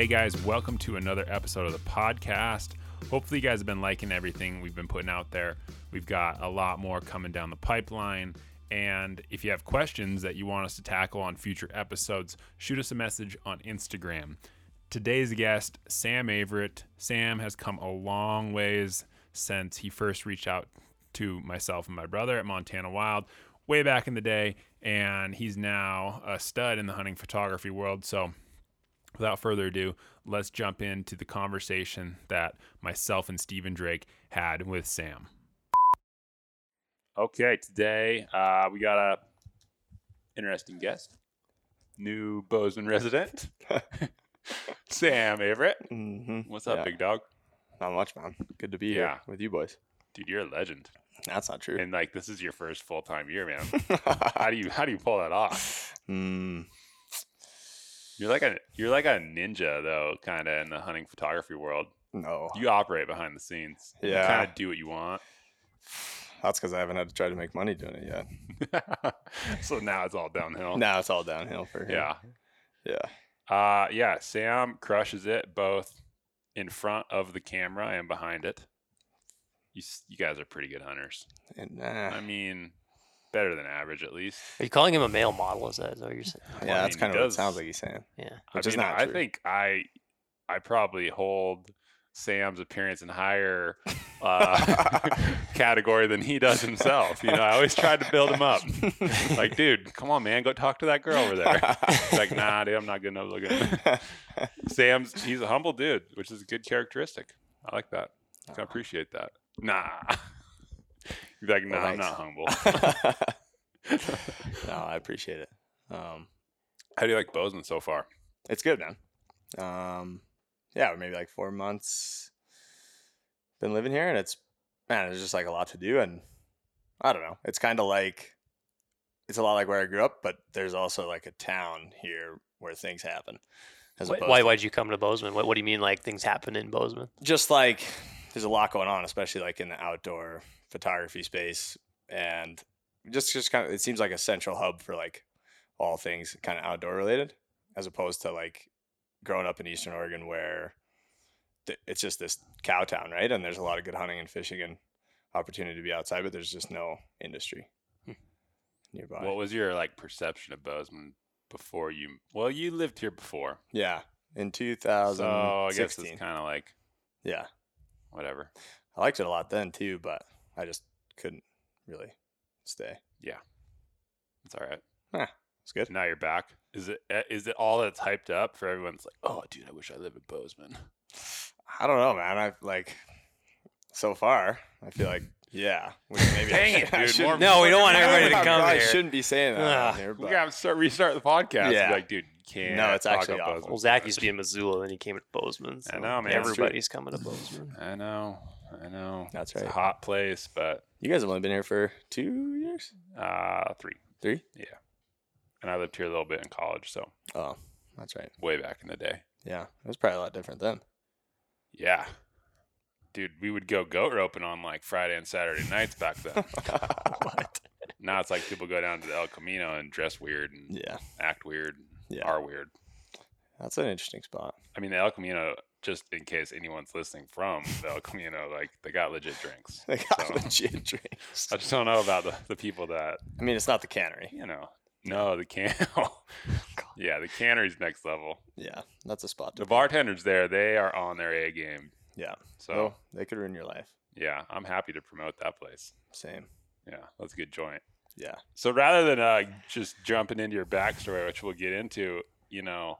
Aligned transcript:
Hey 0.00 0.06
guys, 0.06 0.34
welcome 0.46 0.78
to 0.78 0.96
another 0.96 1.26
episode 1.28 1.66
of 1.66 1.72
the 1.72 1.90
podcast. 1.90 2.70
Hopefully, 3.10 3.38
you 3.38 3.46
guys 3.46 3.60
have 3.60 3.66
been 3.66 3.82
liking 3.82 4.12
everything 4.12 4.62
we've 4.62 4.74
been 4.74 4.88
putting 4.88 5.10
out 5.10 5.30
there. 5.30 5.58
We've 5.90 6.06
got 6.06 6.42
a 6.42 6.48
lot 6.48 6.78
more 6.78 7.02
coming 7.02 7.32
down 7.32 7.50
the 7.50 7.56
pipeline. 7.56 8.34
And 8.70 9.20
if 9.28 9.44
you 9.44 9.50
have 9.50 9.62
questions 9.62 10.22
that 10.22 10.36
you 10.36 10.46
want 10.46 10.64
us 10.64 10.76
to 10.76 10.82
tackle 10.82 11.20
on 11.20 11.36
future 11.36 11.68
episodes, 11.74 12.38
shoot 12.56 12.78
us 12.78 12.90
a 12.92 12.94
message 12.94 13.36
on 13.44 13.58
Instagram. 13.58 14.36
Today's 14.88 15.34
guest, 15.34 15.78
Sam 15.86 16.28
Averett. 16.28 16.84
Sam 16.96 17.38
has 17.40 17.54
come 17.54 17.76
a 17.76 17.90
long 17.90 18.54
ways 18.54 19.04
since 19.34 19.76
he 19.76 19.90
first 19.90 20.24
reached 20.24 20.48
out 20.48 20.66
to 21.12 21.40
myself 21.40 21.88
and 21.88 21.96
my 21.96 22.06
brother 22.06 22.38
at 22.38 22.46
Montana 22.46 22.90
Wild 22.90 23.26
way 23.66 23.82
back 23.82 24.08
in 24.08 24.14
the 24.14 24.22
day. 24.22 24.56
And 24.80 25.34
he's 25.34 25.58
now 25.58 26.22
a 26.26 26.40
stud 26.40 26.78
in 26.78 26.86
the 26.86 26.94
hunting 26.94 27.16
photography 27.16 27.68
world. 27.68 28.06
So, 28.06 28.32
without 29.18 29.38
further 29.38 29.66
ado, 29.66 29.94
let's 30.24 30.50
jump 30.50 30.80
into 30.82 31.16
the 31.16 31.24
conversation 31.24 32.16
that 32.28 32.54
myself 32.80 33.28
and 33.28 33.40
Stephen 33.40 33.74
Drake 33.74 34.06
had 34.30 34.66
with 34.66 34.86
Sam. 34.86 35.26
Okay, 37.18 37.56
today 37.56 38.26
uh, 38.32 38.68
we 38.72 38.78
got 38.80 38.96
a 38.98 39.18
interesting 40.36 40.78
guest, 40.78 41.16
new 41.98 42.42
Bozeman 42.42 42.86
resident, 42.88 43.50
Sam 44.88 45.38
Averett. 45.38 45.74
Mm-hmm. 45.90 46.40
What's 46.50 46.66
up, 46.66 46.78
Yeah. 46.78 46.84
big 46.84 46.98
dog? 46.98 47.20
Not 47.80 47.92
much, 47.92 48.14
man. 48.16 48.34
Good 48.58 48.72
to 48.72 48.78
be 48.78 48.88
Yeah. 48.88 48.94
here 48.94 49.20
with 49.26 49.40
you 49.40 49.50
boys. 49.50 49.76
Dude, 50.14 50.28
you're 50.28 50.40
a 50.40 50.48
legend, 50.48 50.90
That's 51.26 51.48
not 51.50 51.60
true. 51.60 51.78
and 51.78 51.92
like 51.92 52.12
this 52.12 52.28
is 52.28 52.40
your 52.42 52.52
first 52.52 52.82
full 52.84 53.02
time 53.02 53.28
year, 53.28 53.46
man. 53.46 53.64
how 54.36 54.50
do 54.50 54.56
you 54.56 54.70
how 54.70 54.84
do 54.84 54.92
you 54.92 54.98
pull 54.98 55.18
that 55.18 55.32
off? 55.32 55.94
mm, 56.08 56.64
You're 58.20 58.28
like 58.28 58.42
a 58.42 58.58
you're 58.74 58.90
like 58.90 59.06
a 59.06 59.18
ninja 59.18 59.82
though, 59.82 60.14
kind 60.22 60.46
of 60.46 60.62
in 60.62 60.68
the 60.68 60.78
hunting 60.78 61.06
photography 61.06 61.54
world. 61.54 61.86
no, 62.12 62.50
You 62.54 62.68
operate 62.68 63.06
behind 63.06 63.34
the 63.34 63.40
scenes. 63.40 63.94
Yeah. 64.02 64.26
kind 64.26 64.46
of 64.46 64.54
do 64.54 64.68
what 64.68 64.76
you 64.76 64.88
want. 64.88 65.22
that's 66.42 66.60
because 66.60 66.74
I 66.74 66.80
haven't 66.80 66.96
had 66.96 67.08
to 67.08 67.14
try 67.14 67.30
to 67.30 67.34
make 67.34 67.54
money 67.54 67.74
doing 67.74 67.94
it 67.94 68.26
yet. 68.70 69.14
so 69.62 69.78
now 69.78 70.04
it's 70.04 70.14
all 70.14 70.28
downhill. 70.28 70.76
Now 70.76 70.98
it's 70.98 71.08
all 71.08 71.24
downhill 71.24 71.64
for 71.64 71.84
him. 71.84 71.92
Yeah. 71.92 72.14
yeah. 72.84 73.54
Uh 73.56 73.88
yeah, 73.90 74.18
Sam 74.20 74.76
crushes 74.82 75.24
it 75.24 75.54
both 75.54 76.02
in 76.54 76.68
front 76.68 77.06
of 77.10 77.32
the 77.32 77.40
camera 77.40 77.88
and 77.88 78.06
behind 78.06 78.44
it. 78.44 78.66
You 79.72 79.82
you 80.08 80.18
guys 80.18 80.38
are 80.38 80.44
pretty 80.44 80.68
good 80.68 80.82
hunters. 80.82 81.26
And 81.56 81.80
uh, 81.82 81.86
I 82.12 82.20
mean, 82.20 82.72
better 83.32 83.54
than 83.54 83.66
average 83.66 84.02
at 84.02 84.12
least. 84.12 84.38
Are 84.60 84.64
you 84.64 84.70
calling 84.70 84.94
him 84.94 85.02
a 85.02 85.08
male 85.08 85.32
model? 85.32 85.68
Is 85.68 85.76
that, 85.76 85.92
is 85.94 86.00
that 86.00 86.06
what 86.06 86.14
you're 86.14 86.24
saying? 86.24 86.42
yeah, 86.62 86.66
Well, 86.66 86.76
I 86.76 86.80
that's 86.82 86.96
mean, 86.96 87.00
kind 87.00 87.12
he 87.12 87.18
of 87.18 87.22
what 87.24 87.32
it 87.32 87.34
sounds 87.34 87.56
like 87.56 87.64
he's 87.66 87.78
saying. 87.78 88.04
Yeah. 88.16 88.30
Which 88.52 88.66
I 88.66 88.68
is 88.70 88.76
mean, 88.76 88.86
not 88.86 88.98
I 89.00 89.04
true. 89.04 89.12
think 89.12 89.40
I 89.44 89.82
I 90.48 90.58
probably 90.58 91.08
hold 91.08 91.70
Sam's 92.12 92.58
appearance 92.58 93.02
in 93.02 93.08
higher 93.08 93.76
uh, 94.22 95.08
category 95.54 96.08
than 96.08 96.20
he 96.20 96.40
does 96.40 96.60
himself. 96.60 97.22
You 97.22 97.30
know, 97.30 97.36
I 97.42 97.52
always 97.54 97.74
tried 97.74 98.00
to 98.00 98.10
build 98.10 98.30
him 98.30 98.42
up. 98.42 98.62
Like, 99.36 99.54
dude, 99.56 99.94
come 99.94 100.10
on, 100.10 100.24
man, 100.24 100.42
go 100.42 100.52
talk 100.52 100.80
to 100.80 100.86
that 100.86 101.02
girl 101.04 101.18
over 101.24 101.36
there. 101.36 101.76
He's 101.88 102.18
like, 102.18 102.34
nah, 102.34 102.64
dude, 102.64 102.74
I'm 102.74 102.84
not 102.84 103.00
good 103.00 103.08
enough 103.16 103.30
looking. 103.30 103.56
Sam's 104.68 105.22
he's 105.22 105.40
a 105.40 105.46
humble 105.46 105.72
dude, 105.72 106.02
which 106.14 106.30
is 106.32 106.42
a 106.42 106.44
good 106.44 106.64
characteristic. 106.66 107.28
I 107.64 107.76
like 107.76 107.90
that. 107.90 108.10
I 108.58 108.62
appreciate 108.62 109.12
that. 109.12 109.30
Nah. 109.60 109.88
He's 111.40 111.48
like, 111.48 111.64
nah, 111.64 111.76
Well, 111.78 111.86
I'm 111.86 111.98
not 111.98 112.14
humble. 112.14 112.46
no, 114.66 114.72
I 114.74 114.96
appreciate 114.96 115.40
it. 115.40 115.48
Um, 115.90 116.26
How 116.96 117.06
do 117.06 117.10
you 117.10 117.16
like 117.16 117.32
Bozeman 117.32 117.64
so 117.64 117.80
far? 117.80 118.06
it's 118.48 118.62
good, 118.62 118.80
man. 118.80 118.96
Um, 119.58 120.20
yeah, 120.74 120.94
maybe 120.98 121.14
like 121.14 121.28
four 121.28 121.50
months. 121.50 122.30
Been 123.60 123.74
living 123.74 123.92
here, 123.92 124.08
and 124.08 124.18
it's 124.18 124.36
man, 124.88 125.08
there's 125.08 125.20
just 125.20 125.34
like 125.34 125.46
a 125.46 125.50
lot 125.50 125.68
to 125.68 125.78
do, 125.78 126.00
and 126.00 126.20
I 127.00 127.12
don't 127.12 127.22
know. 127.22 127.36
It's 127.44 127.58
kind 127.58 127.78
of 127.80 127.86
like 127.86 128.32
it's 129.28 129.38
a 129.38 129.42
lot 129.42 129.54
like 129.54 129.68
where 129.68 129.80
I 129.80 129.86
grew 129.86 130.04
up, 130.04 130.18
but 130.22 130.36
there's 130.54 130.74
also 130.74 131.06
like 131.06 131.26
a 131.26 131.32
town 131.32 131.90
here 132.02 132.40
where 132.58 132.74
things 132.74 133.02
happen. 133.02 133.38
As 133.98 134.08
Why, 134.08 134.18
why 134.26 134.38
to- 134.38 134.44
why'd 134.46 134.62
you 134.62 134.70
come 134.70 134.90
to 134.90 134.96
Bozeman? 134.98 135.34
What, 135.34 135.46
what 135.46 135.54
do 135.54 135.60
you 135.60 135.64
mean 135.64 135.80
like 135.80 136.02
things 136.02 136.22
happen 136.22 136.56
in 136.56 136.70
Bozeman? 136.70 137.08
just 137.22 137.50
like 137.50 137.82
there's 138.32 138.44
a 138.44 138.48
lot 138.48 138.72
going 138.72 138.88
on, 138.88 139.04
especially 139.04 139.42
like 139.42 139.60
in 139.60 139.68
the 139.68 139.80
outdoor 139.80 140.42
photography 140.70 141.22
space, 141.22 141.76
and 142.08 142.62
just 143.10 143.32
just 143.32 143.50
kind 143.52 143.66
of 143.66 143.72
it 143.72 143.80
seems 143.80 144.00
like 144.00 144.12
a 144.12 144.18
central 144.18 144.56
hub 144.56 144.82
for 144.82 144.94
like 144.96 145.24
all 145.78 145.96
things 145.96 146.36
kind 146.42 146.58
of 146.58 146.64
outdoor 146.64 146.94
related, 146.94 147.34
as 147.76 147.86
opposed 147.86 148.22
to 148.22 148.32
like 148.32 148.70
growing 149.24 149.46
up 149.46 149.60
in 149.60 149.66
Eastern 149.66 149.92
Oregon 149.92 150.26
where 150.26 150.74
th- 151.66 151.78
it's 151.86 152.00
just 152.00 152.18
this 152.18 152.38
cow 152.62 152.84
town, 152.84 153.10
right? 153.10 153.30
And 153.32 153.44
there's 153.44 153.58
a 153.58 153.62
lot 153.62 153.78
of 153.78 153.84
good 153.84 153.94
hunting 153.94 154.18
and 154.18 154.28
fishing 154.30 154.60
and 154.62 154.76
opportunity 155.34 155.76
to 155.76 155.82
be 155.82 155.92
outside, 155.92 156.22
but 156.22 156.32
there's 156.32 156.50
just 156.50 156.70
no 156.70 156.96
industry 157.22 157.68
Hmm. 158.04 158.12
nearby. 158.92 159.24
What 159.24 159.36
was 159.36 159.52
your 159.54 159.74
like 159.74 159.96
perception 159.96 160.52
of 160.52 160.62
Bozeman 160.62 161.14
before 161.50 161.90
you? 161.90 162.16
Well, 162.34 162.50
you 162.50 162.70
lived 162.70 162.98
here 162.98 163.10
before, 163.10 163.58
yeah, 163.72 164.00
in 164.36 164.50
2000 164.52 165.16
so 165.16 165.66
I 165.66 165.72
guess 165.72 165.98
it's 165.98 166.18
kind 166.18 166.36
of 166.36 166.44
like 166.44 166.74
yeah, 167.24 167.46
whatever. 168.10 168.50
I 168.96 169.00
liked 169.00 169.20
it 169.20 169.26
a 169.26 169.30
lot 169.30 169.50
then 169.50 169.70
too, 169.72 169.98
but 169.98 170.24
I 170.56 170.66
just 170.66 170.82
couldn't 171.16 171.42
really 171.86 172.12
stay. 172.64 172.98
Yeah, 173.20 173.38
it's 174.44 174.54
all 174.54 174.66
right. 174.68 175.28
It's 175.62 175.72
good. 175.72 175.90
Now 175.90 176.04
you're 176.04 176.16
back. 176.16 176.48
Is 176.74 176.88
it 176.88 177.00
eh, 177.10 177.22
it 177.30 177.48
all 177.56 177.80
that's 177.80 178.00
hyped 178.00 178.30
up 178.30 178.56
for 178.56 178.68
everyone's 178.68 179.04
like, 179.04 179.14
oh, 179.22 179.42
dude, 179.50 179.68
I 179.68 179.72
wish 179.72 179.90
I 179.90 179.98
lived 179.98 180.16
in 180.16 180.22
Bozeman. 180.26 180.76
I 181.80 181.86
don't 181.86 181.98
know, 181.98 182.14
man. 182.14 182.38
I've 182.38 182.54
like 182.62 182.96
so 183.92 184.14
far. 184.14 184.58
I 184.84 184.90
feel 184.90 185.06
like 185.06 185.22
yeah. 185.50 185.92
Which 186.08 186.22
maybe 186.34 186.50
Dang 186.50 186.74
I, 186.92 187.02
it, 187.02 187.16
dude, 187.16 187.20
more- 187.24 187.38
No, 187.38 187.62
we 187.62 187.70
don't 187.70 187.82
want 187.82 187.96
everybody 187.96 188.30
to 188.30 188.34
come 188.44 188.60
probably 188.60 188.78
here. 188.78 188.88
shouldn't 188.88 189.12
be 189.12 189.22
saying 189.22 189.56
that 189.56 189.94
on 189.94 189.96
here, 189.96 190.14
We 190.14 190.24
but 190.24 190.30
gotta 190.30 190.52
start 190.52 190.76
restart 190.76 191.14
the 191.14 191.20
podcast. 191.20 191.72
Yeah. 191.72 191.88
Be 191.88 191.94
like, 191.94 192.08
dude, 192.08 192.24
can't. 192.46 192.76
No, 192.76 192.94
it's 192.94 193.04
talk 193.04 193.18
actually 193.20 193.40
awful. 193.40 193.54
Bozeman. 193.54 193.70
Well, 193.70 193.78
Zach 193.78 194.06
used 194.06 194.18
to 194.18 194.22
be 194.22 194.28
in 194.28 194.36
Missoula, 194.36 194.80
then 194.80 194.90
he 194.90 194.96
came 194.96 195.16
to 195.16 195.22
Bozeman. 195.32 195.82
I 195.92 195.98
know, 195.98 196.22
man. 196.22 196.32
Everybody's 196.32 196.88
coming 196.88 197.12
to 197.16 197.22
Bozeman. 197.22 197.76
I 197.80 197.94
know, 197.96 198.38
I 198.84 198.88
know. 198.88 199.28
That's 199.32 199.54
right. 199.54 199.64
It's 199.64 199.70
a 199.70 199.74
hot 199.74 200.02
place, 200.02 200.48
but 200.54 200.84
you 201.00 201.10
guys 201.10 201.22
have 201.22 201.28
only 201.30 201.40
been 201.40 201.50
here 201.50 201.62
for 201.62 201.92
two 202.10 202.54
years, 202.56 202.92
uh, 203.18 203.74
three. 203.80 203.96
three. 204.22 204.42
Yeah. 204.56 204.64
And 205.62 205.70
I 205.70 205.76
lived 205.76 205.96
here 205.96 206.06
a 206.06 206.10
little 206.10 206.24
bit 206.24 206.40
in 206.42 206.48
college, 206.48 206.90
so 206.92 207.10
Oh, 207.34 207.56
that's 207.98 208.16
right. 208.16 208.30
way 208.40 208.56
back 208.56 208.78
in 208.82 208.88
the 208.88 208.96
day. 208.96 209.22
Yeah, 209.44 209.62
it 209.84 209.88
was 209.88 209.96
probably 209.96 210.16
a 210.18 210.20
lot 210.20 210.32
different 210.32 210.60
then. 210.60 210.80
Yeah. 211.72 212.04
Dude, 213.12 213.32
we 213.40 213.50
would 213.50 213.66
go 213.66 213.84
goat 213.84 214.12
roping 214.12 214.42
on 214.44 214.62
like 214.62 214.82
Friday 214.84 215.16
and 215.16 215.26
Saturday 215.26 215.68
nights 215.68 215.94
back 215.96 216.16
then. 216.22 216.34
what? 217.22 217.60
now 217.98 218.20
it's 218.20 218.30
like 218.30 218.46
people 218.48 218.66
go 218.66 218.80
down 218.80 219.00
to 219.00 219.08
the 219.08 219.16
El 219.16 219.26
Camino 219.26 219.74
and 219.78 219.90
dress 219.90 220.20
weird 220.20 220.52
and 220.52 220.76
yeah, 220.76 220.96
act 221.18 221.44
weird, 221.44 221.74
yeah, 222.08 222.22
are 222.24 222.40
weird. 222.40 222.68
that's 223.58 223.78
an 223.78 223.86
interesting 223.86 224.22
spot. 224.22 224.54
I 224.76 224.80
mean, 224.80 224.92
the 224.92 224.98
El 224.98 225.10
Camino, 225.10 225.54
just 225.82 226.04
in 226.12 226.24
case 226.24 226.52
anyone's 226.54 226.90
listening 226.94 227.26
from 227.30 227.62
El 227.88 228.00
Camino, 228.00 228.48
like 228.52 228.70
they 228.82 228.90
got 228.90 229.12
legit 229.12 229.34
drinks. 229.40 229.84
They 229.88 229.96
got 229.96 230.26
So- 230.26 230.34
legit 230.34 230.84
drinks. 230.84 231.48
I 231.52 231.56
just 231.56 231.70
don't 231.70 231.86
know 231.86 232.00
about 232.00 232.24
the, 232.24 232.34
the 232.48 232.56
people 232.56 232.86
that, 232.88 233.18
I 233.38 233.42
mean, 233.42 233.56
it's 233.56 233.68
not 233.68 233.80
the 233.80 233.86
cannery. 233.86 234.28
you 234.32 234.46
know, 234.46 234.68
no, 235.04 235.36
the 235.36 235.44
can. 235.44 235.74
yeah, 236.96 237.18
the 237.18 237.28
cannery's 237.28 237.76
next 237.80 238.04
level. 238.04 238.40
Yeah, 238.56 238.82
that's 239.04 239.24
a 239.24 239.28
spot. 239.28 239.56
To 239.56 239.60
The 239.62 239.66
be. 239.66 239.70
bartenders 239.70 240.22
there, 240.24 240.48
they 240.48 240.76
are 240.76 240.94
on 240.94 241.16
their 241.16 241.32
A 241.32 241.50
game. 241.52 241.90
Yeah. 242.16 242.34
So, 242.58 242.72
So 242.72 242.94
they 243.14 243.24
could 243.24 243.38
ruin 243.38 243.54
your 243.54 243.64
life. 243.64 243.86
yeah, 244.14 244.42
I'm 244.50 244.64
happy 244.64 244.92
to 244.92 245.00
promote 245.00 245.34
that 245.42 245.58
place. 245.58 245.94
Same. 246.12 246.44
Yeah, 246.86 247.04
that's 247.18 247.32
a 247.32 247.36
good 247.36 247.52
joint. 247.52 247.82
Yeah. 248.16 248.34
So 248.54 248.70
rather 248.72 249.06
than 249.06 249.20
uh, 249.20 249.42
just 249.68 249.94
jumping 250.04 250.40
into 250.40 250.56
your 250.56 250.66
backstory, 250.66 251.24
which 251.26 251.42
we'll 251.42 251.54
get 251.54 251.72
into, 251.72 252.20
you 252.50 252.60
know, 252.62 252.98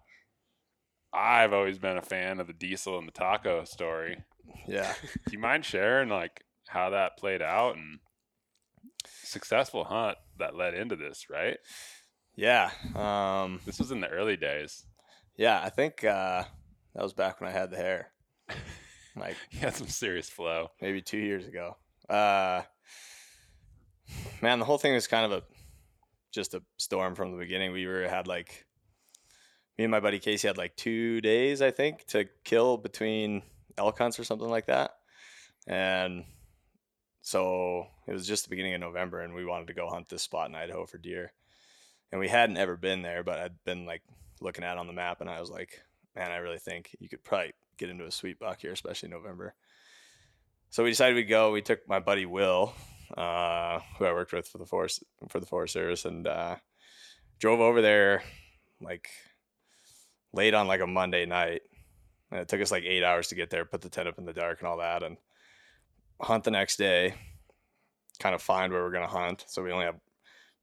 I've 1.13 1.53
always 1.53 1.79
been 1.79 1.97
a 1.97 2.03
fan 2.03 2.41
of 2.41 2.47
the 2.47 2.53
diesel 2.53 2.99
and 2.99 3.07
the 3.09 3.13
taco 3.13 3.65
story. 3.65 4.23
Yeah. 4.69 4.93
Do 5.27 5.33
you 5.33 5.39
mind 5.39 5.65
sharing 5.65 6.09
like 6.09 6.45
how 6.69 6.91
that 6.91 7.17
played 7.19 7.43
out 7.43 7.77
and 7.77 7.99
successful 9.05 9.85
hunt 9.85 10.19
that 10.39 10.55
led 10.57 10.75
into 10.75 10.97
this? 10.97 11.27
Right. 11.31 11.59
Yeah. 12.37 12.71
Um. 12.95 13.61
This 13.67 13.79
was 13.79 13.91
in 13.91 14.01
the 14.01 14.09
early 14.09 14.37
days. 14.37 14.85
Yeah. 15.37 15.61
I 15.63 15.71
think 15.71 16.05
uh, 16.05 16.45
that 16.95 17.03
was 17.03 17.13
back 17.13 17.41
when 17.41 17.51
I 17.51 17.53
had 17.53 17.71
the 17.71 17.77
hair. 17.77 18.13
Like 19.17 19.37
You 19.51 19.59
had 19.59 19.75
some 19.75 19.89
serious 19.89 20.31
flow. 20.31 20.69
maybe 20.81 21.03
two 21.03 21.19
years 21.19 21.47
ago. 21.47 21.77
Uh, 22.09 22.63
man, 24.41 24.61
the 24.61 24.65
whole 24.65 24.79
thing 24.79 24.95
was 24.95 25.09
kind 25.09 25.31
of 25.31 25.33
a 25.33 25.43
just 26.33 26.55
a 26.55 26.63
storm 26.77 27.17
from 27.17 27.33
the 27.33 27.37
beginning. 27.37 27.73
We 27.73 27.87
were 27.87 28.07
had 28.09 28.29
like 28.29 28.67
me 29.81 29.85
and 29.85 29.91
my 29.91 30.01
buddy 30.01 30.19
Casey 30.19 30.47
had 30.47 30.59
like 30.59 30.77
two 30.77 31.23
days, 31.23 31.63
I 31.63 31.71
think, 31.71 32.05
to 32.09 32.27
kill 32.45 32.77
between 32.77 33.41
elk 33.79 33.97
hunts 33.97 34.19
or 34.19 34.25
something 34.25 34.51
like 34.51 34.67
that, 34.67 34.91
and 35.67 36.25
so 37.23 37.87
it 38.07 38.13
was 38.13 38.27
just 38.27 38.45
the 38.45 38.51
beginning 38.51 38.75
of 38.75 38.83
November, 38.83 39.23
and 39.23 39.33
we 39.33 39.47
wanted 39.47 39.69
to 39.69 39.73
go 39.73 39.89
hunt 39.89 40.11
this 40.11 40.21
spot 40.21 40.51
in 40.51 40.55
Idaho 40.55 40.85
for 40.85 40.99
deer, 40.99 41.33
and 42.13 42.21
we 42.21 42.29
hadn't 42.29 42.59
ever 42.59 42.77
been 42.77 43.01
there, 43.01 43.25
but 43.25 43.39
I'd 43.39 43.65
been 43.65 43.87
like 43.87 44.03
looking 44.43 44.65
at 44.65 44.77
on 44.77 44.87
the 44.87 44.93
map, 44.93 45.23
and 45.23 45.31
I 45.31 45.41
was 45.41 45.49
like, 45.49 45.81
man, 46.15 46.31
I 46.31 46.37
really 46.37 46.59
think 46.59 46.95
you 46.99 47.09
could 47.09 47.25
probably 47.25 47.55
get 47.79 47.89
into 47.89 48.05
a 48.05 48.11
sweet 48.11 48.39
buck 48.39 48.61
here, 48.61 48.73
especially 48.73 49.09
November. 49.09 49.55
So 50.69 50.85
we 50.85 50.91
decided 50.91 51.17
we'd 51.17 51.25
go. 51.25 51.53
We 51.53 51.63
took 51.63 51.89
my 51.89 52.01
buddy 52.01 52.27
Will, 52.27 52.75
uh, 53.17 53.81
who 53.99 54.05
I 54.05 54.13
worked 54.13 54.35
with 54.35 54.47
for 54.47 54.59
the 54.59 54.67
forest 54.67 55.05
for 55.31 55.41
the 55.41 55.47
Forest 55.47 55.73
Service, 55.73 56.05
and 56.05 56.27
uh, 56.27 56.57
drove 57.39 57.61
over 57.61 57.81
there 57.81 58.23
like 58.83 59.09
late 60.33 60.55
on 60.55 60.67
like 60.69 60.81
a 60.81 60.87
Monday 60.87 61.27
night. 61.27 61.63
And 62.31 62.41
it 62.41 62.49
took 62.49 62.61
us 62.61 62.71
like 62.71 62.85
eight 62.85 63.03
hours 63.03 63.29
to 63.29 63.35
get 63.35 63.51
there, 63.51 63.65
put 63.65 63.81
the 63.81 63.89
tent 63.89 64.09
up 64.09 64.19
in 64.19 64.25
the 64.25 64.33
dark 64.33 64.61
and 64.61 64.69
all 64.69 64.79
that, 64.79 65.03
and 65.03 65.17
hunt 66.21 66.45
the 66.45 66.51
next 66.51 66.77
day. 66.77 67.15
Kind 68.21 68.35
of 68.35 68.43
find 68.43 68.73
where 68.73 68.83
we're 68.83 68.93
gonna 68.93 69.07
hunt. 69.09 69.45
So 69.49 69.63
we 69.63 69.73
only 69.73 69.87
have 69.87 69.99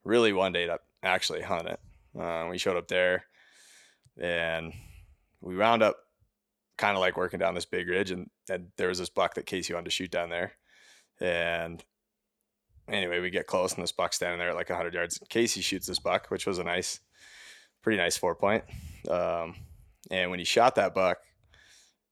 really 0.03 0.31
one 0.31 0.53
day 0.53 0.67
to 0.67 0.79
actually 1.03 1.41
hunt 1.41 1.67
it. 1.67 1.79
Uh, 2.17 2.47
we 2.49 2.57
showed 2.57 2.77
up 2.77 2.87
there, 2.87 3.25
and 4.19 4.73
we 5.41 5.55
wound 5.55 5.83
up 5.83 5.97
kind 6.77 6.95
of 6.95 7.01
like 7.01 7.17
working 7.17 7.39
down 7.39 7.53
this 7.53 7.65
big 7.65 7.87
ridge, 7.87 8.11
and, 8.11 8.29
and 8.49 8.67
there 8.77 8.87
was 8.87 8.99
this 8.99 9.09
buck 9.09 9.35
that 9.35 9.45
Casey 9.45 9.73
wanted 9.73 9.85
to 9.85 9.91
shoot 9.91 10.11
down 10.11 10.29
there, 10.29 10.53
and 11.19 11.83
anyway, 12.87 13.19
we 13.19 13.29
get 13.29 13.47
close, 13.47 13.73
and 13.73 13.83
this 13.83 13.91
buck's 13.91 14.15
standing 14.15 14.39
there 14.39 14.49
at 14.49 14.55
like 14.55 14.69
100 14.69 14.93
yards. 14.93 15.19
Casey 15.29 15.61
shoots 15.61 15.87
this 15.87 15.99
buck, 15.99 16.27
which 16.27 16.45
was 16.47 16.59
a 16.59 16.63
nice, 16.63 16.99
pretty 17.87 18.03
nice 18.03 18.17
four 18.17 18.35
point. 18.35 18.65
Um, 19.09 19.55
and 20.11 20.29
when 20.29 20.39
he 20.39 20.43
shot 20.43 20.75
that 20.75 20.93
buck, 20.93 21.19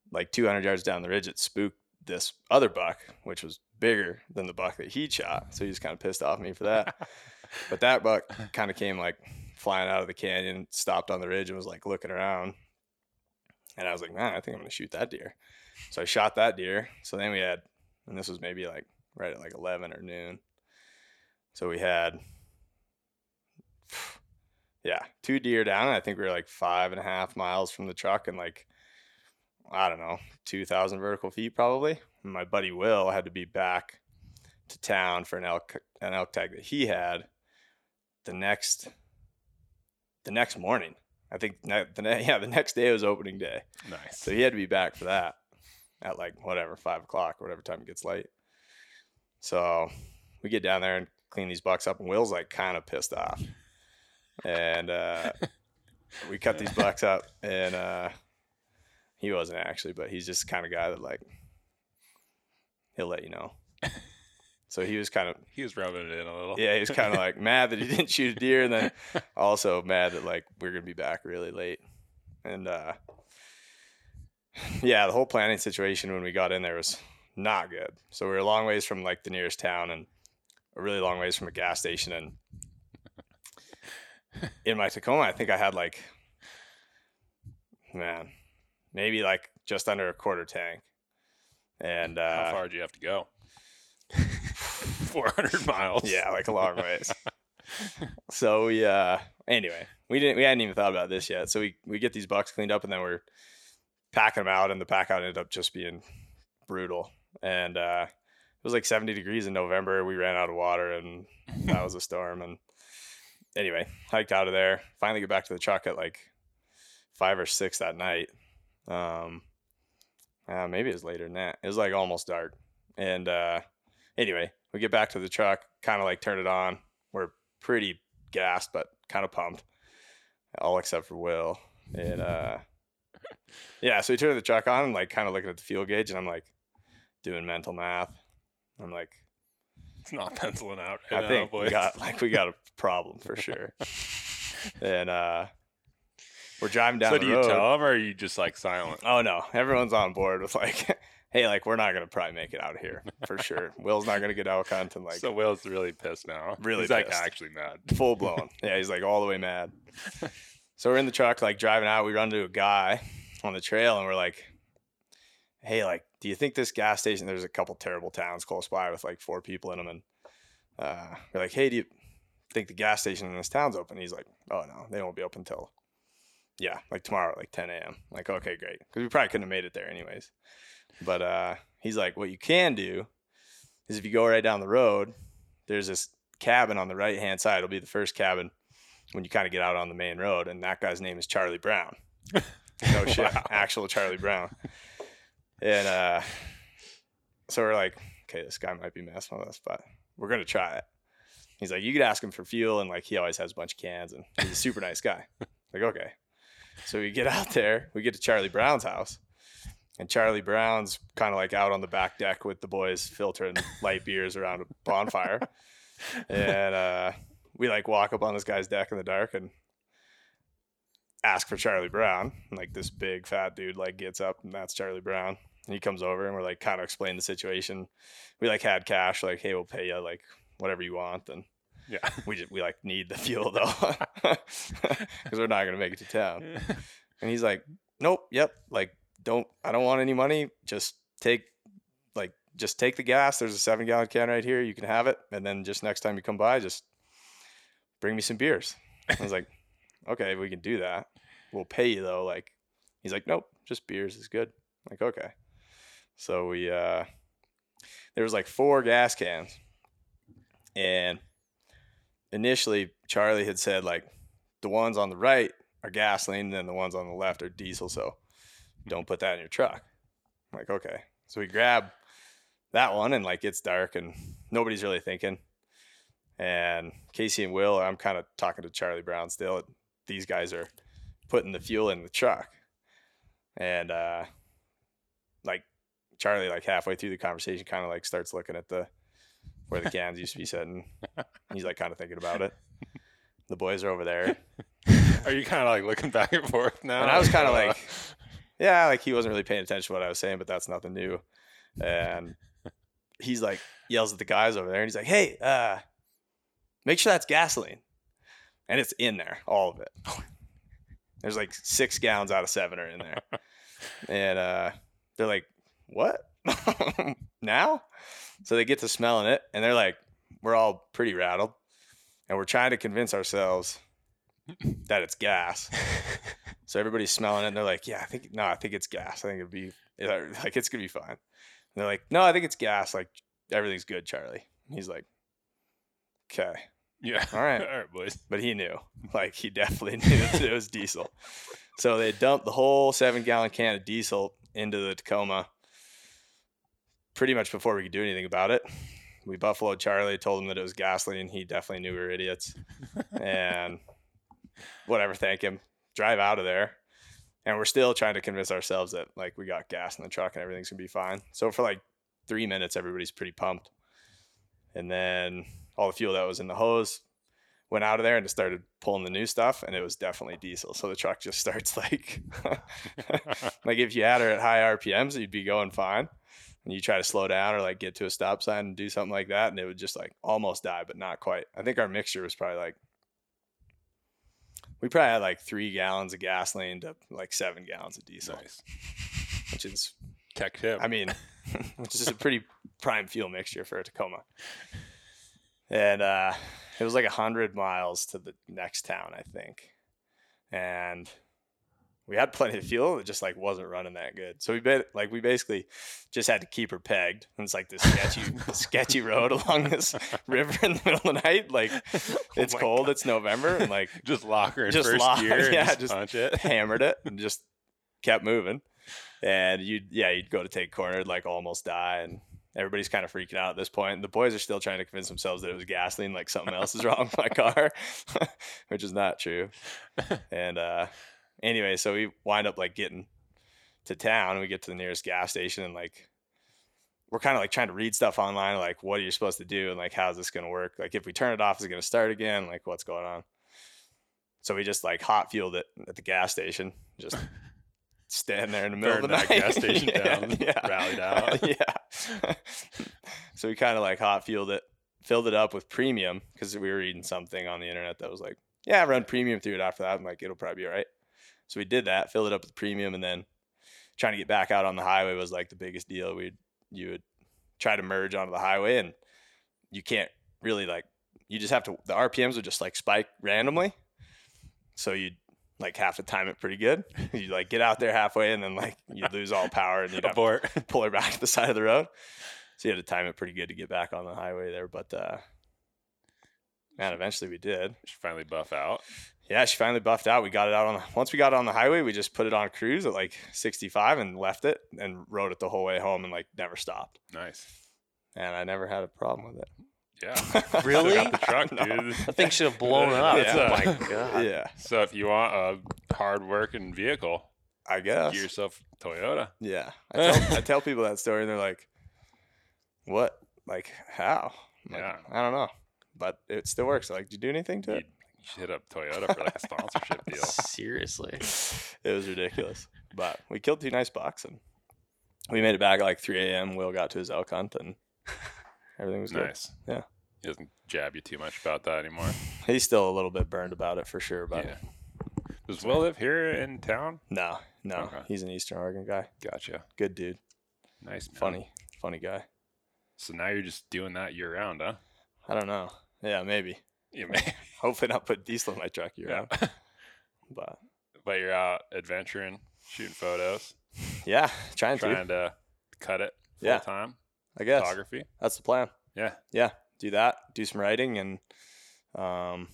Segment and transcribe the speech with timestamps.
[0.09, 4.47] like 200 yards down the ridge, it spooked this other buck, which was bigger than
[4.47, 5.53] the buck that he shot.
[5.53, 6.95] So he was kind of pissed off me for that.
[7.69, 8.23] but that buck
[8.53, 9.17] kind of came like
[9.57, 12.53] flying out of the canyon, stopped on the ridge, and was like looking around.
[13.77, 15.35] And I was like, man, I think I'm gonna shoot that deer.
[15.91, 16.87] So I shot that deer.
[17.03, 17.63] So then we had,
[18.07, 20.39] and this was maybe like right at like 11 or noon.
[21.51, 22.17] So we had,
[24.85, 25.87] yeah, two deer down.
[25.89, 28.67] I think we were like five and a half miles from the truck and like,
[29.71, 31.99] I don't know, 2,000 vertical feet probably.
[32.23, 33.99] And my buddy Will had to be back
[34.69, 37.25] to town for an elk, an elk tag that he had
[38.25, 38.87] the next,
[40.23, 40.93] the next morning.
[41.31, 44.19] I think the ne- yeah the next day was opening day, Nice.
[44.19, 45.33] so he had to be back for that
[46.01, 48.27] at like whatever five o'clock, whatever time it gets late.
[49.39, 49.89] So
[50.43, 53.11] we get down there and clean these bucks up, and Will's like kind of pissed
[53.13, 53.41] off,
[54.43, 55.31] and uh,
[56.29, 58.09] we cut these bucks up, and uh,
[59.17, 61.21] he wasn't actually, but he's just the kind of guy that like
[62.95, 63.53] he'll let you know.
[64.75, 66.55] So he was kind of he was rubbing it in a little.
[66.57, 68.91] yeah, he was kind of like mad that he didn't shoot a deer, and then
[69.37, 71.79] also mad that like we're gonna be back really late.
[72.43, 72.91] And uh,
[74.83, 76.97] yeah, the whole planning situation when we got in there was
[77.37, 77.87] not good.
[78.09, 80.07] So we were a long ways from like the nearest town, and
[80.75, 82.11] a really long ways from a gas station.
[82.11, 82.33] And
[84.65, 86.03] in my Tacoma, I think I had like
[87.93, 88.29] man,
[88.93, 90.81] maybe like just under a quarter tank.
[91.81, 93.27] And uh, How far did you have to go?
[94.13, 96.09] 400 miles.
[96.09, 97.11] Yeah, like a long ways.
[98.31, 99.17] so we uh
[99.47, 101.49] anyway, we didn't we hadn't even thought about this yet.
[101.49, 103.21] So we we get these bucks cleaned up and then we're
[104.11, 106.03] packing them out and the pack out ended up just being
[106.67, 107.09] brutal.
[107.41, 110.03] And uh it was like 70 degrees in November.
[110.03, 111.25] We ran out of water and
[111.65, 112.57] that was a storm and
[113.55, 114.81] anyway, hiked out of there.
[114.99, 116.19] Finally get back to the truck at like
[117.13, 118.29] 5 or 6 that night.
[118.87, 119.41] Um
[120.47, 121.57] uh, maybe it was later than that.
[121.63, 122.53] It was like almost dark.
[122.97, 123.61] And uh
[124.17, 126.79] anyway, we get back to the truck, kind of like turn it on.
[127.13, 127.29] We're
[127.61, 129.63] pretty gassed, but kind of pumped,
[130.59, 131.57] all except for Will.
[131.93, 132.57] And uh,
[133.81, 135.85] yeah, so we turn the truck on and like kind of looking at the fuel
[135.85, 136.45] gauge, and I'm like
[137.23, 138.11] doing mental math.
[138.81, 139.11] I'm like,
[140.05, 140.99] It's not penciling out.
[141.11, 143.73] I think we got like we got a problem for sure.
[144.81, 145.47] and uh,
[146.61, 147.47] we're driving down so do you road.
[147.47, 149.01] tell them or are you just like silent?
[149.03, 150.99] Oh no, everyone's on board with like,
[151.31, 153.73] hey, like we're not gonna probably make it out of here for sure.
[153.79, 156.55] Will's not gonna get out and like so Will's really pissed now.
[156.61, 157.77] Really He's like actually mad.
[157.97, 158.49] full blown.
[158.61, 159.71] yeah, he's like all the way mad.
[160.75, 162.05] So we're in the truck, like driving out.
[162.05, 163.01] We run into a guy
[163.43, 164.43] on the trail, and we're like,
[165.65, 167.27] "Hey, like, do you think this gas station?
[167.27, 170.01] There's a couple terrible towns close by with like four people in them, and
[170.79, 171.85] uh, we're like, hey, do you
[172.53, 173.97] think the gas station in this town's open?
[173.97, 175.71] He's like, oh no, they won't be open till
[176.59, 177.95] yeah, like tomorrow, at like 10 a.m.
[178.11, 180.31] Like, okay, great, because we probably couldn't have made it there anyways.
[181.01, 183.07] But uh, he's like, what you can do
[183.89, 185.13] is if you go right down the road,
[185.67, 187.57] there's this cabin on the right hand side.
[187.57, 188.51] It'll be the first cabin
[189.11, 191.27] when you kind of get out on the main road, and that guy's name is
[191.27, 191.95] Charlie Brown.
[192.91, 193.45] No shit, Wow.
[193.49, 194.53] actual Charlie Brown.
[195.65, 196.21] And uh,
[197.49, 197.97] so we're like,
[198.29, 199.81] okay, this guy might be messing with us, but
[200.15, 200.83] we're gonna try it.
[201.57, 203.73] He's like, you could ask him for fuel, and like he always has a bunch
[203.73, 205.25] of cans, and he's a super nice guy.
[205.73, 206.11] Like, okay.
[206.85, 209.19] So we get out there, we get to Charlie Brown's house,
[209.99, 213.55] and Charlie Brown's kind of like out on the back deck with the boys filtering
[213.81, 215.41] light beers around a bonfire.
[216.29, 217.11] and uh,
[217.57, 219.49] we like walk up on this guy's deck in the dark and
[221.25, 222.31] ask for Charlie Brown.
[222.49, 225.35] And, like this big fat dude like gets up and that's Charlie Brown.
[225.67, 227.87] And he comes over and we're like kind of explain the situation.
[228.39, 230.21] We like had cash, like, hey, we'll pay you like
[230.57, 231.29] whatever you want.
[231.29, 231.43] And
[231.89, 231.99] Yeah.
[232.25, 233.93] we just we like need the fuel though.
[234.81, 236.43] Because we're not gonna make it to town.
[237.21, 237.63] And he's like,
[237.99, 238.91] Nope, yep, like
[239.23, 240.49] don't I don't want any money.
[240.65, 241.43] Just take
[242.15, 243.39] like just take the gas.
[243.39, 244.61] There's a seven gallon can right here.
[244.61, 245.17] You can have it.
[245.31, 246.83] And then just next time you come by, just
[248.01, 248.75] bring me some beers.
[249.09, 249.47] I was like,
[250.09, 251.07] Okay, we can do that.
[251.53, 252.51] We'll pay you though, like
[253.01, 254.47] He's like, nope, just beers is good.
[254.49, 255.29] I'm like, okay.
[256.17, 257.05] So we uh
[258.15, 259.57] there was like four gas cans.
[260.75, 261.19] And
[262.31, 264.05] initially Charlie had said like
[264.61, 265.51] the ones on the right
[265.83, 268.15] are gasoline and then the ones on the left are diesel, so
[268.87, 269.83] don't put that in your truck.
[270.51, 271.01] I'm like, okay.
[271.27, 271.91] So we grab
[272.73, 274.13] that one and like it's dark and
[274.51, 275.37] nobody's really thinking.
[276.37, 279.63] And Casey and Will, I'm kind of talking to Charlie Brown still.
[280.07, 280.67] These guys are
[281.29, 282.49] putting the fuel in the truck.
[283.57, 284.25] And uh
[286.17, 288.87] Charlie like halfway through the conversation kind of like starts looking at the
[289.69, 290.85] where the cans used to be sitting.
[291.53, 292.53] He's like kind of thinking about it.
[293.47, 294.37] The boys are over there.
[295.25, 297.01] Are you kind of like looking back and forth now?
[297.01, 297.77] And I was kind of like,
[298.59, 300.93] yeah, like he wasn't really paying attention to what I was saying, but that's nothing
[300.93, 301.19] new.
[301.81, 302.35] And
[303.19, 305.79] he's like, yells at the guys over there, and he's like, hey, uh,
[306.85, 307.79] make sure that's gasoline.
[308.67, 309.91] And it's in there, all of it.
[311.21, 313.21] There's like six gallons out of seven are in there.
[314.07, 314.71] And uh,
[315.17, 315.45] they're like,
[315.87, 316.21] what?
[317.41, 317.81] now?
[318.43, 319.95] So they get to smelling it, and they're like,
[320.41, 321.53] we're all pretty rattled.
[322.27, 323.79] And we're trying to convince ourselves
[324.87, 325.69] that it's gas.
[326.65, 329.23] So everybody's smelling it and they're like, yeah, I think, no, I think it's gas.
[329.23, 331.11] I think it'd be like, it's going to be fine.
[331.11, 331.17] And
[331.75, 332.93] they're like, no, I think it's gas.
[332.93, 333.09] Like,
[333.51, 334.45] everything's good, Charlie.
[334.67, 335.05] And he's like,
[336.31, 336.53] okay.
[337.01, 337.23] yeah.
[337.33, 337.61] All right.
[337.69, 338.17] all right, boys.
[338.29, 338.77] But he knew,
[339.13, 341.11] like, he definitely knew that it was diesel.
[341.77, 345.47] So they dumped the whole seven gallon can of diesel into the Tacoma
[347.15, 348.61] pretty much before we could do anything about it.
[349.25, 351.29] We buffaloed Charlie, told him that it was gasoline.
[351.29, 352.53] He definitely knew we were idiots.
[353.19, 353.79] and
[354.85, 355.59] whatever, thank him.
[355.95, 356.71] Drive out of there.
[357.45, 360.35] And we're still trying to convince ourselves that like we got gas in the truck
[360.35, 361.21] and everything's gonna be fine.
[361.31, 361.79] So for like
[362.27, 363.71] three minutes, everybody's pretty pumped.
[364.75, 365.45] And then
[365.77, 367.01] all the fuel that was in the hose
[367.69, 370.37] went out of there and it started pulling the new stuff and it was definitely
[370.37, 370.73] diesel.
[370.73, 372.21] So the truck just starts like
[373.65, 376.09] like if you had her at high RPMs, you'd be going fine.
[376.65, 378.89] And you try to slow down or like get to a stop sign and do
[378.89, 381.45] something like that, and it would just like almost die, but not quite.
[381.55, 382.75] I think our mixture was probably like
[384.81, 388.61] we probably had like three gallons of gasoline to like seven gallons of diesel, Nice.
[389.51, 389.93] which is
[390.35, 390.79] Tech tip.
[390.81, 391.13] I mean,
[391.77, 392.43] which is a pretty
[392.81, 394.23] prime fuel mixture for a Tacoma.
[395.69, 396.33] And uh,
[396.79, 399.69] it was like a hundred miles to the next town, I think.
[400.51, 401.09] And
[402.07, 404.41] we had plenty of fuel, it just like wasn't running that good.
[404.41, 405.65] So we bet like we basically
[406.11, 407.25] just had to keep her pegged.
[407.37, 408.21] And it's like this sketchy,
[408.53, 409.95] sketchy road along this
[410.27, 411.51] river in the middle of the night.
[411.51, 411.71] Like
[412.35, 415.51] it's my cold, it's November, and like just lock her in just first lock- gear
[415.51, 416.35] yeah, just, just punch it.
[416.35, 417.41] hammered it and just
[418.03, 418.61] kept moving.
[419.23, 422.21] And you'd yeah, you'd go to take corner, like almost die, and
[422.55, 424.03] everybody's kind of freaking out at this point.
[424.03, 426.75] The boys are still trying to convince themselves that it was gasoline, like something else
[426.75, 427.71] is wrong with my car,
[428.67, 429.49] which is not true.
[430.31, 430.85] And uh
[431.43, 433.05] anyway, so we wind up like getting
[433.85, 436.07] to town and we get to the nearest gas station and like
[437.11, 439.45] we're kind of like trying to read stuff online, like what are you supposed to
[439.45, 440.73] do and like how's this gonna work?
[440.79, 442.47] Like if we turn it off, is it gonna start again?
[442.47, 443.23] Like what's going on?
[444.41, 447.17] So we just like hot fueled it at the gas station, just
[448.07, 449.39] stand there in the middle of the that night.
[449.41, 450.37] gas station down,
[450.67, 451.47] rallied out.
[451.47, 452.33] yeah.
[453.35, 454.63] so we kind of like hot fueled it,
[455.03, 458.21] filled it up with premium because we were reading something on the internet that was
[458.21, 459.99] like, yeah, run premium through it after that.
[459.99, 460.87] I'm like, it'll probably be all right.
[461.47, 463.25] So we did that, filled it up with premium, and then
[463.97, 466.15] trying to get back out on the highway was like the biggest deal.
[466.15, 466.37] We'd
[466.71, 467.03] you would
[467.59, 468.93] try to merge onto the highway, and
[469.71, 470.09] you can't
[470.41, 470.85] really like
[471.27, 473.73] you just have to the RPMs would just like spike randomly.
[474.75, 475.17] So you'd
[475.59, 476.83] like have to time it pretty good.
[477.13, 480.05] You like get out there halfway, and then like you lose all power, and you'd
[480.11, 480.49] Abort.
[480.67, 481.87] pull her back to the side of the road.
[482.57, 484.67] So you had to time it pretty good to get back on the highway there.
[484.67, 485.17] But uh
[486.77, 487.75] man, eventually we did.
[487.85, 488.81] She finally buff out.
[489.29, 490.21] Yeah, she finally buffed out.
[490.23, 492.13] We got it out on the, once we got it on the highway, we just
[492.13, 495.63] put it on cruise at like 65 and left it and rode it the whole
[495.63, 496.99] way home and like never stopped.
[497.13, 497.45] Nice.
[498.15, 499.49] And I never had a problem with it.
[500.03, 500.41] Yeah.
[500.63, 500.91] Really?
[500.91, 501.65] Still got the truck, No.
[501.65, 501.93] dude.
[502.05, 503.17] That thing should have blown up.
[503.17, 503.33] Yeah.
[503.35, 504.23] Oh my god.
[504.25, 507.23] Yeah, So if you want a hard working vehicle,
[507.67, 508.13] I guess.
[508.13, 509.29] get yourself Toyota.
[509.39, 509.71] Yeah.
[509.91, 511.67] I tell, I tell people that story and they're like,
[512.85, 513.17] what?
[513.47, 514.31] Like, how?
[514.67, 514.97] I'm like, Yeah.
[515.11, 515.47] I don't know.
[515.97, 516.89] But it still works.
[516.89, 517.85] Like, did you do anything to You, it?
[518.25, 520.23] Should hit up Toyota for like a sponsorship deal.
[520.23, 521.11] Seriously.
[521.83, 522.67] it was ridiculous.
[522.95, 524.39] But we killed two nice bucks and
[525.29, 526.55] we made it back at like 3 a.m.
[526.55, 527.75] Will got to his elk hunt and
[528.79, 529.27] everything was good.
[529.27, 529.51] Nice.
[529.67, 529.81] Yeah.
[530.21, 532.09] He doesn't jab you too much about that anymore.
[532.47, 534.25] He's still a little bit burned about it for sure.
[534.27, 534.55] But yeah.
[535.47, 536.99] Does Will live here in town?
[537.11, 538.01] no, no, Okay.
[538.07, 539.09] he's an Eastern Oregon guy.
[539.21, 539.63] Gotcha.
[539.77, 540.17] Good dude.
[540.81, 541.07] Nice.
[541.07, 541.19] Man.
[541.19, 541.51] Funny,
[541.81, 542.23] funny guy.
[542.97, 544.73] So now you're just doing that year round, huh?
[545.27, 545.69] I don't know.
[546.01, 546.57] Yeah, maybe.
[546.91, 547.35] You may.
[547.65, 549.15] Hopefully not put diesel in my truck year Yeah.
[549.15, 549.49] round.
[550.29, 550.57] But
[551.03, 552.39] but you're out adventuring.
[552.67, 553.53] shooting photos,
[554.05, 554.85] Yeah, trying to.
[554.93, 555.33] trying to
[555.79, 556.59] cut it full Yeah.
[556.59, 556.95] time.
[557.37, 558.03] I guess Photography.
[558.19, 558.69] that's the plan.
[558.95, 559.13] Yeah.
[559.31, 560.15] Yeah, do that.
[560.33, 561.19] Do some writing and,
[561.93, 562.47] um,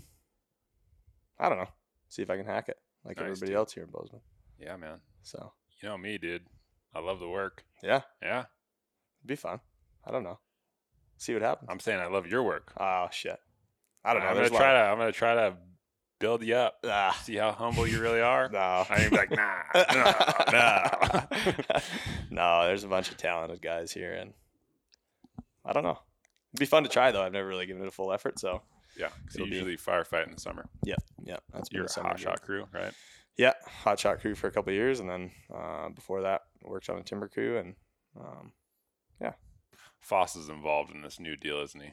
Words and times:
I 1.39 1.48
don't 1.50 1.58
know. 1.60 1.70
See 2.10 2.22
if 2.22 2.30
I 2.30 2.36
can 2.38 2.46
hack 2.46 2.68
it 2.68 2.77
like 3.06 3.18
Nice, 3.18 3.24
everybody 3.24 3.48
dude. 3.51 3.56
else 3.58 3.74
here 3.74 3.84
in 3.84 3.89
Bozeman. 3.89 4.22
Yeah, 4.60 4.75
man. 4.77 5.00
So 5.24 5.53
You 5.82 5.89
know 5.89 5.98
me, 5.98 6.18
dude. 6.18 6.46
I 6.94 7.00
love 7.00 7.20
the 7.20 7.30
work. 7.30 7.63
yeah, 7.82 8.01
Yeah. 8.22 8.39
it'd 9.20 9.27
be 9.27 9.36
fun. 9.38 9.62
I 10.06 10.12
don't 10.12 10.24
know. 10.24 10.39
See 11.18 11.34
what 11.34 11.41
happens. 11.41 11.70
I'm 11.72 11.80
saying 11.80 12.00
I 12.01 12.08
love 12.08 12.27
your 12.27 12.44
work. 12.44 12.74
Oh 12.77 13.08
shit. 13.12 13.39
I 14.03 14.13
don't 14.13 14.24
know. 14.24 14.29
I'm 14.29 14.36
gonna 14.36 14.50
try 14.50 14.74
to. 14.74 14.79
I'm 14.79 14.98
gonna 14.98 15.12
try 15.12 15.34
to 15.36 15.58
build 16.20 16.43
you 16.43 16.55
up. 16.55 16.77
Ah, 16.86 17.17
See 17.24 17.36
how 17.36 17.51
humble 17.51 17.88
you 17.88 18.00
really 18.00 18.22
are. 18.22 18.50
no. 18.51 18.58
I 18.60 18.96
ain't 19.00 19.12
be 19.12 19.17
like, 19.17 19.31
nah, 19.31 19.62
no, 20.51 20.51
no. 20.51 21.79
no, 22.29 22.65
there's 22.67 22.84
a 22.84 22.88
bunch 22.88 23.10
of 23.12 23.17
talented 23.17 23.62
guys 23.62 23.91
here, 23.91 24.13
and 24.13 24.34
I 25.65 25.74
don't 25.74 25.84
know. 25.84 26.00
It'd 26.53 26.60
be 26.60 26.65
fun 26.65 26.84
to 26.84 26.89
try 26.89 27.12
though. 27.12 27.22
I've 27.24 27.31
never 27.34 27.48
really 27.48 27.65
given 27.65 27.81
it 27.84 27.88
a 27.88 27.91
full 27.91 28.12
effort, 28.12 28.39
so 28.39 28.62
Yeah, 28.98 29.08
'cause 29.10 29.36
you 29.36 29.43
It'll 29.43 29.46
be- 29.48 29.55
usually 29.55 29.77
firefight 29.77 30.27
in 30.27 30.34
the 30.34 30.39
summer. 30.41 30.67
yeah, 30.84 30.96
yeah. 31.24 31.38
That's 31.53 31.70
your 31.72 31.72
been 31.72 31.75
You're 31.77 31.84
a 31.84 31.86
a 31.86 31.89
summer 31.89 32.10
hot 32.10 32.20
shot 32.20 32.41
crew, 32.41 32.67
right? 32.74 32.93
Yeah, 33.38 33.53
hot 33.65 34.00
shot 34.00 34.20
crew 34.20 34.36
for 34.36 34.48
a 34.48 34.51
couple 34.51 34.72
of 34.72 34.75
years, 34.75 35.00
and 35.00 35.10
then 35.10 35.31
uh, 35.53 35.89
before 35.89 36.24
that, 36.24 36.41
worked 36.63 36.89
on 36.89 36.98
a 36.98 37.03
timber 37.03 37.27
crew, 37.29 37.58
and 37.58 37.75
um, 38.20 38.51
yeah. 39.22 39.34
Foss 40.01 40.36
is 40.36 40.50
involved 40.50 40.91
in 40.93 41.01
this 41.03 41.20
new 41.20 41.36
deal, 41.38 41.60
isn't 41.62 41.81
he? 41.81 41.91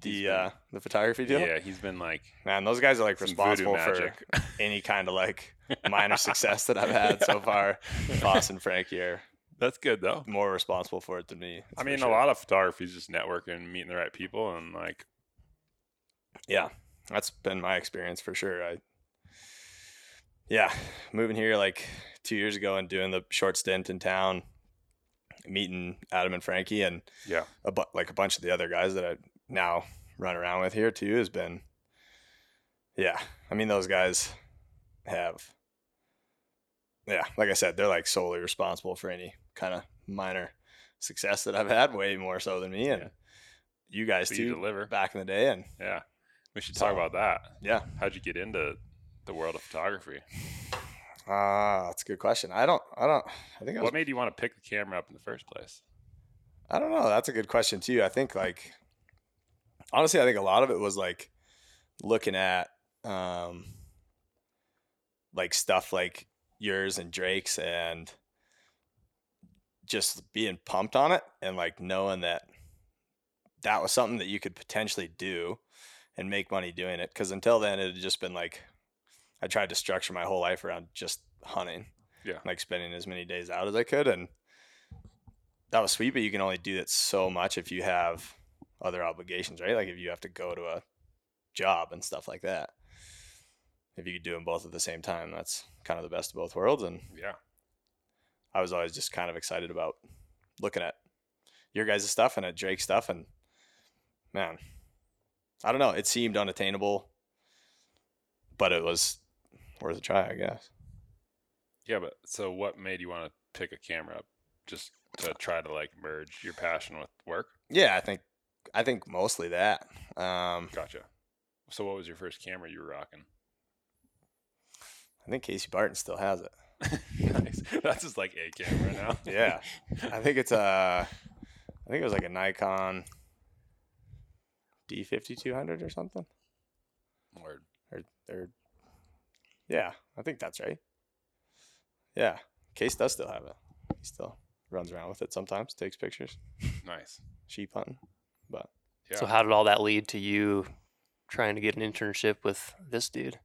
The 0.00 0.28
uh, 0.28 0.50
the 0.72 0.80
photography 0.80 1.24
deal. 1.26 1.40
Yeah, 1.40 1.58
he's 1.58 1.78
been 1.78 1.98
like 1.98 2.22
Man, 2.44 2.64
those 2.64 2.80
guys 2.80 3.00
are 3.00 3.04
like 3.04 3.20
responsible 3.20 3.76
for 3.76 4.12
any 4.60 4.80
kind 4.80 5.08
of 5.08 5.14
like 5.14 5.54
minor 5.88 6.16
success 6.16 6.66
that 6.66 6.78
I've 6.78 6.90
had 6.90 7.22
so 7.24 7.40
far. 7.44 7.78
Foss 8.20 8.50
and 8.50 8.60
Frankie 8.62 9.00
are 9.00 9.20
That's 9.58 9.78
good 9.78 10.00
though. 10.00 10.24
more 10.26 10.50
responsible 10.52 11.00
for 11.00 11.18
it 11.18 11.28
than 11.28 11.38
me. 11.38 11.62
I 11.76 11.82
mean, 11.84 11.98
sure. 11.98 12.08
a 12.08 12.10
lot 12.10 12.28
of 12.28 12.38
photography 12.38 12.84
is 12.84 12.94
just 12.94 13.10
networking, 13.10 13.70
meeting 13.70 13.88
the 13.88 13.96
right 13.96 14.12
people, 14.12 14.56
and 14.56 14.72
like, 14.72 15.04
Yeah, 16.48 16.68
that's 17.08 17.30
been 17.30 17.60
my 17.60 17.76
experience 17.76 18.20
for 18.20 18.34
sure. 18.34 18.64
I, 18.64 18.76
yeah, 20.48 20.72
moving 21.12 21.36
here 21.36 21.56
like 21.56 21.86
two 22.24 22.36
years 22.36 22.56
ago 22.56 22.76
and 22.76 22.88
doing 22.88 23.10
the 23.10 23.22
short 23.30 23.56
stint 23.56 23.88
in 23.90 23.98
town, 23.98 24.42
meeting 25.46 25.96
Adam 26.10 26.34
and 26.34 26.42
Frankie 26.42 26.82
and 26.82 27.02
yeah, 27.26 27.44
a 27.64 27.70
bu- 27.70 27.82
like 27.94 28.10
a 28.10 28.14
bunch 28.14 28.36
of 28.36 28.42
the 28.42 28.50
other 28.50 28.68
guys 28.68 28.94
that 28.94 29.04
I 29.04 29.16
now 29.50 29.84
run 30.18 30.36
around 30.36 30.60
with 30.60 30.72
here 30.74 30.90
too 30.90 31.16
has 31.16 31.28
been, 31.28 31.60
yeah. 32.96 33.18
I 33.50 33.54
mean, 33.54 33.68
those 33.68 33.86
guys 33.86 34.32
have, 35.06 35.42
yeah, 37.06 37.24
like 37.36 37.48
I 37.50 37.54
said, 37.54 37.76
they're 37.76 37.88
like 37.88 38.06
solely 38.06 38.38
responsible 38.38 38.94
for 38.94 39.10
any 39.10 39.34
kind 39.54 39.74
of 39.74 39.82
minor 40.06 40.50
success 40.98 41.44
that 41.44 41.56
I've 41.56 41.68
had, 41.68 41.94
way 41.94 42.16
more 42.16 42.40
so 42.40 42.60
than 42.60 42.70
me 42.72 42.88
and 42.90 43.02
Yeah. 43.02 43.08
you 43.88 44.06
guys 44.06 44.30
you 44.30 44.36
too 44.36 44.54
deliver. 44.54 44.86
back 44.86 45.14
in 45.14 45.20
the 45.20 45.24
day. 45.24 45.48
And 45.48 45.64
Yeah, 45.80 46.00
we 46.54 46.60
should 46.60 46.76
talk 46.76 46.90
So- 46.90 46.94
about 46.98 47.12
that. 47.12 47.56
yeah, 47.62 47.80
How'd 47.98 48.14
you 48.14 48.20
get 48.20 48.36
into 48.36 48.76
the 49.24 49.34
world 49.34 49.54
of 49.54 49.62
photography? 49.62 50.20
Ah, 51.26 51.84
that's 51.86 52.02
a 52.02 52.06
good 52.06 52.18
question. 52.18 52.50
I 52.52 52.66
don't, 52.66 52.82
I 52.96 53.06
don't, 53.06 53.24
I 53.60 53.64
think 53.64 53.76
I 53.78 53.80
was, 53.80 53.86
What 53.88 53.94
made 53.94 54.08
you 54.08 54.16
want 54.16 54.34
to 54.34 54.40
pick 54.40 54.54
the 54.54 54.60
camera 54.60 54.98
up 54.98 55.06
in 55.08 55.14
the 55.14 55.20
first 55.20 55.46
place? 55.46 55.82
I 56.70 56.78
don't 56.78 56.90
know. 56.90 57.08
That's 57.08 57.28
a 57.28 57.32
good 57.32 57.48
question 57.48 57.80
too. 57.80 58.02
I 58.02 58.08
think 58.08 58.34
like, 58.34 58.72
honestly, 59.92 60.20
I 60.20 60.24
think 60.24 60.38
a 60.38 60.42
lot 60.42 60.62
of 60.62 60.70
it 60.70 60.78
was 60.78 60.96
like 60.96 61.30
looking 62.02 62.34
at, 62.34 62.68
um, 63.04 63.64
like 65.34 65.54
stuff 65.54 65.92
like 65.92 66.26
yours 66.58 66.98
and 66.98 67.10
Drake's 67.10 67.58
and 67.58 68.12
just 69.86 70.32
being 70.32 70.58
pumped 70.64 70.96
on 70.96 71.12
it 71.12 71.22
and 71.42 71.56
like 71.56 71.80
knowing 71.80 72.20
that 72.20 72.42
that 73.62 73.82
was 73.82 73.92
something 73.92 74.18
that 74.18 74.28
you 74.28 74.40
could 74.40 74.54
potentially 74.54 75.10
do 75.18 75.58
and 76.16 76.30
make 76.30 76.50
money 76.50 76.72
doing 76.72 77.00
it. 77.00 77.12
Cause 77.14 77.30
until 77.30 77.58
then 77.60 77.78
it 77.78 77.94
had 77.94 78.02
just 78.02 78.20
been 78.20 78.34
like, 78.34 78.62
I 79.42 79.46
tried 79.46 79.70
to 79.70 79.74
structure 79.74 80.12
my 80.12 80.24
whole 80.24 80.40
life 80.40 80.64
around 80.64 80.88
just 80.94 81.20
hunting. 81.42 81.86
Yeah. 82.24 82.38
Like 82.44 82.60
spending 82.60 82.92
as 82.92 83.06
many 83.06 83.24
days 83.24 83.50
out 83.50 83.68
as 83.68 83.74
I 83.74 83.84
could. 83.84 84.06
And 84.06 84.28
that 85.70 85.80
was 85.80 85.92
sweet, 85.92 86.12
but 86.12 86.22
you 86.22 86.30
can 86.30 86.40
only 86.40 86.58
do 86.58 86.76
that 86.76 86.90
so 86.90 87.30
much 87.30 87.56
if 87.56 87.72
you 87.72 87.82
have 87.82 88.34
other 88.82 89.02
obligations, 89.02 89.60
right? 89.60 89.74
Like 89.74 89.88
if 89.88 89.98
you 89.98 90.10
have 90.10 90.20
to 90.20 90.28
go 90.28 90.54
to 90.54 90.62
a 90.62 90.82
job 91.54 91.88
and 91.92 92.02
stuff 92.02 92.28
like 92.28 92.42
that. 92.42 92.70
If 93.96 94.06
you 94.06 94.14
could 94.14 94.22
do 94.22 94.32
them 94.32 94.44
both 94.44 94.64
at 94.64 94.72
the 94.72 94.80
same 94.80 95.02
time, 95.02 95.30
that's 95.30 95.64
kind 95.84 95.98
of 95.98 96.08
the 96.08 96.14
best 96.14 96.30
of 96.30 96.36
both 96.36 96.56
worlds. 96.56 96.82
And 96.82 97.00
Yeah, 97.20 97.34
I 98.54 98.60
was 98.60 98.72
always 98.72 98.92
just 98.92 99.12
kind 99.12 99.28
of 99.28 99.36
excited 99.36 99.70
about 99.70 99.94
looking 100.60 100.82
at 100.82 100.94
your 101.74 101.84
guys' 101.84 102.08
stuff 102.08 102.36
and 102.36 102.46
at 102.46 102.56
Drake's 102.56 102.84
stuff. 102.84 103.08
And 103.08 103.26
man, 104.32 104.58
I 105.62 105.72
don't 105.72 105.80
know. 105.80 105.90
It 105.90 106.06
seemed 106.06 106.36
unattainable, 106.36 107.10
but 108.56 108.72
it 108.72 108.82
was 108.82 109.18
worth 109.80 109.98
a 109.98 110.00
try, 110.00 110.30
I 110.30 110.34
guess. 110.34 110.70
yeah. 111.86 111.98
But 111.98 112.14
so, 112.24 112.50
what 112.50 112.78
made 112.78 113.00
you 113.00 113.08
want 113.08 113.26
to 113.26 113.58
pick 113.58 113.72
a 113.72 113.76
camera 113.76 114.16
up? 114.16 114.26
Just 114.66 114.92
to 115.18 115.34
try 115.34 115.60
to 115.60 115.72
like 115.72 115.90
merge 116.00 116.40
your 116.42 116.54
passion 116.54 116.98
with 116.98 117.08
work? 117.26 117.48
Yeah, 117.68 117.96
I 117.96 118.00
think 118.00 118.20
I 118.74 118.82
think 118.82 119.08
mostly 119.08 119.48
that. 119.48 119.88
Um, 120.16 120.68
Gotcha. 120.72 121.00
So, 121.70 121.84
what 121.84 121.96
was 121.96 122.06
your 122.06 122.16
first 122.16 122.42
camera 122.42 122.70
you 122.70 122.80
were 122.80 122.86
rocking? 122.88 123.24
I 125.26 125.30
think 125.30 125.42
Casey 125.42 125.68
Barton 125.70 125.94
still 125.94 126.16
has 126.16 126.40
it. 126.40 126.52
nice. 127.20 127.62
That's 127.82 128.02
just 128.02 128.16
like 128.18 128.34
a 128.36 128.50
camera 128.62 128.92
now. 128.92 129.18
Yeah, 129.32 129.60
I 130.12 130.20
think 130.20 130.38
it's 130.38 130.50
a. 130.52 131.06
I 131.06 131.90
think 131.90 132.00
it 132.00 132.04
was 132.04 132.12
like 132.12 132.24
a 132.24 132.28
Nikon 132.28 133.04
D 134.88 135.04
fifty 135.04 135.36
two 135.36 135.54
hundred 135.54 135.82
or 135.82 135.90
something. 135.90 136.24
Word. 137.40 137.62
Or, 137.92 138.02
or 138.28 138.48
yeah, 139.68 139.92
I 140.16 140.22
think 140.22 140.38
that's 140.38 140.58
right. 140.60 140.78
Yeah, 142.16 142.38
Case 142.74 142.94
does 142.96 143.12
still 143.12 143.28
have 143.28 143.44
it. 143.44 143.54
He 143.98 144.04
still 144.04 144.36
runs 144.70 144.90
around 144.90 145.08
with 145.10 145.22
it 145.22 145.32
sometimes, 145.32 145.74
takes 145.74 145.96
pictures, 145.96 146.38
Nice. 146.86 147.20
sheep 147.46 147.70
hunting. 147.74 147.98
But 148.50 148.68
Yeah. 149.10 149.18
So 149.18 149.26
how 149.26 149.42
did 149.42 149.52
all 149.52 149.64
that 149.64 149.80
lead 149.80 150.08
to 150.08 150.18
you 150.18 150.66
trying 151.28 151.54
to 151.54 151.60
get 151.60 151.76
an 151.76 151.82
internship 151.82 152.36
with 152.44 152.74
this 152.90 153.08
dude? 153.08 153.38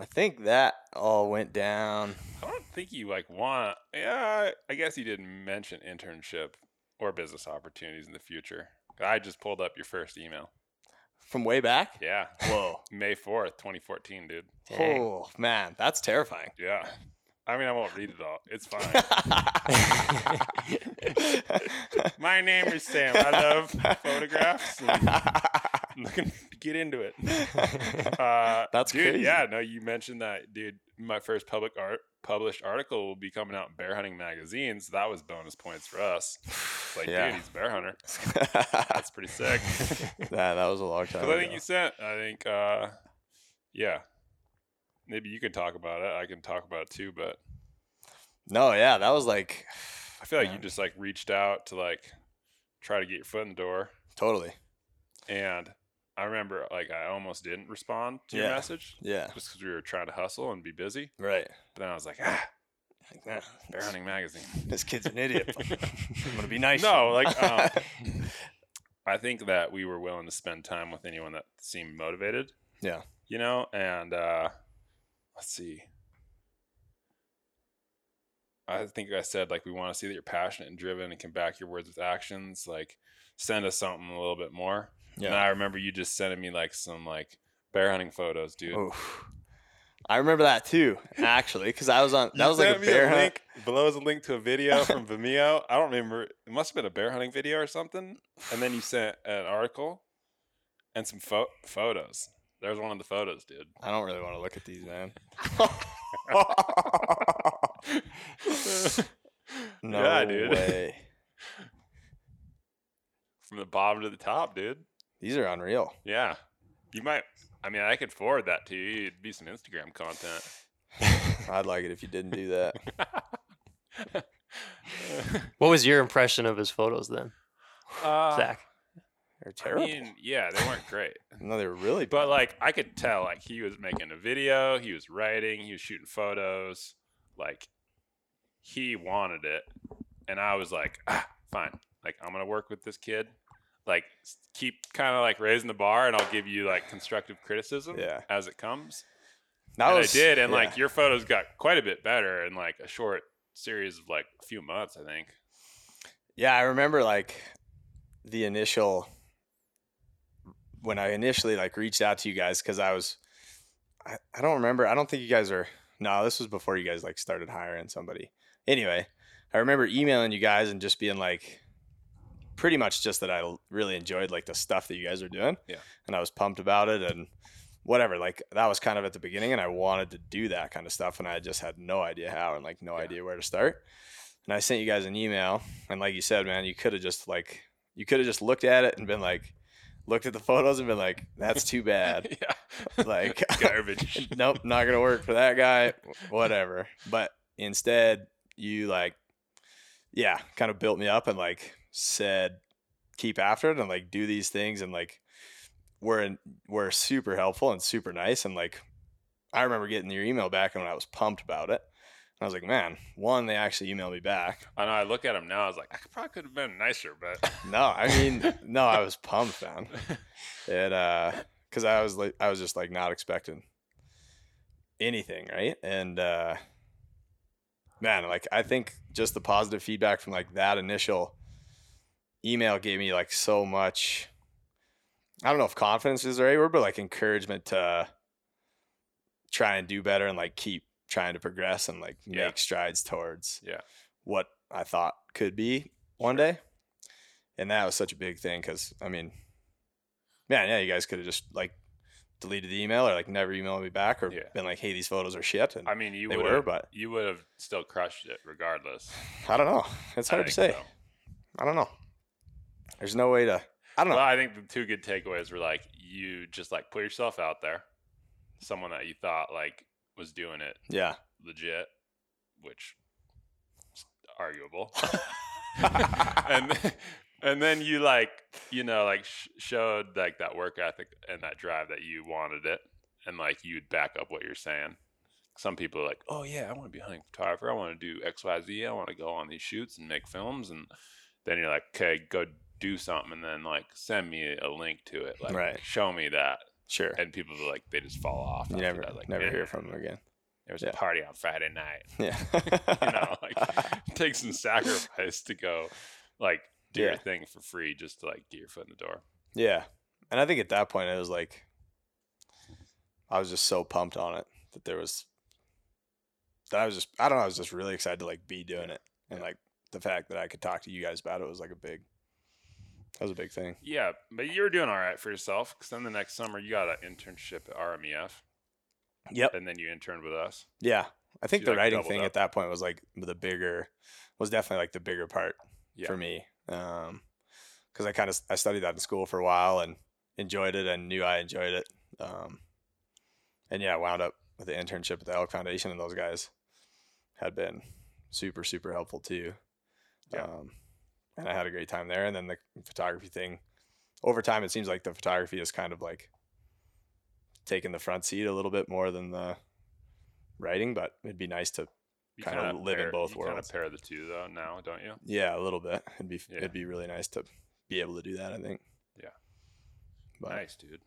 I 0.00 0.04
think 0.04 0.44
that 0.44 0.74
all 0.92 1.28
went 1.30 1.52
down. 1.52 2.14
I 2.42 2.46
don't 2.46 2.64
think 2.72 2.92
you 2.92 3.08
like 3.08 3.28
want. 3.28 3.76
Yeah, 3.92 4.50
I 4.70 4.74
guess 4.74 4.96
you 4.96 5.04
didn't 5.04 5.44
mention 5.44 5.80
internship 5.86 6.50
or 7.00 7.10
business 7.12 7.48
opportunities 7.48 8.06
in 8.06 8.12
the 8.12 8.20
future. 8.20 8.68
I 9.04 9.18
just 9.18 9.40
pulled 9.40 9.60
up 9.60 9.72
your 9.76 9.84
first 9.84 10.16
email. 10.18 10.50
From 11.28 11.44
way 11.44 11.60
back? 11.60 11.98
Yeah, 12.00 12.26
Whoa. 12.44 12.80
May 12.90 13.14
fourth, 13.14 13.58
twenty 13.58 13.80
fourteen, 13.80 14.28
dude. 14.28 14.46
Dang. 14.68 15.00
Oh, 15.02 15.26
man. 15.36 15.74
That's 15.78 16.00
terrifying. 16.00 16.50
Yeah, 16.58 16.86
I 17.48 17.56
mean 17.56 17.66
I 17.66 17.72
won't 17.72 17.94
read 17.96 18.10
it 18.10 18.20
all. 18.20 18.38
It's 18.50 18.66
fine. 18.66 18.82
My 22.18 22.40
name 22.40 22.66
is 22.66 22.82
Sam. 22.82 23.14
I 23.16 23.30
love 23.30 23.70
photographs. 24.02 24.82
I'm 24.82 26.04
looking 26.04 26.26
to 26.30 26.56
get 26.60 26.76
into 26.76 27.00
it. 27.00 27.14
Uh, 28.18 28.66
That's 28.72 28.92
dude. 28.92 29.12
crazy. 29.12 29.24
Yeah, 29.24 29.46
no, 29.50 29.58
you 29.60 29.80
mentioned 29.80 30.22
that, 30.22 30.52
dude. 30.52 30.78
My 30.98 31.20
first 31.20 31.46
public 31.46 31.72
art 31.78 32.00
published 32.22 32.62
article 32.64 33.06
will 33.06 33.16
be 33.16 33.30
coming 33.30 33.54
out 33.56 33.68
in 33.70 33.74
Bear 33.76 33.94
Hunting 33.94 34.16
magazine, 34.16 34.80
so 34.80 34.90
that 34.92 35.08
was 35.08 35.22
bonus 35.22 35.54
points 35.54 35.86
for 35.86 36.00
us. 36.00 36.36
Like, 36.96 37.06
Yeah. 37.06 37.26
dude, 37.26 37.36
he's 37.36 37.48
a 37.48 37.52
bear 37.52 37.70
hunter. 37.70 37.94
That's 38.92 39.10
pretty 39.10 39.28
sick. 39.28 39.60
yeah, 40.32 40.54
that 40.54 40.66
was 40.66 40.80
a 40.80 40.84
long 40.84 41.06
time 41.06 41.28
I 41.30 41.36
think 41.36 41.52
you 41.52 41.60
sent. 41.60 41.94
I 42.02 42.14
think, 42.16 42.44
uh, 42.46 42.88
yeah. 43.72 43.98
Maybe 45.08 45.28
you 45.30 45.40
can 45.40 45.52
talk 45.52 45.74
about 45.74 46.02
it. 46.02 46.12
I 46.12 46.26
can 46.26 46.40
talk 46.42 46.64
about 46.66 46.82
it 46.82 46.90
too, 46.90 47.12
but 47.16 47.38
no, 48.48 48.72
yeah, 48.72 48.98
that 48.98 49.10
was 49.10 49.26
like 49.26 49.64
I 50.20 50.24
feel 50.24 50.38
like 50.38 50.48
Yeah. 50.48 50.54
you 50.54 50.58
just 50.60 50.78
like 50.78 50.92
reached 50.96 51.30
out 51.30 51.66
to 51.66 51.76
like 51.76 52.10
try 52.80 53.00
to 53.00 53.06
get 53.06 53.16
your 53.16 53.24
foot 53.24 53.42
in 53.42 53.48
the 53.50 53.54
door, 53.54 53.90
totally. 54.16 54.52
and 55.28 55.70
I 56.16 56.24
remember 56.24 56.66
like 56.70 56.90
I 56.90 57.06
almost 57.06 57.44
didn't 57.44 57.68
respond 57.68 58.20
to 58.28 58.36
your 58.36 58.48
message 58.48 58.96
Yeah, 59.00 59.28
just 59.34 59.48
because 59.52 59.62
we 59.62 59.70
were 59.70 59.80
trying 59.82 60.06
to 60.06 60.12
hustle 60.12 60.50
and 60.52 60.62
be 60.64 60.72
busy. 60.72 61.10
right. 61.18 61.46
But 61.74 61.80
then 61.80 61.88
I 61.88 61.94
was 61.94 62.06
like, 62.06 62.18
ah, 62.22 62.44
Like, 63.12 63.24
nah, 63.26 63.40
bear 63.70 63.82
hunting 63.82 64.04
magazine. 64.04 64.42
This 64.66 64.82
kid's 64.84 65.06
an 65.06 65.16
idiot. 65.16 65.54
I'm 66.26 66.36
gonna 66.36 66.48
be 66.48 66.58
nice. 66.58 66.82
No, 66.82 67.10
like 67.10 67.40
um, 67.42 67.68
I 69.06 69.16
think 69.16 69.46
that 69.46 69.72
we 69.72 69.84
were 69.84 70.00
willing 70.00 70.26
to 70.26 70.32
spend 70.32 70.64
time 70.64 70.90
with 70.90 71.04
anyone 71.04 71.32
that 71.32 71.44
seemed 71.60 71.96
motivated. 71.96 72.52
Yeah. 72.82 73.02
You 73.28 73.38
know, 73.38 73.66
and 73.72 74.12
uh 74.12 74.48
let's 75.38 75.54
see. 75.54 75.82
I 78.66 78.84
think 78.86 79.10
I 79.12 79.22
said 79.22 79.50
like 79.50 79.64
we 79.64 79.72
want 79.72 79.94
to 79.94 79.98
see 79.98 80.08
that 80.08 80.12
you're 80.12 80.22
passionate 80.22 80.68
and 80.68 80.78
driven 80.78 81.10
and 81.10 81.18
can 81.18 81.30
back 81.30 81.60
your 81.60 81.68
words 81.68 81.88
with 81.88 81.98
actions. 81.98 82.66
Like 82.66 82.98
send 83.36 83.64
us 83.64 83.78
something 83.78 84.08
a 84.10 84.18
little 84.18 84.36
bit 84.36 84.52
more. 84.52 84.90
And 85.16 85.34
I 85.34 85.48
remember 85.48 85.78
you 85.78 85.90
just 85.90 86.16
sending 86.16 86.40
me 86.40 86.50
like 86.50 86.74
some 86.74 87.06
like 87.06 87.38
bear 87.72 87.90
hunting 87.90 88.10
photos, 88.10 88.56
dude. 88.56 88.76
Oof. 88.76 89.24
I 90.08 90.18
remember 90.18 90.44
that 90.44 90.64
too, 90.64 90.96
actually, 91.18 91.66
because 91.66 91.88
I 91.88 92.02
was 92.02 92.14
on. 92.14 92.30
That 92.34 92.46
was 92.48 92.58
like 92.58 92.76
a 92.76 92.80
bear 92.80 93.08
hunt. 93.08 93.20
link. 93.20 93.42
Below 93.64 93.88
is 93.88 93.94
a 93.94 94.00
link 94.00 94.22
to 94.24 94.34
a 94.34 94.38
video 94.38 94.84
from 94.84 95.06
Vimeo. 95.06 95.62
I 95.68 95.76
don't 95.76 95.90
remember. 95.90 96.22
It 96.24 96.32
must 96.48 96.70
have 96.70 96.76
been 96.76 96.86
a 96.86 96.90
bear 96.90 97.10
hunting 97.10 97.32
video 97.32 97.58
or 97.58 97.66
something. 97.66 98.16
And 98.52 98.62
then 98.62 98.72
you 98.74 98.80
sent 98.80 99.16
an 99.24 99.44
article 99.44 100.02
and 100.94 101.06
some 101.06 101.18
pho- 101.18 101.46
photos. 101.66 102.28
There's 102.60 102.78
one 102.78 102.90
of 102.90 102.98
the 102.98 103.04
photos, 103.04 103.44
dude. 103.44 103.66
I 103.82 103.90
don't 103.90 104.04
really 104.04 104.20
want 104.20 104.34
to 104.34 104.40
look 104.40 104.56
at 104.56 104.64
these, 104.64 104.84
man. 104.84 105.12
no 109.82 110.02
yeah, 110.02 110.24
dude. 110.24 110.50
way. 110.50 110.96
From 113.48 113.58
the 113.58 113.66
bottom 113.66 114.02
to 114.02 114.10
the 114.10 114.16
top, 114.16 114.56
dude. 114.56 114.78
These 115.20 115.36
are 115.36 115.46
unreal. 115.46 115.92
Yeah. 116.04 116.34
You 116.92 117.02
might. 117.02 117.22
I 117.62 117.68
mean, 117.70 117.82
I 117.82 117.96
could 117.96 118.12
forward 118.12 118.46
that 118.46 118.66
to 118.66 118.76
you. 118.76 119.06
It'd 119.06 119.22
be 119.22 119.32
some 119.32 119.46
Instagram 119.46 119.94
content. 119.94 120.42
I'd 121.50 121.66
like 121.66 121.84
it 121.84 121.90
if 121.90 122.02
you 122.02 122.08
didn't 122.08 122.30
do 122.32 122.48
that. 122.48 122.74
What 125.58 125.68
was 125.68 125.86
your 125.86 126.00
impression 126.00 126.46
of 126.46 126.56
his 126.56 126.70
photos 126.70 127.08
then, 127.08 127.32
uh, 128.02 128.36
Zach? 128.36 128.60
They're 129.42 129.52
I 129.58 129.62
terrible. 129.62 129.86
mean, 129.86 130.14
yeah, 130.20 130.50
they 130.52 130.64
weren't 130.66 130.86
great. 130.88 131.16
no, 131.40 131.58
they 131.58 131.66
were 131.66 131.74
really. 131.74 132.06
But 132.06 132.22
bad. 132.22 132.30
like 132.30 132.56
I 132.60 132.72
could 132.72 132.96
tell 132.96 133.22
like 133.24 133.42
he 133.42 133.62
was 133.62 133.74
making 133.78 134.10
a 134.10 134.16
video, 134.16 134.78
he 134.78 134.92
was 134.92 135.08
writing, 135.08 135.60
he 135.60 135.72
was 135.72 135.80
shooting 135.80 136.06
photos, 136.06 136.94
like 137.38 137.68
he 138.60 138.96
wanted 138.96 139.44
it. 139.44 139.62
And 140.26 140.38
I 140.40 140.56
was 140.56 140.72
like, 140.72 140.98
ah, 141.06 141.26
fine. 141.52 141.78
Like 142.04 142.16
I'm 142.22 142.32
gonna 142.32 142.46
work 142.46 142.68
with 142.68 142.82
this 142.84 142.96
kid. 142.96 143.28
Like 143.86 144.04
keep 144.54 144.74
kind 144.92 145.14
of 145.14 145.22
like 145.22 145.40
raising 145.40 145.68
the 145.68 145.74
bar 145.74 146.08
and 146.08 146.16
I'll 146.16 146.30
give 146.32 146.46
you 146.46 146.66
like 146.66 146.88
constructive 146.90 147.36
criticism 147.44 147.96
Yeah. 147.98 148.20
as 148.28 148.46
it 148.48 148.56
comes. 148.58 149.04
that 149.76 149.88
and 149.88 149.98
was, 149.98 150.14
I 150.14 150.18
did, 150.18 150.38
and 150.38 150.50
yeah. 150.50 150.58
like 150.58 150.76
your 150.76 150.88
photos 150.88 151.24
got 151.24 151.44
quite 151.58 151.78
a 151.78 151.82
bit 151.82 152.02
better 152.02 152.44
in 152.44 152.54
like 152.54 152.74
a 152.84 152.88
short 152.88 153.22
series 153.54 153.98
of 153.98 154.04
like 154.08 154.26
a 154.42 154.46
few 154.46 154.60
months, 154.62 154.96
I 155.00 155.04
think. 155.10 155.28
Yeah, 156.36 156.54
I 156.54 156.62
remember 156.62 157.02
like 157.02 157.40
the 158.24 158.44
initial 158.44 159.08
when 160.82 160.98
I 160.98 161.12
initially 161.12 161.56
like 161.56 161.76
reached 161.76 162.00
out 162.02 162.18
to 162.18 162.28
you 162.28 162.34
guys 162.34 162.62
because 162.62 162.78
I 162.78 162.92
was 162.92 163.16
I, 164.06 164.16
I 164.34 164.40
don't 164.40 164.56
remember 164.56 164.86
I 164.86 164.94
don't 164.94 165.08
think 165.08 165.22
you 165.22 165.28
guys 165.28 165.50
are 165.50 165.66
no 166.00 166.24
this 166.24 166.38
was 166.38 166.48
before 166.48 166.76
you 166.76 166.84
guys 166.84 167.02
like 167.02 167.18
started 167.18 167.48
hiring 167.48 167.88
somebody 167.88 168.30
anyway 168.66 169.06
I 169.52 169.58
remember 169.58 169.86
emailing 169.86 170.32
you 170.32 170.38
guys 170.38 170.70
and 170.70 170.80
just 170.80 170.98
being 170.98 171.16
like 171.18 171.60
pretty 172.56 172.76
much 172.76 173.02
just 173.02 173.20
that 173.20 173.30
I 173.30 173.42
really 173.70 173.96
enjoyed 173.96 174.30
like 174.30 174.46
the 174.46 174.54
stuff 174.54 174.88
that 174.88 174.96
you 174.96 175.06
guys 175.06 175.22
are 175.22 175.28
doing 175.28 175.56
Yeah. 175.68 175.76
and 176.06 176.14
I 176.16 176.20
was 176.20 176.30
pumped 176.30 176.60
about 176.60 176.88
it 176.88 177.02
and 177.02 177.26
whatever 177.84 178.18
like 178.18 178.42
that 178.52 178.66
was 178.66 178.80
kind 178.80 178.98
of 178.98 179.04
at 179.04 179.12
the 179.12 179.18
beginning 179.20 179.52
and 179.52 179.60
I 179.60 179.66
wanted 179.68 180.10
to 180.12 180.18
do 180.18 180.48
that 180.48 180.70
kind 180.70 180.86
of 180.86 180.92
stuff 180.92 181.18
and 181.18 181.28
I 181.28 181.38
just 181.40 181.60
had 181.60 181.78
no 181.78 182.02
idea 182.02 182.30
how 182.30 182.54
and 182.54 182.64
like 182.64 182.82
no 182.82 182.96
Yeah. 182.96 183.02
idea 183.04 183.24
where 183.24 183.36
to 183.36 183.42
start 183.42 183.82
and 184.46 184.54
I 184.54 184.60
sent 184.60 184.80
you 184.80 184.86
guys 184.86 185.04
an 185.04 185.14
email, 185.14 185.60
and 185.90 186.00
like 186.00 186.14
you 186.14 186.22
said, 186.22 186.46
man, 186.46 186.64
you 186.64 186.74
could 186.74 186.94
have 186.94 187.02
just 187.02 187.28
like 187.28 187.60
you 187.94 188.06
could 188.06 188.18
have 188.20 188.26
just 188.26 188.40
looked 188.40 188.64
at 188.64 188.82
it 188.84 188.94
and 188.96 189.06
been 189.06 189.20
like, 189.20 189.42
looked 190.08 190.26
at 190.26 190.32
the 190.32 190.40
photos 190.40 190.78
and 190.78 190.88
been 190.88 190.98
like, 190.98 191.26
that's 191.36 191.64
too 191.64 191.82
bad. 191.82 192.38
yeah. 192.42 193.04
like 193.04 193.44
garbage. 193.60 194.28
nope, 194.36 194.64
not 194.64 194.84
gonna 194.84 195.00
work 195.00 195.22
for 195.22 195.34
that 195.34 195.56
guy. 195.56 195.92
Whatever. 196.30 196.88
But 197.10 197.30
instead, 197.56 198.26
you 198.56 198.86
like, 198.86 199.14
yeah, 200.12 200.38
kind 200.56 200.70
of 200.70 200.78
built 200.78 200.98
me 200.98 201.08
up 201.08 201.28
and 201.28 201.38
like 201.38 201.74
said, 201.90 202.56
keep 203.16 203.38
after 203.38 203.70
it 203.70 203.78
and 203.78 203.88
like 203.88 204.10
do 204.10 204.26
these 204.26 204.48
things 204.48 204.80
and 204.80 204.92
like 204.92 205.20
were 206.00 206.22
in, 206.22 206.38
were 206.68 206.90
super 206.90 207.36
helpful 207.36 207.72
and 207.72 207.82
super 207.82 208.12
nice 208.12 208.44
and 208.44 208.54
like 208.54 208.80
I 209.52 209.62
remember 209.62 209.88
getting 209.88 210.10
your 210.10 210.24
email 210.24 210.48
back 210.48 210.74
and 210.74 210.84
I 210.84 210.94
was 210.94 211.06
pumped 211.06 211.42
about 211.42 211.70
it. 211.70 211.82
I 212.40 212.44
was 212.44 212.54
like, 212.54 212.62
man, 212.62 212.96
one, 213.16 213.46
they 213.46 213.56
actually 213.56 213.92
emailed 213.92 214.12
me 214.12 214.20
back. 214.20 214.66
I 214.76 214.84
know. 214.84 214.92
I 214.92 215.02
look 215.02 215.24
at 215.24 215.32
them 215.32 215.48
now. 215.48 215.64
I 215.64 215.66
was 215.66 215.76
like, 215.76 215.88
I 215.92 215.98
probably 216.12 216.28
could 216.28 216.44
have 216.44 216.54
been 216.54 216.78
nicer, 216.78 217.16
but 217.20 217.52
No, 217.70 217.92
I 217.96 218.06
mean, 218.08 218.54
no, 218.64 218.84
I 218.84 219.00
was 219.00 219.16
pumped, 219.16 219.60
man. 219.62 219.88
It, 220.68 220.92
uh, 220.92 221.32
cause 221.72 221.84
I 221.84 222.02
was 222.02 222.16
like, 222.16 222.36
I 222.38 222.48
was 222.48 222.60
just 222.60 222.76
like 222.76 222.92
not 222.92 223.10
expecting 223.10 223.64
anything, 225.00 225.48
right? 225.52 225.76
And, 225.82 226.20
uh, 226.20 226.54
man, 228.00 228.28
like, 228.28 228.46
I 228.52 228.62
think 228.62 228.92
just 229.12 229.34
the 229.34 229.40
positive 229.40 229.82
feedback 229.82 230.20
from 230.20 230.32
like 230.32 230.54
that 230.54 230.78
initial 230.78 231.34
email 232.44 232.78
gave 232.78 233.00
me 233.00 233.12
like 233.12 233.32
so 233.32 233.66
much, 233.66 234.28
I 235.42 235.50
don't 235.50 235.58
know 235.58 235.64
if 235.64 235.74
confidence 235.74 236.24
is 236.24 236.36
the 236.36 236.44
right 236.44 236.56
word, 236.58 236.70
but 236.70 236.82
like 236.82 237.00
encouragement 237.00 237.64
to 237.66 238.06
try 239.50 239.76
and 239.76 239.88
do 239.88 240.02
better 240.04 240.26
and 240.28 240.36
like 240.36 240.54
keep 240.54 240.84
trying 241.08 241.34
to 241.34 241.40
progress 241.40 241.88
and 241.88 242.00
like 242.00 242.16
Yeah. 242.26 242.46
make 242.46 242.58
strides 242.58 243.02
towards 243.02 243.60
Yeah. 243.62 243.80
what 244.24 244.46
I 244.70 244.84
thought 244.84 245.14
could 245.34 245.56
be 245.56 245.92
one 246.18 246.36
day. 246.36 246.58
And 247.56 247.70
that 247.70 247.84
was 247.86 247.94
such 247.94 248.12
a 248.12 248.16
big 248.16 248.38
thing 248.38 248.60
because 248.60 248.92
I 249.00 249.08
mean, 249.08 249.32
man, 250.48 250.68
yeah, 250.68 250.78
you 250.78 250.90
guys 250.92 251.06
could 251.06 251.18
have 251.18 251.26
just 251.26 251.44
like 251.52 251.72
deleted 252.40 252.70
the 252.70 252.80
email 252.82 253.08
or 253.08 253.14
like 253.14 253.26
never 253.28 253.52
emailed 253.52 253.82
me 253.82 253.88
back 253.88 254.22
or 254.22 254.32
Yeah. 254.32 254.48
been 254.54 254.64
like, 254.64 254.78
hey, 254.78 254.92
these 254.92 255.08
photos 255.08 255.34
are 255.34 255.42
shit. 255.42 255.74
And 255.76 255.88
I 255.88 255.94
mean, 255.94 256.14
you 256.14 256.28
would 256.28 256.38
were, 256.38 256.54
have, 256.56 256.64
but- 256.64 256.88
you 256.92 257.10
would 257.10 257.26
have 257.26 257.44
still 257.56 257.82
crushed 257.82 258.26
it 258.26 258.38
regardless. 258.44 259.12
I 259.48 259.56
don't 259.56 259.66
know. 259.66 259.86
It's 260.16 260.28
hard 260.28 260.46
to 260.46 260.52
say. 260.52 260.72
so. 260.72 260.82
I 261.58 261.64
don't 261.64 261.74
know. 261.74 261.88
There's 262.98 263.16
no 263.16 263.30
way 263.30 263.44
to. 263.46 263.60
I 263.96 264.04
don't 264.04 264.10
know. 264.10 264.16
Well, 264.16 264.24
I 264.24 264.36
think 264.36 264.54
the 264.54 264.62
two 264.62 264.86
good 264.86 265.02
takeaways 265.02 265.50
were 265.50 265.58
like 265.58 265.82
you 265.96 266.46
just 266.46 266.70
like 266.70 266.90
put 266.92 267.02
yourself 267.02 267.40
out 267.40 267.60
there, 267.62 267.82
someone 268.60 268.90
that 268.92 269.06
you 269.06 269.14
thought 269.20 269.52
like 269.52 269.84
was 270.18 270.32
doing 270.32 270.60
it 270.60 270.76
yeah. 270.88 271.14
legit, 271.44 271.86
which 272.62 272.96
is 273.94 274.04
arguable, 274.38 274.92
and 276.48 276.76
and 277.42 277.62
then 277.62 277.80
you 277.80 278.00
like 278.00 278.30
you 278.70 278.84
know 278.84 279.04
like 279.04 279.24
sh- 279.24 279.48
showed 279.58 280.16
like 280.16 280.38
that 280.38 280.56
work 280.56 280.78
ethic 280.78 281.08
and 281.28 281.42
that 281.42 281.58
drive 281.58 281.88
that 281.88 282.02
you 282.02 282.24
wanted 282.26 282.66
it, 282.66 282.80
and 283.26 283.38
like 283.38 283.58
you'd 283.64 283.88
back 283.88 284.12
up 284.20 284.30
what 284.30 284.42
you're 284.42 284.54
saying. 284.54 284.96
Some 285.56 285.74
people 285.74 286.02
are 286.02 286.06
like, 286.06 286.20
oh 286.28 286.44
yeah, 286.44 286.66
I 286.68 286.72
want 286.72 286.84
to 286.84 286.90
be 286.90 287.00
a 287.00 287.02
hunting 287.02 287.22
photographer. 287.32 287.68
I 287.70 287.74
want 287.74 287.98
to 287.98 288.14
do 288.14 288.24
X, 288.24 288.44
Y, 288.44 288.60
Z. 288.60 288.86
I 288.86 288.92
want 288.92 289.08
to 289.08 289.14
go 289.14 289.30
on 289.30 289.48
these 289.48 289.62
shoots 289.62 289.98
and 289.98 290.08
make 290.08 290.28
films, 290.28 290.70
and 290.70 290.86
then 291.44 291.58
you're 291.58 291.68
like, 291.70 291.82
okay, 291.96 292.22
go 292.30 292.44
do 292.78 292.96
something, 292.96 293.32
and 293.32 293.42
then 293.44 293.64
like 293.64 293.86
send 293.92 294.30
me 294.30 294.56
a 294.62 294.68
link 294.70 295.00
to 295.06 295.24
it, 295.24 295.36
like 295.42 295.54
Right. 295.54 295.80
show 295.82 296.12
me 296.12 296.28
that, 296.28 296.58
Sure. 296.88 297.12
and 297.18 297.32
people 297.32 297.54
are 297.62 297.68
like, 297.70 297.84
they 297.90 298.00
just 298.00 298.18
fall 298.18 298.40
off. 298.40 298.70
You 298.70 298.76
never, 298.78 299.02
that. 299.02 299.14
like, 299.14 299.28
never 299.28 299.44
"Yeah, 299.44 299.50
hear 299.50 299.66
from 299.66 299.86
them 299.86 299.94
again. 299.94 300.18
There 300.66 300.74
was 300.74 300.82
Yeah. 300.82 300.88
a 300.88 300.92
party 300.94 301.22
on 301.22 301.34
Friday 301.34 301.68
night. 301.68 302.02
Yeah. 302.18 302.36
You 303.06 303.12
know, 303.12 303.36
like 303.42 304.04
take 304.14 304.34
some 304.34 304.52
sacrifice 304.52 305.42
to 305.42 305.54
go, 305.54 305.88
like 306.40 306.62
do 306.92 307.02
your 307.02 307.16
thing 307.16 307.44
for 307.46 307.60
free 307.60 307.94
just 307.94 308.20
to 308.20 308.26
like 308.26 308.44
get 308.50 308.58
your 308.60 308.68
foot 308.68 308.86
in 308.88 308.94
the 308.98 309.04
door. 309.04 309.20
Yeah. 309.54 309.84
And 310.30 310.40
I 310.40 310.46
think 310.46 310.60
at 310.60 310.68
that 310.70 310.88
point 310.88 311.08
it 311.10 311.18
was 311.18 311.30
like 311.30 311.66
I 313.30 313.38
was 313.38 313.50
just 313.50 313.64
so 313.64 313.84
pumped 313.84 314.16
on 314.16 314.34
it 314.38 314.46
that 314.72 314.84
there 314.84 314.96
was 314.96 315.26
that 316.70 316.80
I 316.80 316.86
was 316.86 316.94
just 316.94 317.08
I 317.18 317.28
don't 317.28 317.38
know, 317.38 317.42
I 317.42 317.46
was 317.46 317.56
just 317.56 317.72
really 317.72 317.94
excited 317.94 318.20
to 318.20 318.26
like 318.26 318.46
be 318.48 318.64
doing 318.64 318.90
it. 318.90 319.00
And 319.30 319.40
Yeah. 319.40 319.46
like 319.46 319.56
the 319.92 320.00
fact 320.00 320.28
that 320.30 320.38
I 320.38 320.48
could 320.48 320.60
talk 320.62 320.82
to 320.82 320.90
you 320.90 321.02
guys 321.02 321.20
about 321.20 321.40
it 321.40 321.48
was 321.48 321.60
like 321.60 321.70
a 321.70 321.76
big 321.76 322.00
that 323.18 323.24
was 323.24 323.30
a 323.32 323.34
big 323.34 323.50
thing. 323.52 323.76
Yeah, 323.82 324.12
but 324.30 324.48
you 324.54 324.62
were 324.62 324.70
doing 324.70 324.88
all 324.88 324.96
right 324.96 325.18
for 325.18 325.30
yourself 325.30 325.74
because 325.76 325.90
then 325.90 326.04
the 326.04 326.10
next 326.10 326.34
summer 326.34 326.58
you 326.58 326.70
got 326.70 326.88
an 326.88 326.96
internship 327.04 327.68
at 327.68 327.76
RMEF, 327.76 328.30
Yep. 329.32 329.54
and 329.54 329.66
then 329.66 329.78
you 329.78 329.90
interned 329.90 330.22
with 330.22 330.32
us. 330.34 330.66
Yeah. 330.80 331.06
I 331.42 331.46
think 331.46 331.62
you, 331.62 331.66
the 331.66 331.70
like, 331.72 331.78
writing 331.78 332.02
thing 332.04 332.20
up. 332.20 332.26
at 332.26 332.32
that 332.34 332.52
point 332.52 332.70
was 332.70 332.80
like 332.82 333.02
the 333.16 333.34
bigger 333.34 333.88
was 334.38 334.50
definitely 334.50 334.82
like 334.82 334.92
the 334.92 335.00
bigger 335.00 335.26
part 335.26 335.56
Yeah. 335.94 336.06
for 336.06 336.16
me. 336.16 336.44
Um 336.68 337.20
because 337.92 338.06
I 338.06 338.12
kind 338.12 338.30
of 338.30 338.40
I 338.48 338.54
studied 338.54 338.80
that 338.84 338.94
in 338.94 339.00
school 339.00 339.26
for 339.26 339.38
a 339.40 339.44
while 339.44 339.80
and 339.80 339.96
enjoyed 340.36 340.74
it 340.76 340.86
and 340.86 341.08
knew 341.08 341.24
I 341.24 341.38
enjoyed 341.38 341.72
it. 341.74 341.88
Um, 342.20 342.60
and 343.70 343.82
yeah, 343.82 343.94
I 343.94 343.96
wound 343.96 344.22
up 344.22 344.34
with 344.56 344.68
the 344.68 344.72
internship 344.74 345.20
at 345.20 345.24
the 345.26 345.34
Elk 345.34 345.50
Foundation, 345.50 345.90
and 345.90 345.98
those 345.98 346.14
guys 346.14 346.50
had 347.34 347.54
been 347.56 347.82
super 348.30 348.62
super 348.64 348.92
helpful 348.92 349.18
too. 349.20 349.54
Yeah. 350.32 350.42
Um, 350.44 350.70
and 351.38 351.48
I 351.48 351.54
had 351.54 351.66
a 351.66 351.70
great 351.70 351.88
time 351.88 352.08
there. 352.08 352.26
And 352.26 352.36
then 352.36 352.46
the 352.48 352.56
photography 352.84 353.28
thing, 353.28 353.60
over 354.22 354.42
time, 354.42 354.64
it 354.64 354.70
seems 354.70 354.88
like 354.88 355.04
the 355.04 355.14
photography 355.14 355.60
is 355.60 355.70
kind 355.72 355.92
of 355.92 356.02
like 356.02 356.28
taking 357.64 357.92
the 357.92 357.98
front 357.98 358.24
seat 358.24 358.44
a 358.46 358.52
little 358.52 358.70
bit 358.70 358.88
more 358.88 359.10
than 359.10 359.30
the 359.30 359.56
writing, 360.58 360.94
but 360.94 361.12
it'd 361.24 361.38
be 361.38 361.46
nice 361.46 361.70
to 361.72 361.86
You 362.36 362.44
Kinda 362.44 362.60
kinda 362.60 362.82
live 362.82 362.98
in 362.98 363.04
pair- 363.06 363.12
both 363.12 363.30
you 363.30 363.36
Kind 363.36 363.52
worlds. 363.54 363.68
of 363.68 363.72
pair 363.72 363.90
the 363.90 363.98
two 363.98 364.26
though 364.26 364.46
now, 364.46 364.80
don't 364.80 365.02
you? 365.02 365.14
yeah 365.24 365.56
a 365.56 365.60
little 365.60 365.80
bit. 365.80 366.02
It'd 366.14 366.28
be 366.28 366.40
Yeah. 366.50 366.56
it'd 366.58 366.72
be 366.72 366.84
really 366.84 367.06
nice 367.06 367.28
to 367.28 367.44
be 367.88 368.00
able 368.00 368.14
to 368.16 368.22
do 368.22 368.36
that. 368.36 368.52
I 368.52 368.58
think. 368.58 368.80
Yeah. 369.22 369.30
But 370.40 370.50
Nice, 370.50 370.76
dude. 370.76 371.02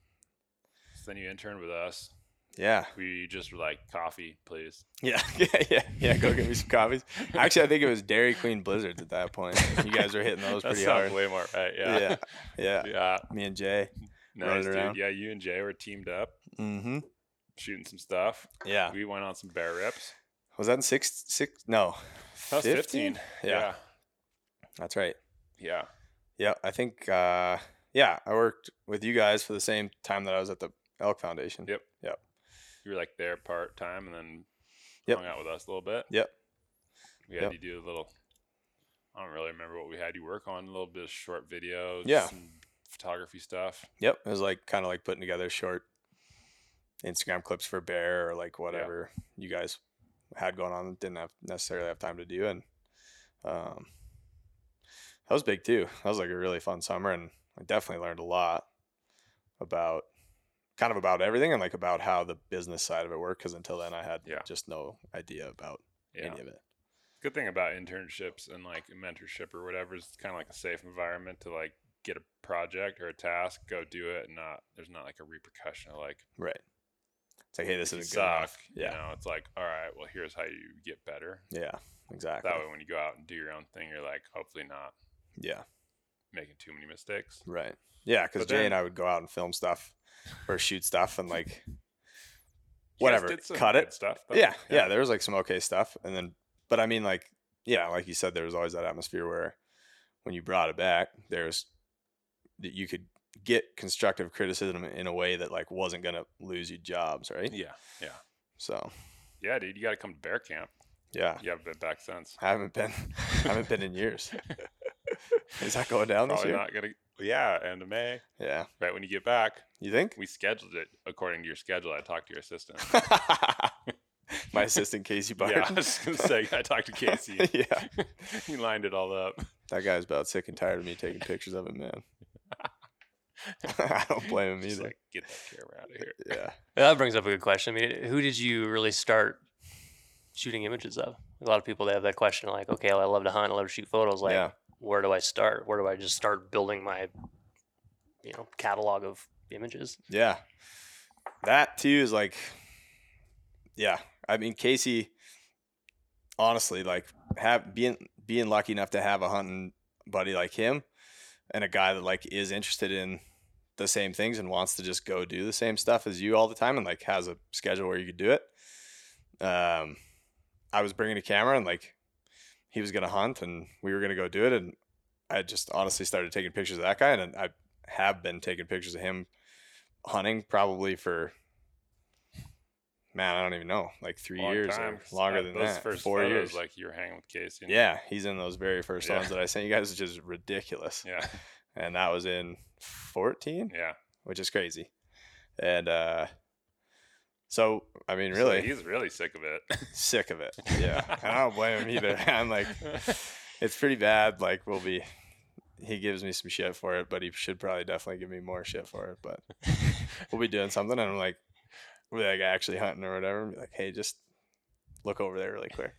So 0.96 1.04
then 1.12 1.18
you 1.18 1.30
interned 1.30 1.60
with 1.60 1.70
us. 1.72 2.14
Yeah, 2.58 2.86
We 2.98 3.28
just 3.30 3.52
were 3.52 3.58
like, 3.58 3.80
coffee, 3.92 4.38
please. 4.46 4.84
yeah, 5.02 5.22
yeah, 5.38 5.48
yeah, 5.70 5.84
yeah. 6.00 6.18
Go 6.18 6.34
get 6.34 6.48
me 6.48 6.54
some 6.54 6.70
coffees. 6.70 7.04
Actually, 7.34 7.64
I 7.64 7.68
think 7.68 7.84
it 7.84 7.90
was 7.90 8.02
Dairy 8.02 8.34
Queen 8.34 8.62
Blizzards 8.62 9.02
at 9.02 9.10
that 9.10 9.32
point. 9.34 9.56
You 9.86 9.92
guys 9.92 10.14
were 10.14 10.22
hitting 10.24 10.42
those 10.44 10.62
pretty 10.64 10.84
hard. 10.86 11.12
way 11.14 11.28
more 11.28 11.46
right. 11.54 11.74
Yeah. 11.78 11.98
Yeah, 12.00 12.16
yeah. 12.58 12.84
yeah. 12.88 13.18
Me 13.32 13.44
and 13.46 13.56
Jay. 13.56 13.90
Nice, 14.36 14.66
dude. 14.66 14.76
around. 14.76 14.96
Yeah, 14.98 15.10
you 15.10 15.32
and 15.32 15.40
Jay 15.42 15.62
were 15.62 15.74
teamed 15.74 16.08
up. 16.10 16.30
Mm-hmm. 16.60 17.00
shooting 17.58 17.86
some 17.86 17.98
stuff. 18.00 18.46
Yeah. 18.66 18.92
We 18.92 19.06
went 19.06 19.24
on 19.24 19.36
some 19.36 19.50
bear 19.50 19.74
rips. 19.74 20.14
Was 20.58 20.68
that 20.68 20.74
in 20.74 20.82
six 20.82 21.24
six? 21.28 21.64
No, 21.68 21.96
That 22.50 22.58
was 22.58 22.66
15. 22.66 23.20
Yeah, 23.44 23.50
Yeah. 23.50 23.74
that's 24.78 24.96
right. 24.96 25.16
Yeah. 25.58 25.84
Yeah, 26.38 26.54
I 26.64 26.72
think. 26.72 27.08
uh 27.10 27.58
Yeah, 27.94 28.20
I 28.26 28.32
worked 28.34 28.70
with 28.88 29.04
you 29.04 29.14
guys 29.14 29.44
for 29.44 29.54
the 29.54 29.60
same 29.62 29.90
time 30.04 30.26
that 30.26 30.34
I 30.34 30.40
was 30.40 30.50
at 30.50 30.60
the 30.60 30.70
Elk 31.00 31.20
Foundation. 31.20 31.66
Yep. 31.68 31.82
You 32.84 32.92
were 32.92 32.98
like 32.98 33.18
there 33.18 33.38
part 33.38 33.78
time 33.78 34.08
and 34.08 34.16
then 34.16 34.46
Yep. 35.08 35.18
hung 35.18 35.28
out 35.28 35.38
with 35.40 35.48
us 35.48 35.66
a 35.68 35.70
little 35.70 35.82
bit. 35.82 36.06
Yep. 36.10 36.30
We 37.30 37.36
had 37.36 37.44
Yep. 37.44 37.54
you 37.54 37.58
do 37.60 37.80
a 37.84 37.86
little. 37.86 38.10
I 39.16 39.24
don't 39.24 39.34
really 39.34 39.52
remember 39.52 39.78
what 39.80 39.90
we 39.90 39.98
had 39.98 40.16
you 40.16 40.24
work 40.24 40.48
on. 40.48 40.64
A 40.66 40.68
little 40.72 40.88
bit 40.88 41.04
of 41.04 41.10
short 41.12 41.50
videos. 41.50 42.04
Yeah. 42.06 42.28
Some 42.28 42.50
photography 42.90 43.40
stuff. 43.40 43.86
Yep. 44.00 44.20
It 44.26 44.30
was 44.30 44.40
like 44.42 44.66
kind 44.66 44.86
of 44.86 44.90
like 44.90 45.04
putting 45.04 45.22
together 45.22 45.50
short 45.50 45.86
Instagram 47.04 47.44
clips 47.44 47.66
for 47.66 47.82
Bear 47.82 48.30
or 48.30 48.36
like 48.36 48.60
whatever 48.60 49.12
you 49.38 49.50
guys 49.50 49.80
had 50.36 50.56
going 50.56 50.72
on. 50.72 50.96
Didn't 51.00 51.18
have 51.18 51.32
necessarily 51.42 51.88
have 51.88 52.00
time 52.00 52.18
to 52.18 52.26
do, 52.26 52.46
and 52.48 52.64
um, 53.44 53.88
that 55.28 55.34
was 55.34 55.44
big 55.44 55.64
too. 55.64 55.88
That 56.04 56.10
was 56.10 56.20
like 56.20 56.30
a 56.30 56.36
really 56.38 56.60
fun 56.60 56.82
summer, 56.82 57.12
and 57.12 57.32
I 57.60 57.64
definitely 57.64 58.06
learned 58.06 58.20
a 58.20 58.24
lot 58.24 58.66
about 59.60 60.04
kind 60.82 60.90
of 60.90 60.98
about 60.98 61.22
everything 61.22 61.54
and 61.54 61.62
like 61.62 61.76
about 61.76 62.02
how 62.02 62.24
the 62.24 62.34
business 62.50 62.82
side 62.82 63.06
of 63.06 63.12
it 63.12 63.20
worked. 63.20 63.40
Because 63.40 63.54
until 63.54 63.78
then, 63.78 63.94
I 63.94 64.02
had 64.04 64.22
Yeah. 64.26 64.42
just 64.48 64.68
no 64.68 64.98
idea 65.14 65.48
about 65.48 65.80
Yeah. 66.16 66.26
any 66.26 66.42
of 66.42 66.48
it. 66.48 66.60
Good 67.20 67.36
thing 67.36 67.48
about 67.48 67.74
internships 67.74 68.52
and 68.52 68.64
like 68.64 68.88
mentorship 68.88 69.54
or 69.54 69.64
whatever 69.64 69.94
is 69.94 70.08
kind 70.18 70.34
of 70.34 70.40
like 70.40 70.50
a 70.50 70.54
safe 70.54 70.84
environment 70.84 71.40
to 71.42 71.54
like 71.54 71.74
get 72.02 72.18
a 72.18 72.24
project 72.42 73.00
or 73.00 73.10
a 73.10 73.14
task, 73.14 73.62
go 73.68 73.84
do 73.84 74.10
it, 74.10 74.26
and 74.26 74.36
not 74.36 74.64
there's 74.76 74.90
not 74.90 75.04
like 75.04 75.20
a 75.20 75.24
repercussion 75.24 75.92
of 75.92 76.00
like 76.00 76.26
Right. 76.40 76.60
It's 77.52 77.60
like, 77.60 77.68
hey, 77.68 77.78
this 77.78 77.94
if 77.94 77.98
you 77.98 78.02
isn't 78.02 78.16
good 78.20 78.24
enough. 78.26 78.50
suck. 78.52 78.60
Yeah. 78.74 78.92
You 78.92 78.98
know, 78.98 79.10
it's 79.14 79.28
like 79.28 79.46
all 79.56 79.64
right, 79.64 79.96
well 79.96 80.08
here's 80.12 80.34
how 80.34 80.46
you 80.46 80.74
get 80.84 81.06
better. 81.06 81.44
Yeah. 81.52 81.78
Exactly. 82.10 82.50
That 82.50 82.60
way, 82.60 82.66
when 82.72 82.80
you 82.80 82.88
go 82.88 82.98
out 82.98 83.18
and 83.18 83.28
do 83.28 83.36
your 83.36 83.52
own 83.52 83.66
thing, 83.66 83.88
you're 83.90 84.02
like 84.02 84.24
hopefully 84.34 84.64
not 84.64 84.96
Yeah. 85.36 85.64
making 86.34 86.56
too 86.58 86.74
many 86.74 86.88
mistakes. 86.88 87.44
Right. 87.46 87.76
Yeah, 88.04 88.26
because 88.26 88.48
Jay 88.48 88.66
and 88.66 88.74
I 88.74 88.82
would 88.82 88.96
go 88.96 89.06
out 89.06 89.22
and 89.22 89.30
film 89.30 89.54
stuff 89.54 89.94
or 90.48 90.58
shoot 90.58 90.84
stuff 90.84 91.20
and 91.20 91.30
like 91.30 91.64
whatever, 93.00 93.36
cut 93.56 93.76
it. 93.76 93.94
stuff. 93.94 94.20
though. 94.30 94.36
Yeah, 94.36 94.54
yeah, 94.70 94.88
there 94.88 95.00
was 95.00 95.10
like 95.10 95.22
some 95.22 95.36
okay 95.36 95.60
stuff, 95.60 95.96
and 96.04 96.16
then, 96.16 96.34
but 96.70 96.80
I 96.80 96.86
mean, 96.86 97.04
like, 97.04 97.24
yeah, 97.66 97.88
like 97.88 98.08
you 98.08 98.14
said, 98.14 98.34
there 98.34 98.46
was 98.46 98.56
always 98.56 98.74
that 98.74 98.86
atmosphere 98.86 99.28
where 99.28 99.56
when 100.24 100.36
you 100.36 100.42
brought 100.42 100.70
it 100.70 100.78
back, 100.78 101.10
there's 101.30 101.66
that 102.60 102.74
you 102.74 102.88
could 102.88 103.06
get 103.44 103.76
constructive 103.78 104.32
criticism 104.32 104.84
in 104.84 105.08
a 105.08 105.14
way 105.14 105.36
that 105.36 105.52
like 105.52 105.72
wasn't 105.72 106.04
gonna 106.04 106.24
lose 106.40 106.70
you 106.70 106.78
jobs, 106.78 107.32
right? 107.32 107.52
yeah, 107.54 107.72
yeah, 108.02 108.10
So 108.58 108.92
yeah, 109.42 109.58
dude. 109.58 109.76
You 109.78 109.82
got 109.84 109.92
to 109.92 109.98
come 109.98 110.14
to 110.14 110.20
bear 110.20 110.38
camp. 110.38 110.70
yeah, 111.14 111.40
You 111.42 111.50
haven't 111.50 111.66
been 111.66 111.80
back 111.80 112.00
since. 112.00 112.36
I 112.42 112.50
haven't 112.50 112.74
been, 112.74 112.92
I 113.18 113.48
haven't 113.48 113.68
been 113.70 113.82
in 113.82 113.94
years. 113.96 114.32
Is 115.62 115.74
that 115.74 115.90
going 115.90 116.08
down 116.08 116.28
this 116.30 116.36
Probably 116.42 116.52
year? 116.52 116.60
not 116.60 116.74
gonna. 116.74 116.88
Yeah, 117.22 117.58
end 117.64 117.82
of 117.82 117.88
May. 117.88 118.20
Yeah, 118.40 118.66
Right 118.80 118.94
when 118.94 119.04
you 119.04 119.10
get 119.10 119.24
back, 119.24 119.54
you 119.80 119.92
think? 119.92 120.16
we 120.18 120.26
scheduled 120.26 120.76
it 120.76 120.88
according 121.06 121.42
to 121.44 121.48
your 121.48 121.56
schedule. 121.56 121.92
I 121.94 122.02
talked 122.02 122.28
to 122.28 122.34
your 122.34 122.40
assistant. 122.42 122.80
My 124.54 124.64
assistant 124.64 125.04
Casey 125.06 125.34
Bart. 125.34 125.52
yeah, 125.56 125.66
I 125.70 125.74
was 125.74 126.00
gonna 126.06 126.18
say 126.18 126.48
I 126.52 126.62
talked 126.62 126.86
to 126.88 126.92
Casey. 126.94 127.38
yeah. 127.54 128.06
he 128.48 128.56
lined 128.58 128.86
it 128.86 128.94
all 128.94 129.14
up. 129.14 129.42
That 129.70 129.84
guy's 129.84 130.06
about 130.06 130.28
sick 130.28 130.48
and 130.48 130.56
tired 130.58 130.80
of 130.80 130.86
me 130.86 130.96
taking 130.96 131.20
pictures 131.20 131.54
of 131.54 131.68
him, 131.68 131.80
man. 131.80 132.04
I 133.80 134.06
don't 134.08 134.28
blame 134.30 134.54
him 134.54 134.62
Just 134.62 134.76
either. 134.76 134.84
like 134.90 134.98
get 135.14 135.24
that 135.28 135.58
camera 135.58 135.82
out 135.82 135.90
of 135.90 135.96
here. 135.98 136.14
yeah. 136.28 136.50
That 136.76 136.98
brings 136.98 137.16
up 137.16 137.26
a 137.26 137.30
good 137.30 137.42
question. 137.42 137.76
I 137.76 137.80
mean, 137.80 138.04
who 138.04 138.22
did 138.22 138.38
you 138.38 138.70
really 138.70 138.92
start 138.92 139.40
shooting 140.34 140.64
images 140.64 140.98
of? 140.98 141.16
A 141.42 141.50
lot 141.50 141.58
of 141.58 141.66
people 141.66 141.88
they 141.88 141.94
have 141.94 142.04
that 142.04 142.16
question, 142.16 142.50
like, 142.50 142.70
okay, 142.70 142.90
well, 142.90 143.02
I 143.02 143.06
love 143.06 143.24
to 143.24 143.32
hunt, 143.32 143.52
I 143.52 143.56
love 143.56 143.66
to 143.66 143.74
shoot 143.74 143.88
photos. 143.88 144.22
Like, 144.22 144.34
yeah. 144.34 144.52
Where 144.82 145.02
do 145.02 145.12
I 145.12 145.20
start? 145.20 145.68
Where 145.68 145.80
do 145.80 145.88
I 145.88 145.96
just 145.96 146.16
start 146.16 146.52
building 146.52 146.84
my, 146.84 147.08
you 148.24 148.34
know, 148.36 148.48
catalog 148.58 149.04
of 149.04 149.26
images? 149.52 149.98
Yeah. 150.10 150.38
That 151.44 151.78
too 151.78 151.90
is 151.90 152.12
like 152.12 152.36
yeah. 153.76 154.00
I 154.28 154.38
mean 154.38 154.54
Casey 154.54 155.12
honestly 156.38 156.84
like 156.84 157.06
have 157.38 157.74
being 157.76 157.98
being 158.26 158.48
lucky 158.48 158.74
enough 158.74 158.90
to 158.92 159.02
have 159.02 159.22
a 159.22 159.30
hunting 159.30 159.74
buddy 160.08 160.34
like 160.34 160.54
him 160.54 160.84
and 161.52 161.64
a 161.64 161.70
guy 161.70 161.94
that 161.94 162.04
like 162.04 162.26
is 162.32 162.52
interested 162.52 162.92
in 162.92 163.20
the 163.78 163.88
same 163.88 164.14
things 164.14 164.40
and 164.40 164.50
wants 164.50 164.76
to 164.76 164.84
just 164.84 165.06
go 165.06 165.26
do 165.26 165.46
the 165.46 165.54
same 165.54 165.78
stuff 165.78 166.08
as 166.08 166.22
you 166.22 166.36
all 166.36 166.48
the 166.48 166.56
time 166.56 166.78
and 166.78 166.86
like 166.86 167.04
has 167.04 167.28
a 167.28 167.38
schedule 167.52 167.88
where 167.88 167.98
you 167.98 168.08
could 168.08 168.18
do 168.18 168.32
it. 168.32 168.42
Um 169.46 169.98
I 170.74 170.82
was 170.82 170.94
bringing 170.94 171.18
a 171.18 171.22
camera 171.22 171.56
and 171.56 171.66
like 171.66 171.94
he 172.72 172.82
was 172.82 172.92
going 172.92 173.04
to 173.04 173.10
hunt 173.10 173.42
and 173.42 173.68
we 173.84 173.94
were 173.94 174.00
going 174.00 174.10
to 174.10 174.16
go 174.16 174.28
do 174.28 174.46
it 174.46 174.54
and 174.54 174.74
I 175.30 175.44
just 175.44 175.70
honestly 175.72 176.06
started 176.06 176.32
taking 176.32 176.52
pictures 176.52 176.78
of 176.78 176.84
that 176.84 176.98
guy 177.00 177.12
and 177.12 177.36
I 177.36 177.50
have 177.88 178.24
been 178.24 178.40
taking 178.42 178.66
pictures 178.66 178.96
of 178.96 179.02
him 179.02 179.28
hunting 180.06 180.44
probably 180.50 180.96
for 180.96 181.32
man, 183.14 183.36
I 183.36 183.42
don't 183.44 183.54
even 183.54 183.68
know, 183.68 183.90
like 184.02 184.18
three 184.18 184.42
Long 184.42 184.54
years 184.54 184.76
time, 184.76 184.96
or 185.12 185.16
longer 185.16 185.42
that- 185.44 185.50
than 185.54 185.58
those 185.58 185.74
that. 185.76 185.84
First 185.84 186.02
Four 186.04 186.24
years. 186.24 186.54
like 186.54 186.78
you 186.78 186.88
were 186.88 186.94
hanging 186.94 187.18
with 187.18 187.28
Casey. 187.28 187.66
yeah, 187.68 188.00
he's 188.10 188.26
in 188.26 188.38
those 188.38 188.56
very 188.56 188.82
first 188.82 189.10
Yeah. 189.10 189.18
ones 189.18 189.30
that 189.30 189.40
I 189.40 189.46
sent 189.46 189.66
you 189.66 189.72
guys, 189.74 189.90
which 189.90 190.02
is 190.02 190.20
ridiculous. 190.22 191.04
yeah, 191.06 191.26
And 191.76 191.96
that 191.96 192.12
was 192.12 192.26
in 192.26 192.58
14, 192.82 193.72
yeah. 193.76 193.94
which 194.24 194.40
is 194.40 194.50
crazy. 194.50 194.90
And 195.60 195.90
uh 195.90 196.28
so 197.52 197.84
I 198.08 198.16
mean, 198.16 198.34
So 198.34 198.40
really 198.40 198.62
he's 198.62 198.82
really 198.86 199.10
sick 199.10 199.36
of 199.36 199.44
it. 199.44 199.62
sick 199.92 200.32
of 200.32 200.40
it. 200.40 200.56
Yeah, 200.80 201.04
and 201.22 201.32
I 201.32 201.44
don't 201.44 201.54
blame 201.54 201.82
him 201.82 201.90
either. 201.90 202.18
I'm 202.28 202.50
like, 202.50 202.66
it's 203.60 203.78
pretty 203.78 203.98
bad. 203.98 204.40
Like, 204.40 204.62
we'll 204.66 204.80
be. 204.80 205.04
He 205.84 206.00
gives 206.00 206.24
me 206.24 206.32
some 206.32 206.48
shit 206.50 206.78
for 206.78 206.96
it, 206.96 207.10
but 207.10 207.22
he 207.22 207.32
should 207.34 207.60
probably 207.60 207.84
definitely 207.84 208.20
give 208.20 208.30
me 208.30 208.40
more 208.40 208.64
shit 208.64 208.88
for 208.88 209.08
it. 209.08 209.18
But 209.22 209.42
we'll 210.32 210.40
be 210.40 210.48
doing 210.48 210.70
something, 210.70 210.98
and 210.98 211.12
I'm 211.12 211.18
like, 211.18 211.36
we're 212.10 212.26
like 212.26 212.40
actually 212.40 212.78
hunting 212.78 213.04
or 213.04 213.16
whatever. 213.16 213.44
And 213.44 213.54
be 213.54 213.60
like, 213.60 213.74
hey, 213.74 213.92
just 213.92 214.16
look 215.04 215.20
over 215.20 215.38
there 215.38 215.52
really 215.52 215.70
quick. 215.76 215.94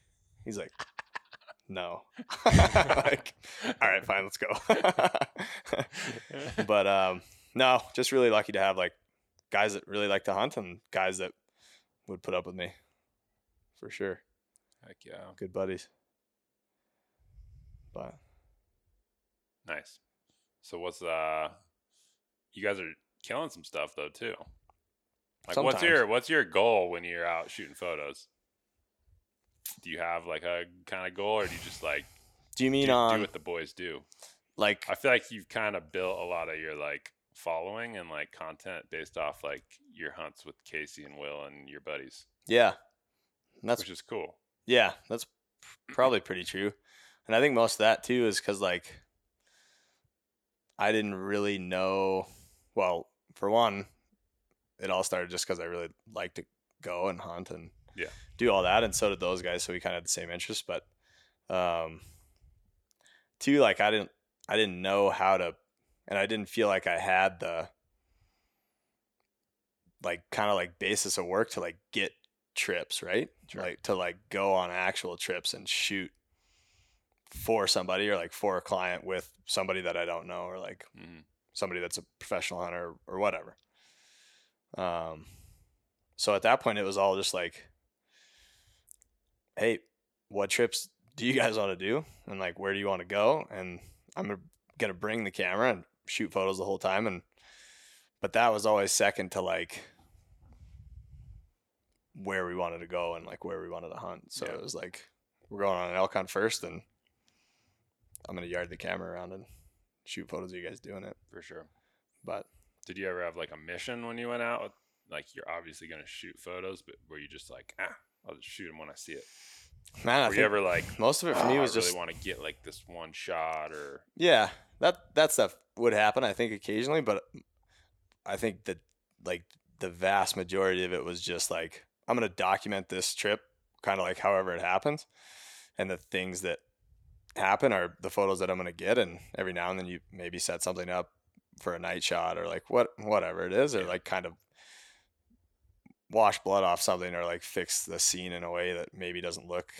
He's 0.46 0.56
like, 0.56 0.72
no. 1.68 2.00
like, 2.46 3.34
all 3.66 3.90
right, 3.90 4.04
fine, 4.06 4.24
let's 4.24 4.38
go. 4.38 4.48
but 6.66 6.86
um, 6.86 7.20
no, 7.54 7.82
just 7.94 8.10
really 8.10 8.30
lucky 8.30 8.52
to 8.52 8.60
have 8.60 8.78
like 8.78 8.92
guys 9.50 9.74
that 9.74 9.86
really 9.86 10.08
like 10.08 10.24
to 10.24 10.32
hunt 10.32 10.56
and 10.56 10.78
guys 10.92 11.18
that 11.18 11.32
would 12.06 12.22
put 12.22 12.34
up 12.34 12.46
with 12.46 12.54
me, 12.54 12.72
for 13.78 13.90
sure. 13.90 14.20
Heck 14.86 14.96
yeah, 15.04 15.32
Good 15.36 15.52
buddies. 15.52 15.88
But 17.94 18.16
nice. 19.66 20.00
So 20.62 20.78
what's 20.78 21.02
uh, 21.02 21.48
you 22.52 22.62
guys 22.62 22.80
are 22.80 22.90
killing 23.22 23.50
some 23.50 23.64
stuff 23.64 23.94
though 23.96 24.08
too. 24.08 24.34
Like, 25.46 25.56
what's 25.56 25.82
your 25.82 26.06
what's 26.06 26.28
your 26.28 26.44
goal 26.44 26.90
when 26.90 27.04
you're 27.04 27.26
out 27.26 27.50
shooting 27.50 27.74
photos? 27.74 28.28
Do 29.82 29.90
you 29.90 29.98
have 29.98 30.26
like 30.26 30.44
a 30.44 30.64
kind 30.86 31.06
of 31.06 31.14
goal, 31.14 31.40
or 31.40 31.46
do 31.46 31.52
you 31.52 31.60
just 31.64 31.82
like 31.82 32.04
do 32.56 32.64
you 32.64 32.70
do, 32.70 32.72
mean 32.72 32.86
do 32.86 32.92
on 32.92 33.20
what 33.20 33.32
the 33.32 33.38
boys 33.38 33.72
do? 33.72 34.02
like 34.56 34.84
I 34.88 34.94
feel 34.94 35.10
like 35.10 35.30
you've 35.30 35.48
kind 35.48 35.76
of 35.76 35.92
built 35.92 36.18
a 36.18 36.24
lot 36.24 36.48
of 36.48 36.58
your 36.58 36.74
like 36.74 37.12
following 37.34 37.96
and 37.96 38.08
like 38.10 38.30
content 38.32 38.84
based 38.90 39.16
off 39.18 39.42
like 39.44 39.64
your 39.92 40.12
hunts 40.12 40.44
with 40.44 40.56
Casey 40.64 41.04
and 41.04 41.18
Will 41.18 41.44
and 41.44 41.68
your 41.68 41.80
buddies, 41.80 42.26
yeah, 42.46 42.72
that's 43.62 43.80
which 43.82 43.90
is 43.90 44.02
cool. 44.02 44.36
yeah, 44.66 44.92
that's 45.08 45.26
probably 45.88 46.20
pretty 46.20 46.44
true. 46.44 46.72
And 47.26 47.36
I 47.36 47.40
think 47.40 47.54
most 47.54 47.74
of 47.74 47.78
that 47.78 48.02
too 48.04 48.26
is 48.26 48.38
because 48.40 48.60
like 48.60 48.92
I 50.78 50.92
didn't 50.92 51.14
really 51.14 51.58
know. 51.58 52.26
Well, 52.74 53.08
for 53.34 53.50
one, 53.50 53.86
it 54.78 54.90
all 54.90 55.02
started 55.02 55.30
just 55.30 55.46
because 55.46 55.60
I 55.60 55.64
really 55.64 55.88
like 56.12 56.34
to 56.34 56.44
go 56.82 57.08
and 57.08 57.20
hunt 57.20 57.50
and 57.50 57.70
Yeah. 57.94 58.06
do 58.38 58.50
all 58.50 58.62
that, 58.64 58.82
and 58.82 58.94
so 58.94 59.10
did 59.10 59.20
those 59.20 59.42
guys. 59.42 59.62
So 59.62 59.72
we 59.72 59.80
kind 59.80 59.94
of 59.94 59.98
had 59.98 60.04
the 60.06 60.08
same 60.08 60.30
interests, 60.30 60.64
but 60.66 60.86
um, 61.54 62.00
two, 63.38 63.60
like 63.60 63.80
I 63.80 63.90
didn't, 63.90 64.10
I 64.48 64.56
didn't 64.56 64.80
know 64.82 65.10
how 65.10 65.36
to, 65.36 65.54
and 66.08 66.18
I 66.18 66.26
didn't 66.26 66.48
feel 66.48 66.68
like 66.68 66.86
I 66.86 66.98
had 66.98 67.40
the 67.40 67.68
like 70.02 70.22
kind 70.30 70.50
of 70.50 70.56
like 70.56 70.78
basis 70.78 71.18
of 71.18 71.26
work 71.26 71.50
to 71.50 71.60
like 71.60 71.78
get 71.92 72.12
trips, 72.54 73.02
right? 73.02 73.28
Sure. 73.48 73.62
Like 73.62 73.82
to 73.84 73.94
like 73.94 74.16
go 74.30 74.54
on 74.54 74.70
actual 74.70 75.16
trips 75.16 75.54
and 75.54 75.68
shoot 75.68 76.10
for 77.30 77.66
somebody 77.66 78.08
or 78.10 78.16
like 78.16 78.32
for 78.32 78.56
a 78.56 78.60
client 78.62 79.04
with 79.04 79.30
somebody 79.46 79.80
that 79.82 79.96
I 79.96 80.04
don't 80.04 80.26
know 80.26 80.42
or 80.42 80.58
like 80.58 80.84
hmm 80.96 81.20
somebody 81.54 81.80
that's 81.82 81.98
a 81.98 82.04
professional 82.18 82.62
hunter 82.62 82.94
or 83.06 83.18
whatever. 83.18 83.58
Um, 84.78 85.26
so 86.16 86.34
at 86.34 86.42
that 86.42 86.60
point, 86.60 86.78
it 86.78 86.82
was 86.82 86.96
all 86.96 87.14
just 87.14 87.34
like, 87.34 87.66
hey, 89.56 89.80
what 90.28 90.48
trips 90.48 90.88
do 91.14 91.26
you 91.26 91.34
guys 91.34 91.58
want 91.58 91.78
to 91.78 91.84
do? 91.84 92.06
And 92.26 92.40
like, 92.40 92.58
where 92.58 92.72
do 92.72 92.78
you 92.78 92.86
want 92.86 93.00
to 93.00 93.06
go? 93.06 93.44
And 93.50 93.80
I'm 94.16 94.28
gonna- 94.28 94.40
gonna 94.78 94.94
bring 94.94 95.24
the 95.24 95.30
camera 95.30 95.70
and 95.72 95.84
shoot 96.06 96.32
photos 96.32 96.58
the 96.58 96.64
whole 96.64 96.78
time. 96.78 97.06
And 97.06 97.22
but 98.20 98.32
that 98.34 98.52
was 98.52 98.66
always 98.66 98.92
second 98.92 99.32
to 99.32 99.40
like 99.40 99.82
where 102.14 102.46
we 102.46 102.54
wanted 102.54 102.78
to 102.78 102.86
go 102.86 103.14
and 103.14 103.26
like 103.26 103.44
where 103.44 103.60
we 103.60 103.68
wanted 103.68 103.88
to 103.90 103.96
hunt. 103.96 104.32
So 104.32 104.46
Yeah. 104.46 104.52
it 104.52 104.62
was 104.62 104.74
like 104.74 105.08
we're 105.48 105.60
going 105.62 105.76
on 105.78 105.90
an 105.90 105.96
elk 105.96 106.14
hunt 106.14 106.30
first, 106.30 106.62
and 106.64 106.82
I'm 108.28 108.34
gonna 108.34 108.46
yard 108.46 108.70
the 108.70 108.76
camera 108.76 109.12
around 109.12 109.32
and 109.32 109.44
shoot 110.04 110.28
photos 110.28 110.52
of 110.52 110.58
you 110.58 110.66
guys 110.68 110.80
doing 110.80 111.04
it. 111.04 111.16
for 111.30 111.42
sure. 111.42 111.66
But 112.24 112.46
Did 112.86 112.98
you 112.98 113.08
ever 113.08 113.22
have 113.24 113.36
like 113.36 113.52
a 113.52 113.56
mission 113.56 114.06
when 114.06 114.18
you 114.18 114.28
went 114.28 114.42
out? 114.42 114.72
Like 115.10 115.34
you're 115.34 115.48
obviously 115.50 115.88
gonna 115.88 116.06
shoot 116.06 116.38
photos, 116.38 116.82
but 116.82 116.96
were 117.08 117.18
you 117.18 117.28
just 117.28 117.50
like, 117.50 117.74
ah, 117.80 117.94
I'll 118.28 118.34
just 118.36 118.48
shoot 118.48 118.66
them 118.68 118.78
when 118.78 118.88
I 118.90 118.94
see 118.94 119.12
it? 119.12 119.24
man, 120.04 120.20
I 120.22 120.28
were 120.28 120.30
think 120.30 120.38
you 120.38 120.44
ever 120.44 120.60
like, 120.60 120.98
most 120.98 121.22
of 121.22 121.28
it 121.28 121.36
for 121.36 121.42
"Oh, 121.44 121.48
me 121.48 121.58
I 121.58 121.60
was 121.60 121.74
really 121.74 121.86
just 121.86 121.96
want 121.96 122.10
to 122.10 122.16
get 122.16 122.40
like 122.40 122.62
this 122.62 122.82
one 122.86 123.12
shot 123.12 123.72
or 123.72 124.02
Yeah, 124.16 124.50
that 124.78 125.14
that 125.14 125.32
stuff 125.32 125.56
would 125.76 125.92
happen. 125.92 126.24
I 126.24 126.32
think 126.32 126.52
occasionally, 126.52 127.00
but 127.00 127.22
I 128.26 128.36
think 128.36 128.64
that 128.64 128.78
like 129.24 129.44
the 129.78 129.90
vast 129.90 130.36
majority 130.36 130.84
of 130.84 130.92
it 130.92 131.04
was 131.04 131.20
just 131.20 131.50
like 131.50 131.84
I'm 132.06 132.16
gonna 132.16 132.28
document 132.28 132.88
this 132.88 133.14
trip, 133.14 133.40
kind 133.82 134.00
of 134.00 134.06
like 134.06 134.18
however 134.18 134.54
it 134.54 134.62
happens, 134.62 135.06
and 135.78 135.90
the 135.90 135.96
things 135.96 136.42
that 136.42 136.58
happen 137.36 137.72
are 137.72 137.94
the 138.00 138.10
photos 138.10 138.38
that 138.40 138.50
I'm 138.50 138.56
gonna 138.56 138.72
get, 138.72 138.98
and 138.98 139.18
every 139.36 139.52
now 139.52 139.70
and 139.70 139.78
then 139.78 139.86
you 139.86 140.00
maybe 140.12 140.38
set 140.38 140.62
something 140.62 140.88
up 140.88 141.10
for 141.60 141.74
a 141.74 141.78
night 141.78 142.02
shot 142.02 142.38
or 142.38 142.46
like 142.46 142.70
what 142.70 142.88
whatever 142.98 143.46
it 143.46 143.52
is, 143.52 143.74
or 143.74 143.84
like 143.84 144.04
kind 144.04 144.26
of 144.26 144.32
wash 146.10 146.38
blood 146.40 146.62
off 146.62 146.80
something 146.80 147.14
or 147.14 147.24
like 147.24 147.42
fix 147.42 147.84
the 147.84 147.98
scene 147.98 148.32
in 148.32 148.44
a 148.44 148.50
way 148.50 148.74
that 148.74 148.90
maybe 148.92 149.20
doesn't 149.20 149.48
look 149.48 149.72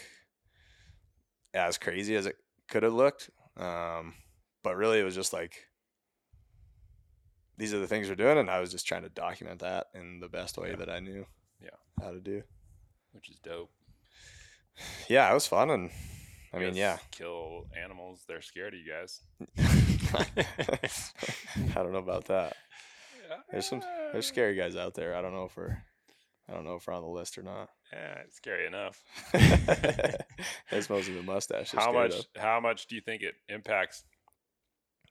as 1.55 1.77
crazy 1.77 2.17
as 2.17 2.25
it 2.25 2.37
could 2.69 2.83
have 2.83 2.95
looked. 2.95 3.31
Um, 3.57 4.15
but 4.63 4.77
really, 4.77 4.99
it 4.99 5.05
was 5.05 5.15
just 5.15 5.33
like 5.33 5.67
these 7.59 7.73
are 7.75 7.79
the 7.79 7.87
things 7.87 8.09
we're 8.09 8.15
doing, 8.15 8.39
and 8.39 8.51
I 8.51 8.61
was 8.61 8.71
just 8.71 8.87
trying 8.87 9.03
to 9.03 9.09
document 9.09 9.61
that 9.61 9.87
in 9.95 10.21
the 10.21 10.29
best 10.29 10.57
way 10.59 10.71
Yeah. 10.71 10.77
that 10.77 10.89
I 10.91 11.01
knew 11.01 11.27
Yeah. 11.61 11.71
how 12.01 12.11
to 12.13 12.21
do. 12.21 12.43
which 13.13 13.29
is 13.29 13.39
dope. 13.41 13.71
Yeah, 15.09 15.31
it 15.31 15.35
was 15.35 15.47
fun, 15.47 15.69
and 15.71 15.91
I 16.55 16.59
mean, 16.59 16.75
yeah, 16.75 16.99
kill 17.11 17.67
animals. 17.77 18.25
They're 18.27 18.41
scared 18.43 18.73
of 18.75 18.81
you 18.81 18.91
guys. 18.91 19.21
I 20.15 21.75
don't 21.75 21.93
know 21.93 21.99
about 21.99 22.27
that. 22.27 22.57
There's 23.51 23.67
some 23.69 23.81
there's 24.13 24.27
scary 24.35 24.55
guys 24.55 24.77
out 24.77 24.95
there. 24.95 25.15
I 25.17 25.21
don't 25.23 25.33
know 25.35 25.45
if 25.45 25.57
we're 25.57 25.83
I 26.49 26.53
don't 26.55 26.65
know 26.65 26.75
if 26.77 26.87
we're 26.87 26.95
on 26.95 27.03
the 27.03 27.09
list 27.09 27.39
or 27.39 27.43
not. 27.43 27.69
Yeah, 27.93 28.15
it's 28.27 28.37
scary 28.37 28.67
enough. 28.67 29.03
That's 30.71 30.89
mostly 30.91 31.15
the 31.15 31.23
mustache. 31.23 31.73
how 31.73 31.93
much? 31.93 32.15
How 32.37 32.61
much 32.61 32.87
do 32.87 32.95
you 32.95 33.01
think 33.01 33.23
it 33.23 33.35
impacts 33.49 34.05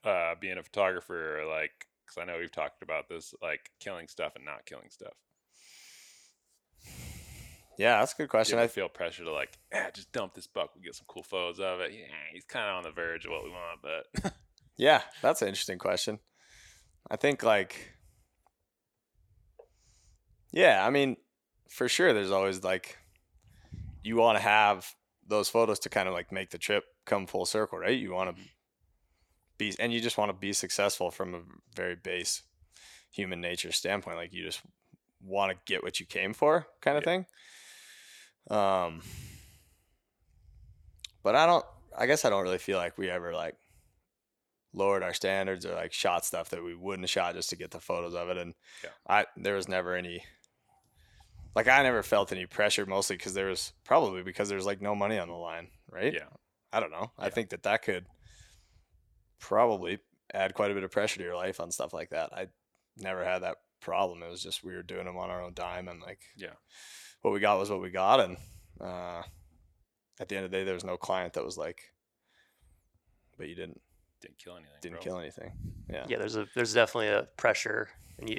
uh, 0.04 0.34
being 0.40 0.58
a 0.58 0.64
photographer? 0.64 1.44
Like, 1.48 1.72
because 2.12 2.22
I 2.22 2.32
know 2.32 2.40
we've 2.40 2.52
talked 2.52 2.84
about 2.84 3.08
this, 3.08 3.34
like 3.42 3.72
killing 3.80 4.08
stuff 4.08 4.36
and 4.36 4.46
not 4.46 4.66
killing 4.66 4.90
stuff. 4.90 5.14
Yeah, 7.78 8.00
that's 8.00 8.14
a 8.14 8.18
good 8.18 8.30
question. 8.30 8.60
I 8.60 8.68
feel 8.68 8.90
pressure 8.90 9.24
to 9.24 9.32
like, 9.32 9.58
eh, 9.72 9.90
just 9.94 10.12
dump 10.12 10.34
this 10.34 10.48
buck. 10.48 10.72
We 10.76 10.82
get 10.82 10.96
some 10.96 11.06
cool 11.08 11.24
photos 11.24 11.60
of 11.60 11.80
it. 11.80 11.94
Yeah, 11.94 12.14
he's 12.34 12.44
kind 12.44 12.70
of 12.70 12.78
on 12.78 12.84
the 12.84 12.92
verge 12.92 13.26
of 13.26 13.32
what 13.32 13.44
we 13.44 13.50
want, 13.50 13.82
but 13.82 14.34
Yeah, 14.78 15.02
that's 15.22 15.42
an 15.42 15.48
interesting 15.48 15.78
question. 15.78 16.20
I 17.10 17.16
think 17.16 17.44
like 17.44 17.94
Yeah, 20.52 20.86
I 20.86 20.90
mean, 20.90 21.18
for 21.70 21.88
sure 21.88 22.14
there's 22.14 22.32
always 22.32 22.64
like 22.64 22.98
you 24.04 24.18
want 24.18 24.38
to 24.38 24.44
have 24.44 24.94
those 25.26 25.50
photos 25.50 25.80
to 25.80 25.90
kind 25.90 26.08
of 26.08 26.14
like 26.14 26.32
make 26.32 26.50
the 26.50 26.58
trip 26.58 26.84
come 27.06 27.26
full 27.26 27.46
circle, 27.46 27.80
right? 27.80 27.98
You 27.98 28.12
want 28.12 28.36
to 28.36 28.44
be 29.62 29.76
and 29.80 29.94
you 29.94 30.00
just 30.02 30.18
want 30.18 30.30
to 30.30 30.34
be 30.34 30.54
successful 30.54 31.12
from 31.12 31.34
a 31.36 31.42
very 31.76 31.96
base 31.96 32.42
human 33.12 33.42
nature 33.42 33.72
standpoint. 33.72 34.18
Like 34.18 34.34
you 34.34 34.44
just 34.44 34.62
want 35.24 35.52
to 35.52 35.58
get 35.66 35.84
what 35.84 36.00
you 36.00 36.06
came 36.06 36.34
for 36.34 36.68
kind 36.82 36.98
of 36.98 37.04
Yeah. 37.04 37.10
thing. 37.12 37.26
Um 38.50 39.02
but 41.24 41.36
I 41.36 41.46
don't 41.46 41.66
I 41.98 42.06
guess 42.08 42.26
I 42.26 42.30
don't 42.30 42.44
really 42.44 42.58
feel 42.58 42.78
like 42.78 42.98
we 42.98 43.10
ever 43.10 43.34
like 43.34 43.56
lowered 44.74 45.04
our 45.04 45.14
standards 45.14 45.66
or 45.66 45.76
like 45.76 45.92
shot 45.94 46.24
stuff 46.26 46.50
that 46.50 46.64
we 46.64 46.74
wouldn't 46.74 47.04
have 47.04 47.10
shot 47.10 47.36
just 47.36 47.50
to 47.50 47.56
get 47.58 47.72
the 47.72 47.80
photos 47.80 48.16
of 48.16 48.30
it. 48.30 48.38
And 48.38 48.54
Yeah. 48.84 48.90
I 49.08 49.26
there 49.38 49.56
was 49.56 49.68
never 49.68 49.96
any 49.96 50.24
like 51.56 51.68
I 51.68 51.84
never 51.84 52.02
felt 52.02 52.32
any 52.32 52.46
pressure 52.46 52.86
mostly 52.86 53.18
because 53.18 53.34
there 53.34 53.48
was 53.48 53.74
probably 53.84 54.24
because 54.24 54.50
there's 54.50 54.66
like 54.66 54.82
no 54.82 54.96
money 54.96 55.20
on 55.20 55.28
the 55.28 55.36
line, 55.36 55.68
right? 55.92 56.14
yeah, 56.14 56.30
I 56.72 56.80
don't 56.80 56.92
know. 56.92 57.12
I 57.20 57.30
think 57.30 57.50
that 57.50 57.64
that 57.64 57.82
could 57.84 58.06
probably 59.42 60.00
add 60.34 60.54
quite 60.54 60.72
a 60.72 60.74
bit 60.74 60.84
of 60.84 60.92
pressure 60.92 61.18
to 61.18 61.24
your 61.26 61.36
life 61.36 61.60
on 61.60 61.70
stuff 61.72 61.92
like 61.94 62.12
that. 62.12 62.32
I 62.32 62.48
never 62.98 63.26
had 63.26 63.40
that 63.40 63.58
problem. 63.82 64.24
It 64.24 64.30
was 64.30 64.42
just 64.42 64.64
we 64.64 64.74
were 64.74 64.84
doing 64.84 65.06
them 65.06 65.18
on 65.18 65.30
our 65.30 65.42
own 65.44 65.54
dime 65.54 65.90
and 65.90 66.02
like 66.02 66.20
Yeah. 66.38 66.54
what 67.22 67.34
we 67.34 67.40
got 67.42 67.60
was 67.60 67.70
what 67.70 67.82
we 67.82 67.90
got 67.90 68.20
and 68.22 68.38
uh 68.80 69.24
at 70.20 70.30
the 70.30 70.36
end 70.38 70.46
of 70.46 70.52
the 70.52 70.58
day 70.58 70.64
there 70.64 70.74
was 70.76 70.84
no 70.86 70.96
client 70.98 71.34
that 71.34 71.44
was 71.44 71.58
like 71.58 71.92
but 73.38 73.50
you 73.50 73.56
didn't 73.56 73.82
didn't 74.22 74.38
kill 74.38 74.54
anything. 74.56 74.76
didn't 74.82 74.96
bro. 74.98 75.04
kill 75.04 75.20
anything. 75.20 75.52
Yeah. 75.90 76.06
yeah, 76.08 76.18
there's 76.20 76.36
a 76.36 76.46
there's 76.56 76.74
definitely 76.76 77.08
a 77.08 77.28
pressure, 77.38 77.90
and 78.20 78.30
you 78.30 78.38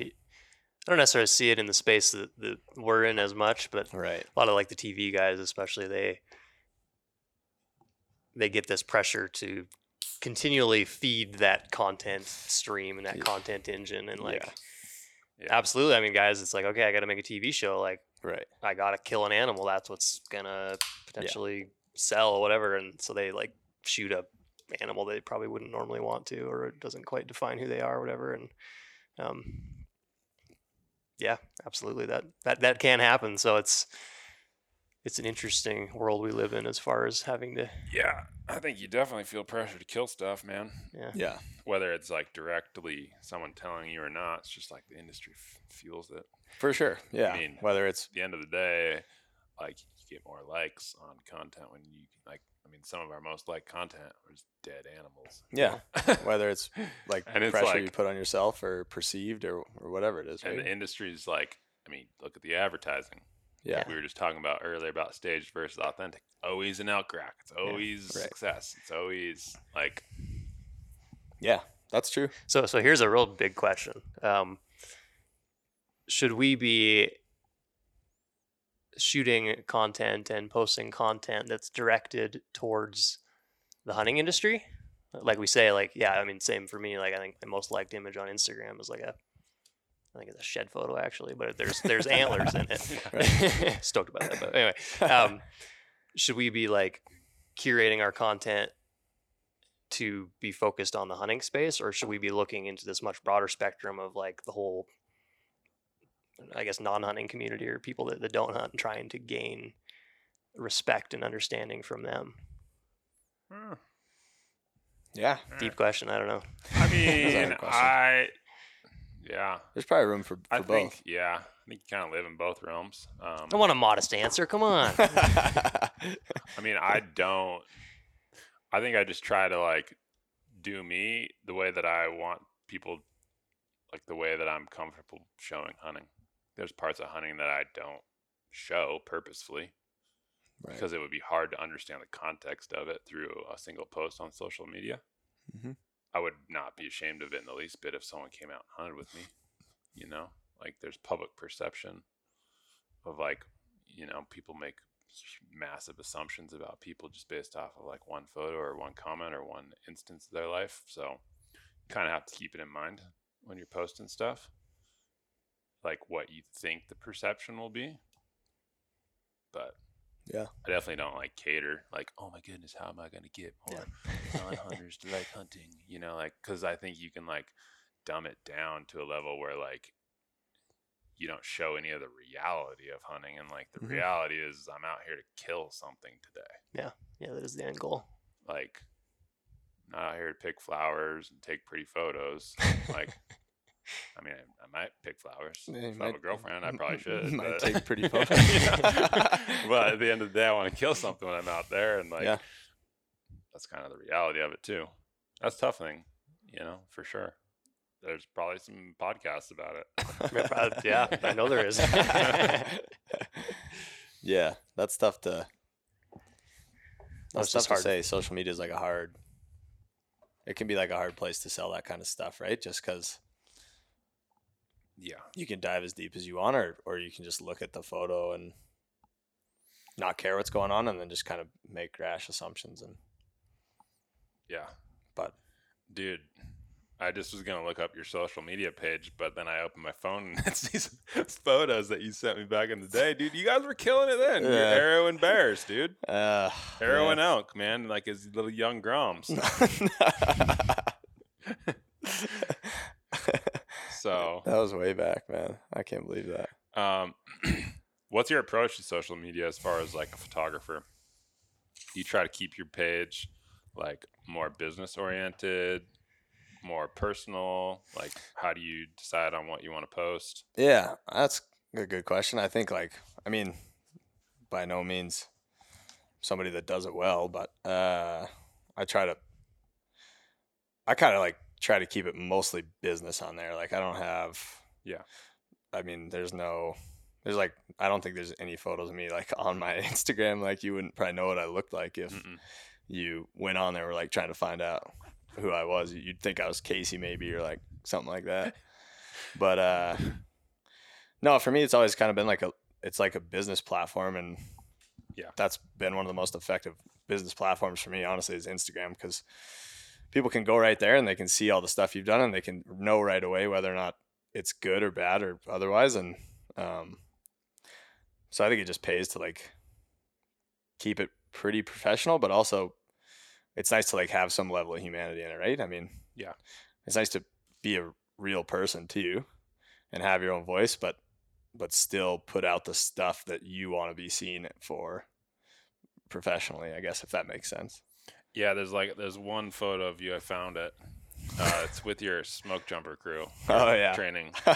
I 0.87 0.91
don't 0.91 0.99
necessarily 0.99 1.27
see 1.27 1.51
it 1.51 1.59
in 1.59 1.67
the 1.67 1.75
space 1.75 2.13
that, 2.13 2.31
that 2.39 2.59
we're 2.77 3.05
in 3.05 3.19
as 3.19 3.35
much, 3.35 3.71
but 3.73 3.93
Right. 3.93 4.25
a 4.25 4.41
lot 4.41 4.49
of 4.49 4.55
like 4.55 4.69
the 4.69 4.77
TV 4.77 5.13
guys, 5.13 5.41
especially 5.41 5.89
they 5.89 6.21
they 8.37 8.49
get 8.49 8.67
this 8.69 8.83
pressure 8.83 9.29
to 9.29 9.67
continually 10.23 10.87
feed 10.87 11.35
that 11.35 11.71
content 11.71 12.25
stream 12.25 12.97
and 12.97 13.07
that 13.07 13.17
Yeah. 13.17 13.25
content 13.25 13.69
engine, 13.69 14.09
and 14.09 14.21
like 14.21 14.45
Yeah. 14.47 14.53
Yeah. 15.41 15.49
absolutely, 15.51 15.97
I 15.97 16.01
mean, 16.01 16.15
guys, 16.15 16.41
it's 16.41 16.55
like 16.55 16.65
okay, 16.65 16.85
I 16.85 16.93
got 16.93 17.01
to 17.01 17.07
make 17.07 17.19
a 17.19 17.23
TV 17.23 17.53
show, 17.53 17.79
like 17.81 18.01
Right. 18.23 18.47
I 18.63 18.75
got 18.75 18.93
to 18.93 18.99
kill 18.99 19.27
an 19.27 19.33
animal. 19.33 19.65
That's 19.67 19.91
what's 19.91 20.21
gonna 20.31 20.79
potentially 21.07 21.67
sell 21.95 22.35
or 22.35 22.41
whatever, 22.41 22.77
and 22.77 22.99
so 23.03 23.13
they 23.13 23.33
like 23.33 23.53
shoot 23.85 24.13
a 24.13 24.25
animal 24.81 25.05
they 25.05 25.21
probably 25.21 25.49
wouldn't 25.49 25.73
normally 25.73 26.01
want 26.01 26.25
to, 26.27 26.43
or 26.49 26.67
it 26.69 26.81
doesn't 26.81 27.05
quite 27.05 27.27
define 27.27 27.59
who 27.59 27.67
they 27.67 27.81
are, 27.81 27.99
or 27.99 28.01
whatever, 28.01 28.33
and 28.33 28.49
um, 29.19 29.43
yeah, 31.19 31.37
absolutely 31.67 32.07
that 32.07 32.25
that 32.45 32.61
that 32.61 32.79
can 32.79 33.01
happen. 33.01 33.37
So 33.39 33.57
it's 33.57 33.87
it's 35.05 35.19
an 35.19 35.25
interesting 35.27 35.91
world 35.95 36.21
we 36.23 36.31
live 36.31 36.53
in 36.53 36.67
as 36.67 36.79
far 36.79 37.07
as 37.07 37.23
having 37.23 37.55
to 37.57 37.69
Yeah, 37.93 38.23
I 38.49 38.59
think 38.59 38.81
you 38.81 38.89
definitely 38.89 39.25
feel 39.25 39.45
pressure 39.45 39.79
to 39.79 39.85
kill 39.85 40.07
stuff, 40.07 40.45
man. 40.45 40.71
yeah 40.95 41.11
Yeah. 41.15 41.39
Whether 41.65 41.93
it's 41.93 42.11
like 42.11 42.33
directly 42.33 43.11
someone 43.21 43.53
telling 43.55 43.91
you 43.91 44.03
or 44.03 44.11
not, 44.11 44.41
it's 44.41 44.49
just 44.51 44.71
like 44.71 44.85
the 44.89 44.99
industry 44.99 45.33
f- 45.37 45.61
fuels 45.69 46.11
it. 46.11 46.25
For 46.59 46.73
sure. 46.73 46.99
Yeah. 47.13 47.33
I 47.33 47.39
mean- 47.39 47.59
Whether 47.61 47.87
it's 47.87 48.07
At 48.07 48.15
the 48.15 48.23
end 48.23 48.35
of 48.35 48.41
the 48.41 48.47
day, 48.47 49.03
like 49.61 49.77
you 49.81 50.17
get 50.17 50.25
more 50.27 50.41
likes 50.49 50.95
on 51.01 51.17
content 51.29 51.71
when 51.71 51.83
you 51.85 52.07
like. 52.27 52.41
I 52.67 52.71
mean, 52.71 52.83
some 52.85 53.01
of 53.01 53.11
our 53.11 53.21
most 53.21 53.49
liked 53.49 53.69
content 53.69 54.13
was 54.29 54.45
dead 54.63 54.85
animals. 54.97 55.43
yeah, 55.53 55.81
whether 56.25 56.49
it's 56.49 56.71
like 57.09 57.25
And 57.33 57.43
it's 57.45 57.51
pressure 57.53 57.79
you 57.81 57.91
put 57.91 58.07
on 58.07 58.15
yourself 58.17 58.63
or 58.63 58.85
perceived 58.85 59.45
or, 59.45 59.63
or 59.77 59.91
whatever 59.91 60.21
it 60.21 60.29
is, 60.29 60.43
and 60.43 60.57
right? 60.57 60.65
the 60.65 60.71
industry's 60.73 61.27
like, 61.27 61.59
I 61.87 61.91
mean, 61.91 62.07
look 62.23 62.35
at 62.37 62.43
the 62.43 62.55
advertising. 62.55 63.21
Yeah. 63.65 63.85
We 63.89 63.95
were 63.95 64.03
just 64.03 64.17
talking 64.17 64.39
about 64.39 64.61
earlier 64.65 64.91
about 64.91 65.15
staged 65.15 65.53
versus 65.53 65.79
authentic. 65.79 66.23
Always 66.43 66.81
an 66.81 66.89
elk 66.89 67.13
rack. 67.13 67.35
It's 67.43 67.53
always 67.53 68.13
right. 68.15 68.25
success. 68.25 68.77
It's 68.81 68.91
always 68.91 69.57
like 69.75 70.05
Yeah. 71.41 71.61
That's 71.93 72.09
true. 72.09 72.31
So, 72.47 72.65
so 72.65 72.81
here's 72.81 73.03
a 73.03 73.11
real 73.11 73.27
big 73.27 73.55
question. 73.55 74.01
Um, 74.23 74.59
should 76.09 76.33
we 76.33 76.55
be 76.55 77.11
shooting 78.97 79.55
content 79.67 80.31
and 80.31 80.51
posting 80.51 80.91
content 80.91 81.49
that's 81.49 81.69
directed 81.69 82.41
towards 82.55 83.19
the 83.85 83.93
hunting 83.93 84.17
industry? 84.17 84.65
Like 85.13 85.39
we 85.39 85.47
say, 85.47 85.71
like, 85.71 85.93
yeah, 85.95 86.13
I 86.13 86.25
mean, 86.25 86.41
same 86.41 86.67
for 86.67 86.79
me. 86.79 86.99
Like, 86.99 87.13
I 87.13 87.19
think 87.19 87.41
the 87.41 87.47
most 87.47 87.71
liked 87.71 87.93
image 87.93 88.17
on 88.17 88.29
Instagram 88.29 88.81
is 88.81 88.89
like 88.89 89.01
a, 89.01 89.15
I 90.15 90.19
think 90.19 90.31
it's 90.31 90.41
a 90.41 90.45
shed 90.45 90.71
photo 90.71 90.99
actually, 90.99 91.35
but 91.35 91.57
there's 91.57 91.81
there's 91.83 92.07
antlers 92.21 92.55
in 92.55 92.67
it. 92.71 93.79
Stoked 93.85 94.11
about 94.11 94.31
that, 94.31 94.41
but 94.41 94.55
anyway, 94.55 94.75
um, 95.13 95.41
should 96.17 96.37
we 96.37 96.51
be 96.51 96.69
like 96.69 97.01
curating 97.59 98.01
our 98.01 98.13
content 98.13 98.71
to 99.91 100.31
be 100.41 100.53
focused 100.53 100.97
on 100.97 101.09
the 101.09 101.17
hunting 101.17 101.43
space 101.43 101.79
or 101.81 101.93
should 101.93 102.09
we 102.09 102.17
be 102.17 102.31
looking 102.31 102.65
into 102.65 102.87
this 102.87 103.03
much 103.03 103.23
broader 103.25 103.47
spectrum 103.47 103.99
of 103.99 104.17
like 104.17 104.43
the 104.45 104.53
whole 104.53 104.87
i 106.57 106.65
guess 106.65 106.81
non-hunting 106.81 107.29
community 107.29 107.69
or 107.69 107.79
people 107.79 108.07
that, 108.07 108.19
that 108.23 108.33
don't 108.33 108.57
hunt 108.57 108.73
and 108.73 108.79
trying 108.79 109.07
to 109.11 109.19
gain 109.19 109.75
respect 110.57 111.13
and 111.13 111.23
understanding 111.23 111.83
from 111.83 112.03
them 112.05 112.33
hmm, 113.53 113.75
Yeah. 115.15 115.37
deep 115.59 115.77
question 115.77 116.09
i 116.09 116.17
don't 116.19 116.29
know 116.29 116.43
I 116.75 116.87
a 116.87 116.91
mean. 116.91 117.57
I 117.61 118.29
yeah, 119.29 119.59
There's 119.75 119.85
probably 119.85 120.07
room 120.07 120.23
for, 120.23 120.37
for 120.37 120.43
I 120.51 120.59
both. 120.59 120.67
think 120.67 121.03
yeah, 121.07 121.39
I 121.41 121.69
think 121.69 121.81
you 121.89 121.97
kind 121.97 122.05
of 122.05 122.13
live 122.13 122.27
in 122.27 122.37
both 122.37 122.63
realms. 122.63 123.07
Um, 123.21 123.49
i 123.53 123.57
want 123.57 123.73
a 123.73 123.75
modest 123.75 124.13
answer 124.15 124.47
come 124.47 124.63
on 124.63 124.93
I 124.99 126.61
mean, 126.63 126.77
I 126.81 127.01
don't. 127.15 127.63
I 128.73 128.81
think 128.81 128.97
I 128.97 129.05
just 129.05 129.23
try 129.23 129.49
to 129.49 129.61
like 129.61 129.97
do 130.61 130.83
me 130.83 131.29
the 131.45 131.55
way 131.55 131.71
that 131.71 131.85
I 131.85 132.09
want 132.09 132.41
people, 132.69 132.99
like 133.93 134.03
the 134.07 134.15
way 134.15 134.37
that 134.37 134.49
I'm 134.49 134.67
comfortable 134.71 135.19
showing 135.37 135.75
hunting. 135.81 136.05
There's 136.57 136.73
parts 136.73 137.01
of 137.01 137.07
hunting 137.07 137.37
that 137.39 137.49
I 137.49 137.65
don't 137.75 138.01
show 138.51 138.99
purposefully 139.07 139.73
Right. 140.65 140.75
because 140.77 140.93
it 140.93 141.01
would 141.01 141.11
be 141.11 141.19
hard 141.29 141.51
to 141.51 141.61
understand 141.61 142.03
the 142.03 142.17
context 142.17 142.73
of 142.73 142.87
it 142.87 143.01
through 143.05 143.33
a 143.53 143.59
single 143.59 143.85
post 143.85 144.21
on 144.21 144.31
social 144.31 144.65
media. 144.67 145.01
Mhm. 145.59 145.75
I 146.15 146.21
would 146.21 146.35
not 146.49 146.77
be 146.77 146.87
ashamed 146.87 147.23
of 147.23 147.33
it 147.33 147.41
in 147.41 147.47
the 147.47 147.55
least 147.55 147.81
bit 147.81 147.95
if 147.95 148.05
someone 148.05 148.31
came 148.31 148.51
out 148.51 148.65
and 148.65 148.87
hunted 148.87 148.97
with 148.97 149.15
me. 149.15 149.23
You 149.95 150.09
know, 150.09 150.31
like 150.61 150.77
there's 150.81 150.97
public 150.99 151.35
perception 151.37 152.03
of 153.05 153.19
like, 153.19 153.45
you 153.89 154.07
know, 154.07 154.27
people 154.31 154.55
make 154.55 154.77
massive 155.55 155.99
assumptions 155.99 156.53
about 156.53 156.81
people 156.81 157.09
just 157.09 157.29
based 157.29 157.57
off 157.57 157.73
of 157.79 157.87
like 157.87 158.09
one 158.09 158.25
photo 158.35 158.57
or 158.57 158.77
one 158.77 158.93
comment 158.95 159.35
or 159.35 159.45
one 159.45 159.73
instance 159.89 160.27
of 160.27 160.33
their 160.33 160.49
life. 160.49 160.83
So, 160.87 161.19
kind 161.89 162.07
of 162.07 162.15
have 162.15 162.27
to 162.27 162.35
keep 162.35 162.55
it 162.55 162.61
in 162.61 162.73
mind 162.73 163.01
when 163.45 163.59
you're 163.59 163.67
posting 163.67 164.09
stuff, 164.09 164.49
like 165.85 165.99
what 166.09 166.31
you 166.31 166.43
think 166.55 166.89
the 166.89 166.95
perception 166.95 167.59
will 167.59 167.71
be. 167.71 167.97
But 169.53 169.77
Yeah. 170.27 170.47
I 170.67 170.71
definitely 170.71 171.03
don't 171.03 171.15
like 171.17 171.35
cater. 171.37 171.85
Like, 171.93 172.11
oh 172.19 172.31
my 172.31 172.41
goodness, 172.41 172.75
how 172.79 172.89
am 172.89 173.01
I 173.01 173.09
going 173.09 173.23
to 173.33 173.41
get 173.41 173.55
more 173.69 173.87
non-hunters 174.35 174.97
to 174.99 175.11
like 175.11 175.27
hunting? 175.35 175.69
You 175.89 175.99
know, 175.99 176.15
like 176.17 176.33
because 176.43 176.65
I 176.65 176.77
think 176.77 176.99
you 176.99 177.11
can 177.11 177.27
like 177.27 177.47
dumb 178.07 178.27
it 178.27 178.39
down 178.45 178.85
to 178.89 179.01
a 179.03 179.05
level 179.07 179.39
where 179.39 179.57
like 179.57 179.93
you 181.17 181.29
don't 181.29 181.45
show 181.45 181.77
any 181.77 181.91
of 181.91 182.01
the 182.01 182.07
reality 182.09 182.91
of 182.95 183.01
hunting, 183.03 183.39
and 183.39 183.49
like 183.51 183.69
the 183.73 183.81
Mhm. 183.81 183.91
reality 183.91 184.37
is 184.37 184.69
I'm 184.69 184.85
out 184.85 184.99
here 185.07 185.17
to 185.17 185.45
kill 185.47 185.71
something 185.71 186.13
today. 186.23 186.55
Yeah. 186.75 186.91
Yeah, 187.21 187.35
that 187.35 187.45
is 187.45 187.55
the 187.55 187.65
end 187.65 187.79
goal. 187.79 188.05
Like, 188.49 188.83
I'm 189.87 189.93
not 189.93 190.09
out 190.11 190.15
here 190.17 190.29
to 190.29 190.35
pick 190.35 190.61
flowers 190.61 191.31
and 191.31 191.41
take 191.43 191.65
pretty 191.67 191.85
photos. 191.85 192.55
Like, 192.89 193.17
I 194.19 194.25
mean, 194.25 194.35
I, 194.35 194.65
I 194.65 194.83
might 194.83 194.91
pick 195.03 195.19
flowers. 195.21 195.59
Yeah, 195.67 195.81
you 195.81 195.89
if 195.89 196.01
I 196.01 196.07
have 196.07 196.15
a 196.15 196.19
girlfriend, 196.19 196.65
I 196.65 196.71
probably 196.73 196.99
should. 196.99 197.33
might 197.33 197.51
but- 197.51 197.59
take 197.61 197.85
pretty 197.85 198.03
You 198.03 198.09
photos. 198.09 198.39
know? 198.39 198.77
but 199.69 199.93
at 199.95 199.99
the 199.99 200.11
end 200.13 200.23
of 200.23 200.33
the 200.33 200.39
day, 200.39 200.47
I 200.47 200.53
want 200.53 200.71
to 200.71 200.77
kill 200.77 200.95
something 200.95 201.27
when 201.29 201.37
I'm 201.37 201.49
out 201.49 201.69
there, 201.71 201.99
and 202.01 202.11
like, 202.11 202.25
Yeah. 202.25 202.39
that's 203.53 203.67
kind 203.67 203.85
of 203.85 203.93
the 203.93 203.99
reality 203.99 204.41
of 204.41 204.53
it 204.53 204.63
too. 204.63 204.87
That's 205.41 205.57
a 205.57 205.61
tough 205.61 205.79
thing, 205.79 206.05
you 206.53 206.61
know, 206.61 206.79
for 206.91 207.05
sure. 207.05 207.35
There's 208.03 208.27
probably 208.35 208.59
some 208.59 208.95
podcasts 209.01 209.51
about 209.53 209.77
it. 209.77 210.83
Yeah, 210.85 211.07
I 211.23 211.33
know 211.35 211.49
there 211.49 211.65
is. 211.67 211.79
yeah, 214.23 214.55
that's 214.77 214.97
tough 214.97 215.21
to. 215.23 215.47
That's 217.35 217.47
it's 217.47 217.53
tough 217.53 217.55
just 217.69 217.69
to 217.69 217.77
say. 217.77 218.03
Social 218.03 218.35
media 218.35 218.53
is 218.53 218.59
like 218.59 218.71
a 218.71 218.77
hard. 218.79 219.15
It 220.47 220.57
can 220.57 220.67
be 220.67 220.77
like 220.77 220.91
a 220.91 220.97
hard 220.97 221.17
place 221.17 221.41
to 221.41 221.51
sell 221.51 221.73
that 221.73 221.85
kind 221.85 222.01
of 222.01 222.07
stuff, 222.07 222.41
right? 222.41 222.61
Just 222.61 222.85
because 222.85 223.19
yeah, 225.03 225.17
you 225.35 225.47
can 225.47 225.59
dive 225.61 225.83
as 225.83 225.93
deep 225.93 226.15
as 226.17 226.27
you 226.27 226.37
want, 226.37 226.55
or 226.57 226.77
or 226.87 226.99
you 226.99 227.11
can 227.11 227.25
just 227.25 227.43
look 227.43 227.61
at 227.61 227.73
the 227.73 227.83
photo 227.83 228.33
and 228.33 228.53
not 229.99 230.17
care 230.17 230.37
what's 230.37 230.49
going 230.51 230.71
on, 230.71 230.87
and 230.89 231.01
then 231.01 231.09
just 231.11 231.25
kind 231.27 231.41
of 231.41 231.49
make 231.69 231.99
rash 231.99 232.29
assumptions. 232.29 232.81
And 232.83 232.95
yeah, 234.49 234.67
but 235.15 235.35
dude. 235.93 236.21
I 237.01 237.11
just 237.11 237.33
was 237.33 237.43
gonna 237.43 237.65
look 237.65 237.81
up 237.81 237.97
your 237.97 238.05
social 238.05 238.45
media 238.45 238.71
page, 238.71 239.11
but 239.19 239.35
then 239.35 239.49
I 239.49 239.63
opened 239.63 239.83
my 239.83 239.91
phone 239.91 240.35
and 240.37 240.43
it's 240.47 240.69
these 240.69 240.89
photos 241.45 241.89
that 241.89 242.01
you 242.01 242.13
sent 242.13 242.39
me 242.39 242.45
back 242.45 242.71
in 242.71 242.79
the 242.81 242.87
day, 242.87 243.13
dude. 243.13 243.35
You 243.35 243.45
guys 243.45 243.65
were 243.65 243.75
killing 243.75 244.09
it 244.09 244.19
then. 244.19 244.45
You're 244.45 244.53
Yeah. 244.53 244.77
arrowing 244.77 245.17
bears, 245.17 245.65
dude. 245.65 245.97
uh, 246.09 246.51
Arrowing 246.81 247.19
elk, 247.19 247.57
man, 247.57 247.89
like 247.89 248.07
his 248.07 248.29
little 248.33 248.51
young 248.53 248.81
groms. 248.81 249.27
So, 254.03 254.43
that 254.45 254.57
was 254.57 254.75
way 254.75 254.95
back, 254.95 255.29
man. 255.31 255.57
I 255.73 255.85
can't 255.85 256.05
believe 256.07 256.27
that. 256.27 256.49
um, 256.81 257.15
what's 258.09 258.31
your 258.31 258.41
approach 258.41 258.77
to 258.79 258.83
social 258.83 259.15
media 259.15 259.47
as 259.47 259.59
far 259.59 259.79
as 259.81 259.95
like 259.95 260.13
a 260.13 260.17
photographer? 260.19 260.83
Do 261.95 262.01
you 262.01 262.05
try 262.05 262.25
to 262.25 262.29
keep 262.29 262.59
your 262.59 262.67
page 262.67 263.29
like 263.77 264.05
more 264.27 264.51
business 264.51 264.97
oriented, 264.99 265.83
more 266.65 266.89
personal? 266.89 267.83
Like, 267.97 268.13
how 268.35 268.53
do 268.53 268.61
you 268.61 268.87
decide 268.99 269.35
on 269.35 269.47
what 269.47 269.63
you 269.63 269.71
want 269.71 269.89
to 269.89 269.95
post? 269.95 270.45
Yeah, 270.57 270.95
that's 271.13 271.41
a 271.77 271.87
good 271.87 272.05
question. 272.05 272.41
I 272.41 272.49
think 272.49 272.73
like 272.73 272.95
I 273.25 273.31
mean, 273.31 273.55
by 274.51 274.65
no 274.65 274.83
means 274.83 275.29
somebody 276.23 276.51
that 276.51 276.67
does 276.67 276.87
it 276.87 276.95
well, 276.95 277.29
but 277.29 277.51
uh 277.65 278.27
I 278.77 278.85
try 278.85 279.07
to 279.07 279.17
I 280.89 280.95
kind 280.95 281.15
of 281.15 281.21
like 281.21 281.37
try 281.63 281.79
to 281.79 281.87
keep 281.87 282.07
it 282.07 282.17
mostly 282.17 282.65
business 282.83 283.23
on 283.23 283.37
there. 283.37 283.55
Like 283.55 283.73
I 283.73 283.79
don't 283.81 283.97
have 283.97 284.39
Yeah. 284.85 285.03
I 285.73 285.83
mean, 285.83 286.11
there's 286.11 286.35
no 286.35 286.75
there's 287.25 287.37
like 287.37 287.53
I 287.79 287.89
don't 287.89 288.03
think 288.03 288.17
there's 288.17 288.35
any 288.41 288.57
photos 288.57 288.91
of 288.91 288.97
me 288.97 289.09
like 289.09 289.33
on 289.39 289.59
my 289.59 289.75
Instagram 289.77 290.43
like 290.43 290.63
you 290.65 290.75
wouldn't 290.75 290.97
probably 290.97 291.15
know 291.15 291.29
what 291.29 291.39
I 291.39 291.47
looked 291.47 291.73
like 291.73 291.97
if 291.99 292.13
Mm-mm. 292.13 292.39
you 292.89 293.29
went 293.37 293.59
on 293.59 293.75
there 293.75 293.87
were 293.87 293.95
like 293.95 294.11
trying 294.11 294.29
to 294.29 294.35
find 294.35 294.61
out 294.61 294.93
who 295.39 295.51
I 295.51 295.65
was. 295.65 295.95
You'd 295.95 296.21
think 296.21 296.41
I 296.41 296.49
was 296.49 296.61
Casey 296.61 296.99
maybe 296.99 297.33
or 297.33 297.41
like 297.43 297.61
something 297.85 298.11
like 298.11 298.25
that. 298.25 298.55
But 299.39 299.59
uh 299.59 299.97
no, 301.23 301.39
for 301.39 301.51
me 301.53 301.63
it's 301.63 301.75
always 301.75 301.95
kind 301.95 302.11
of 302.11 302.17
been 302.17 302.27
like 302.27 302.43
a 302.43 302.51
it's 302.83 302.99
like 302.99 303.15
a 303.15 303.21
business 303.21 303.61
platform 303.61 304.17
and 304.17 304.37
Yeah. 305.17 305.31
That's 305.37 305.59
been 305.79 305.95
one 305.95 306.05
of 306.05 306.09
the 306.09 306.15
most 306.15 306.35
effective 306.35 306.75
business 307.09 307.35
platforms 307.35 307.81
for 307.81 307.91
me 307.91 308.05
honestly 308.05 308.35
is 308.37 308.47
Instagram 308.47 308.91
because 308.91 309.23
people 310.13 310.31
can 310.31 310.45
go 310.45 310.57
right 310.57 310.79
there 310.79 310.95
and 310.97 311.09
they 311.09 311.17
can 311.17 311.27
see 311.29 311.51
all 311.51 311.61
the 311.61 311.69
stuff 311.69 311.97
you've 311.97 312.07
done 312.07 312.21
and 312.21 312.33
they 312.33 312.41
can 312.41 312.63
know 312.69 313.01
right 313.01 313.25
away 313.25 313.49
whether 313.49 313.73
or 313.73 313.77
not 313.77 313.97
it's 314.35 314.53
good 314.53 314.83
or 314.83 314.91
bad 314.91 315.23
or 315.23 315.39
otherwise 315.51 315.95
and 315.97 316.15
um 316.57 316.97
so 318.31 318.45
I 318.45 318.49
think 318.49 318.63
it 318.63 318.67
just 318.67 318.83
pays 318.83 319.09
to 319.09 319.19
like 319.19 319.51
keep 320.79 321.01
it 321.01 321.11
pretty 321.33 321.63
professional 321.63 322.19
but 322.19 322.31
also 322.31 322.75
it's 323.57 323.71
nice 323.71 323.91
to 323.91 323.97
like 323.97 324.11
have 324.11 324.33
some 324.33 324.51
level 324.51 324.75
of 324.75 324.81
humanity 324.81 325.23
in 325.23 325.31
it, 325.31 325.35
right? 325.35 325.61
I 325.61 325.67
mean, 325.67 325.91
Yeah. 326.15 326.33
it's 326.87 326.97
nice 326.97 327.11
to 327.11 327.25
be 327.63 327.77
a 327.77 327.91
real 328.19 328.45
person 328.45 328.89
too, 328.89 329.25
and 329.93 330.03
have 330.03 330.23
your 330.23 330.33
own 330.33 330.45
voice, 330.45 330.77
but 330.77 330.97
but 331.55 331.75
still 331.75 332.19
put 332.19 332.47
out 332.47 332.65
the 332.65 332.73
stuff 332.73 333.25
that 333.27 333.43
you 333.43 333.71
want 333.71 333.91
to 333.91 333.95
be 333.95 334.09
seen 334.09 334.49
for 334.61 335.05
professionally. 336.09 336.73
I 336.73 336.81
guess 336.81 337.05
if 337.05 337.11
that 337.11 337.27
makes 337.27 337.51
sense. 337.51 337.83
Yeah, 338.35 338.55
there's 338.55 338.73
like 338.73 338.97
there's 338.97 339.19
one 339.19 339.51
photo 339.51 339.89
of 339.89 340.01
you. 340.01 340.15
I 340.15 340.19
found 340.19 340.57
it. 340.57 340.73
Uh, 341.39 341.63
it's 341.65 341.85
with 341.85 342.03
your 342.03 342.25
smoke 342.25 342.67
jumper 342.67 342.97
crew. 342.97 343.27
Oh, 343.49 343.73
yeah. 343.73 343.93
training. 343.93 344.33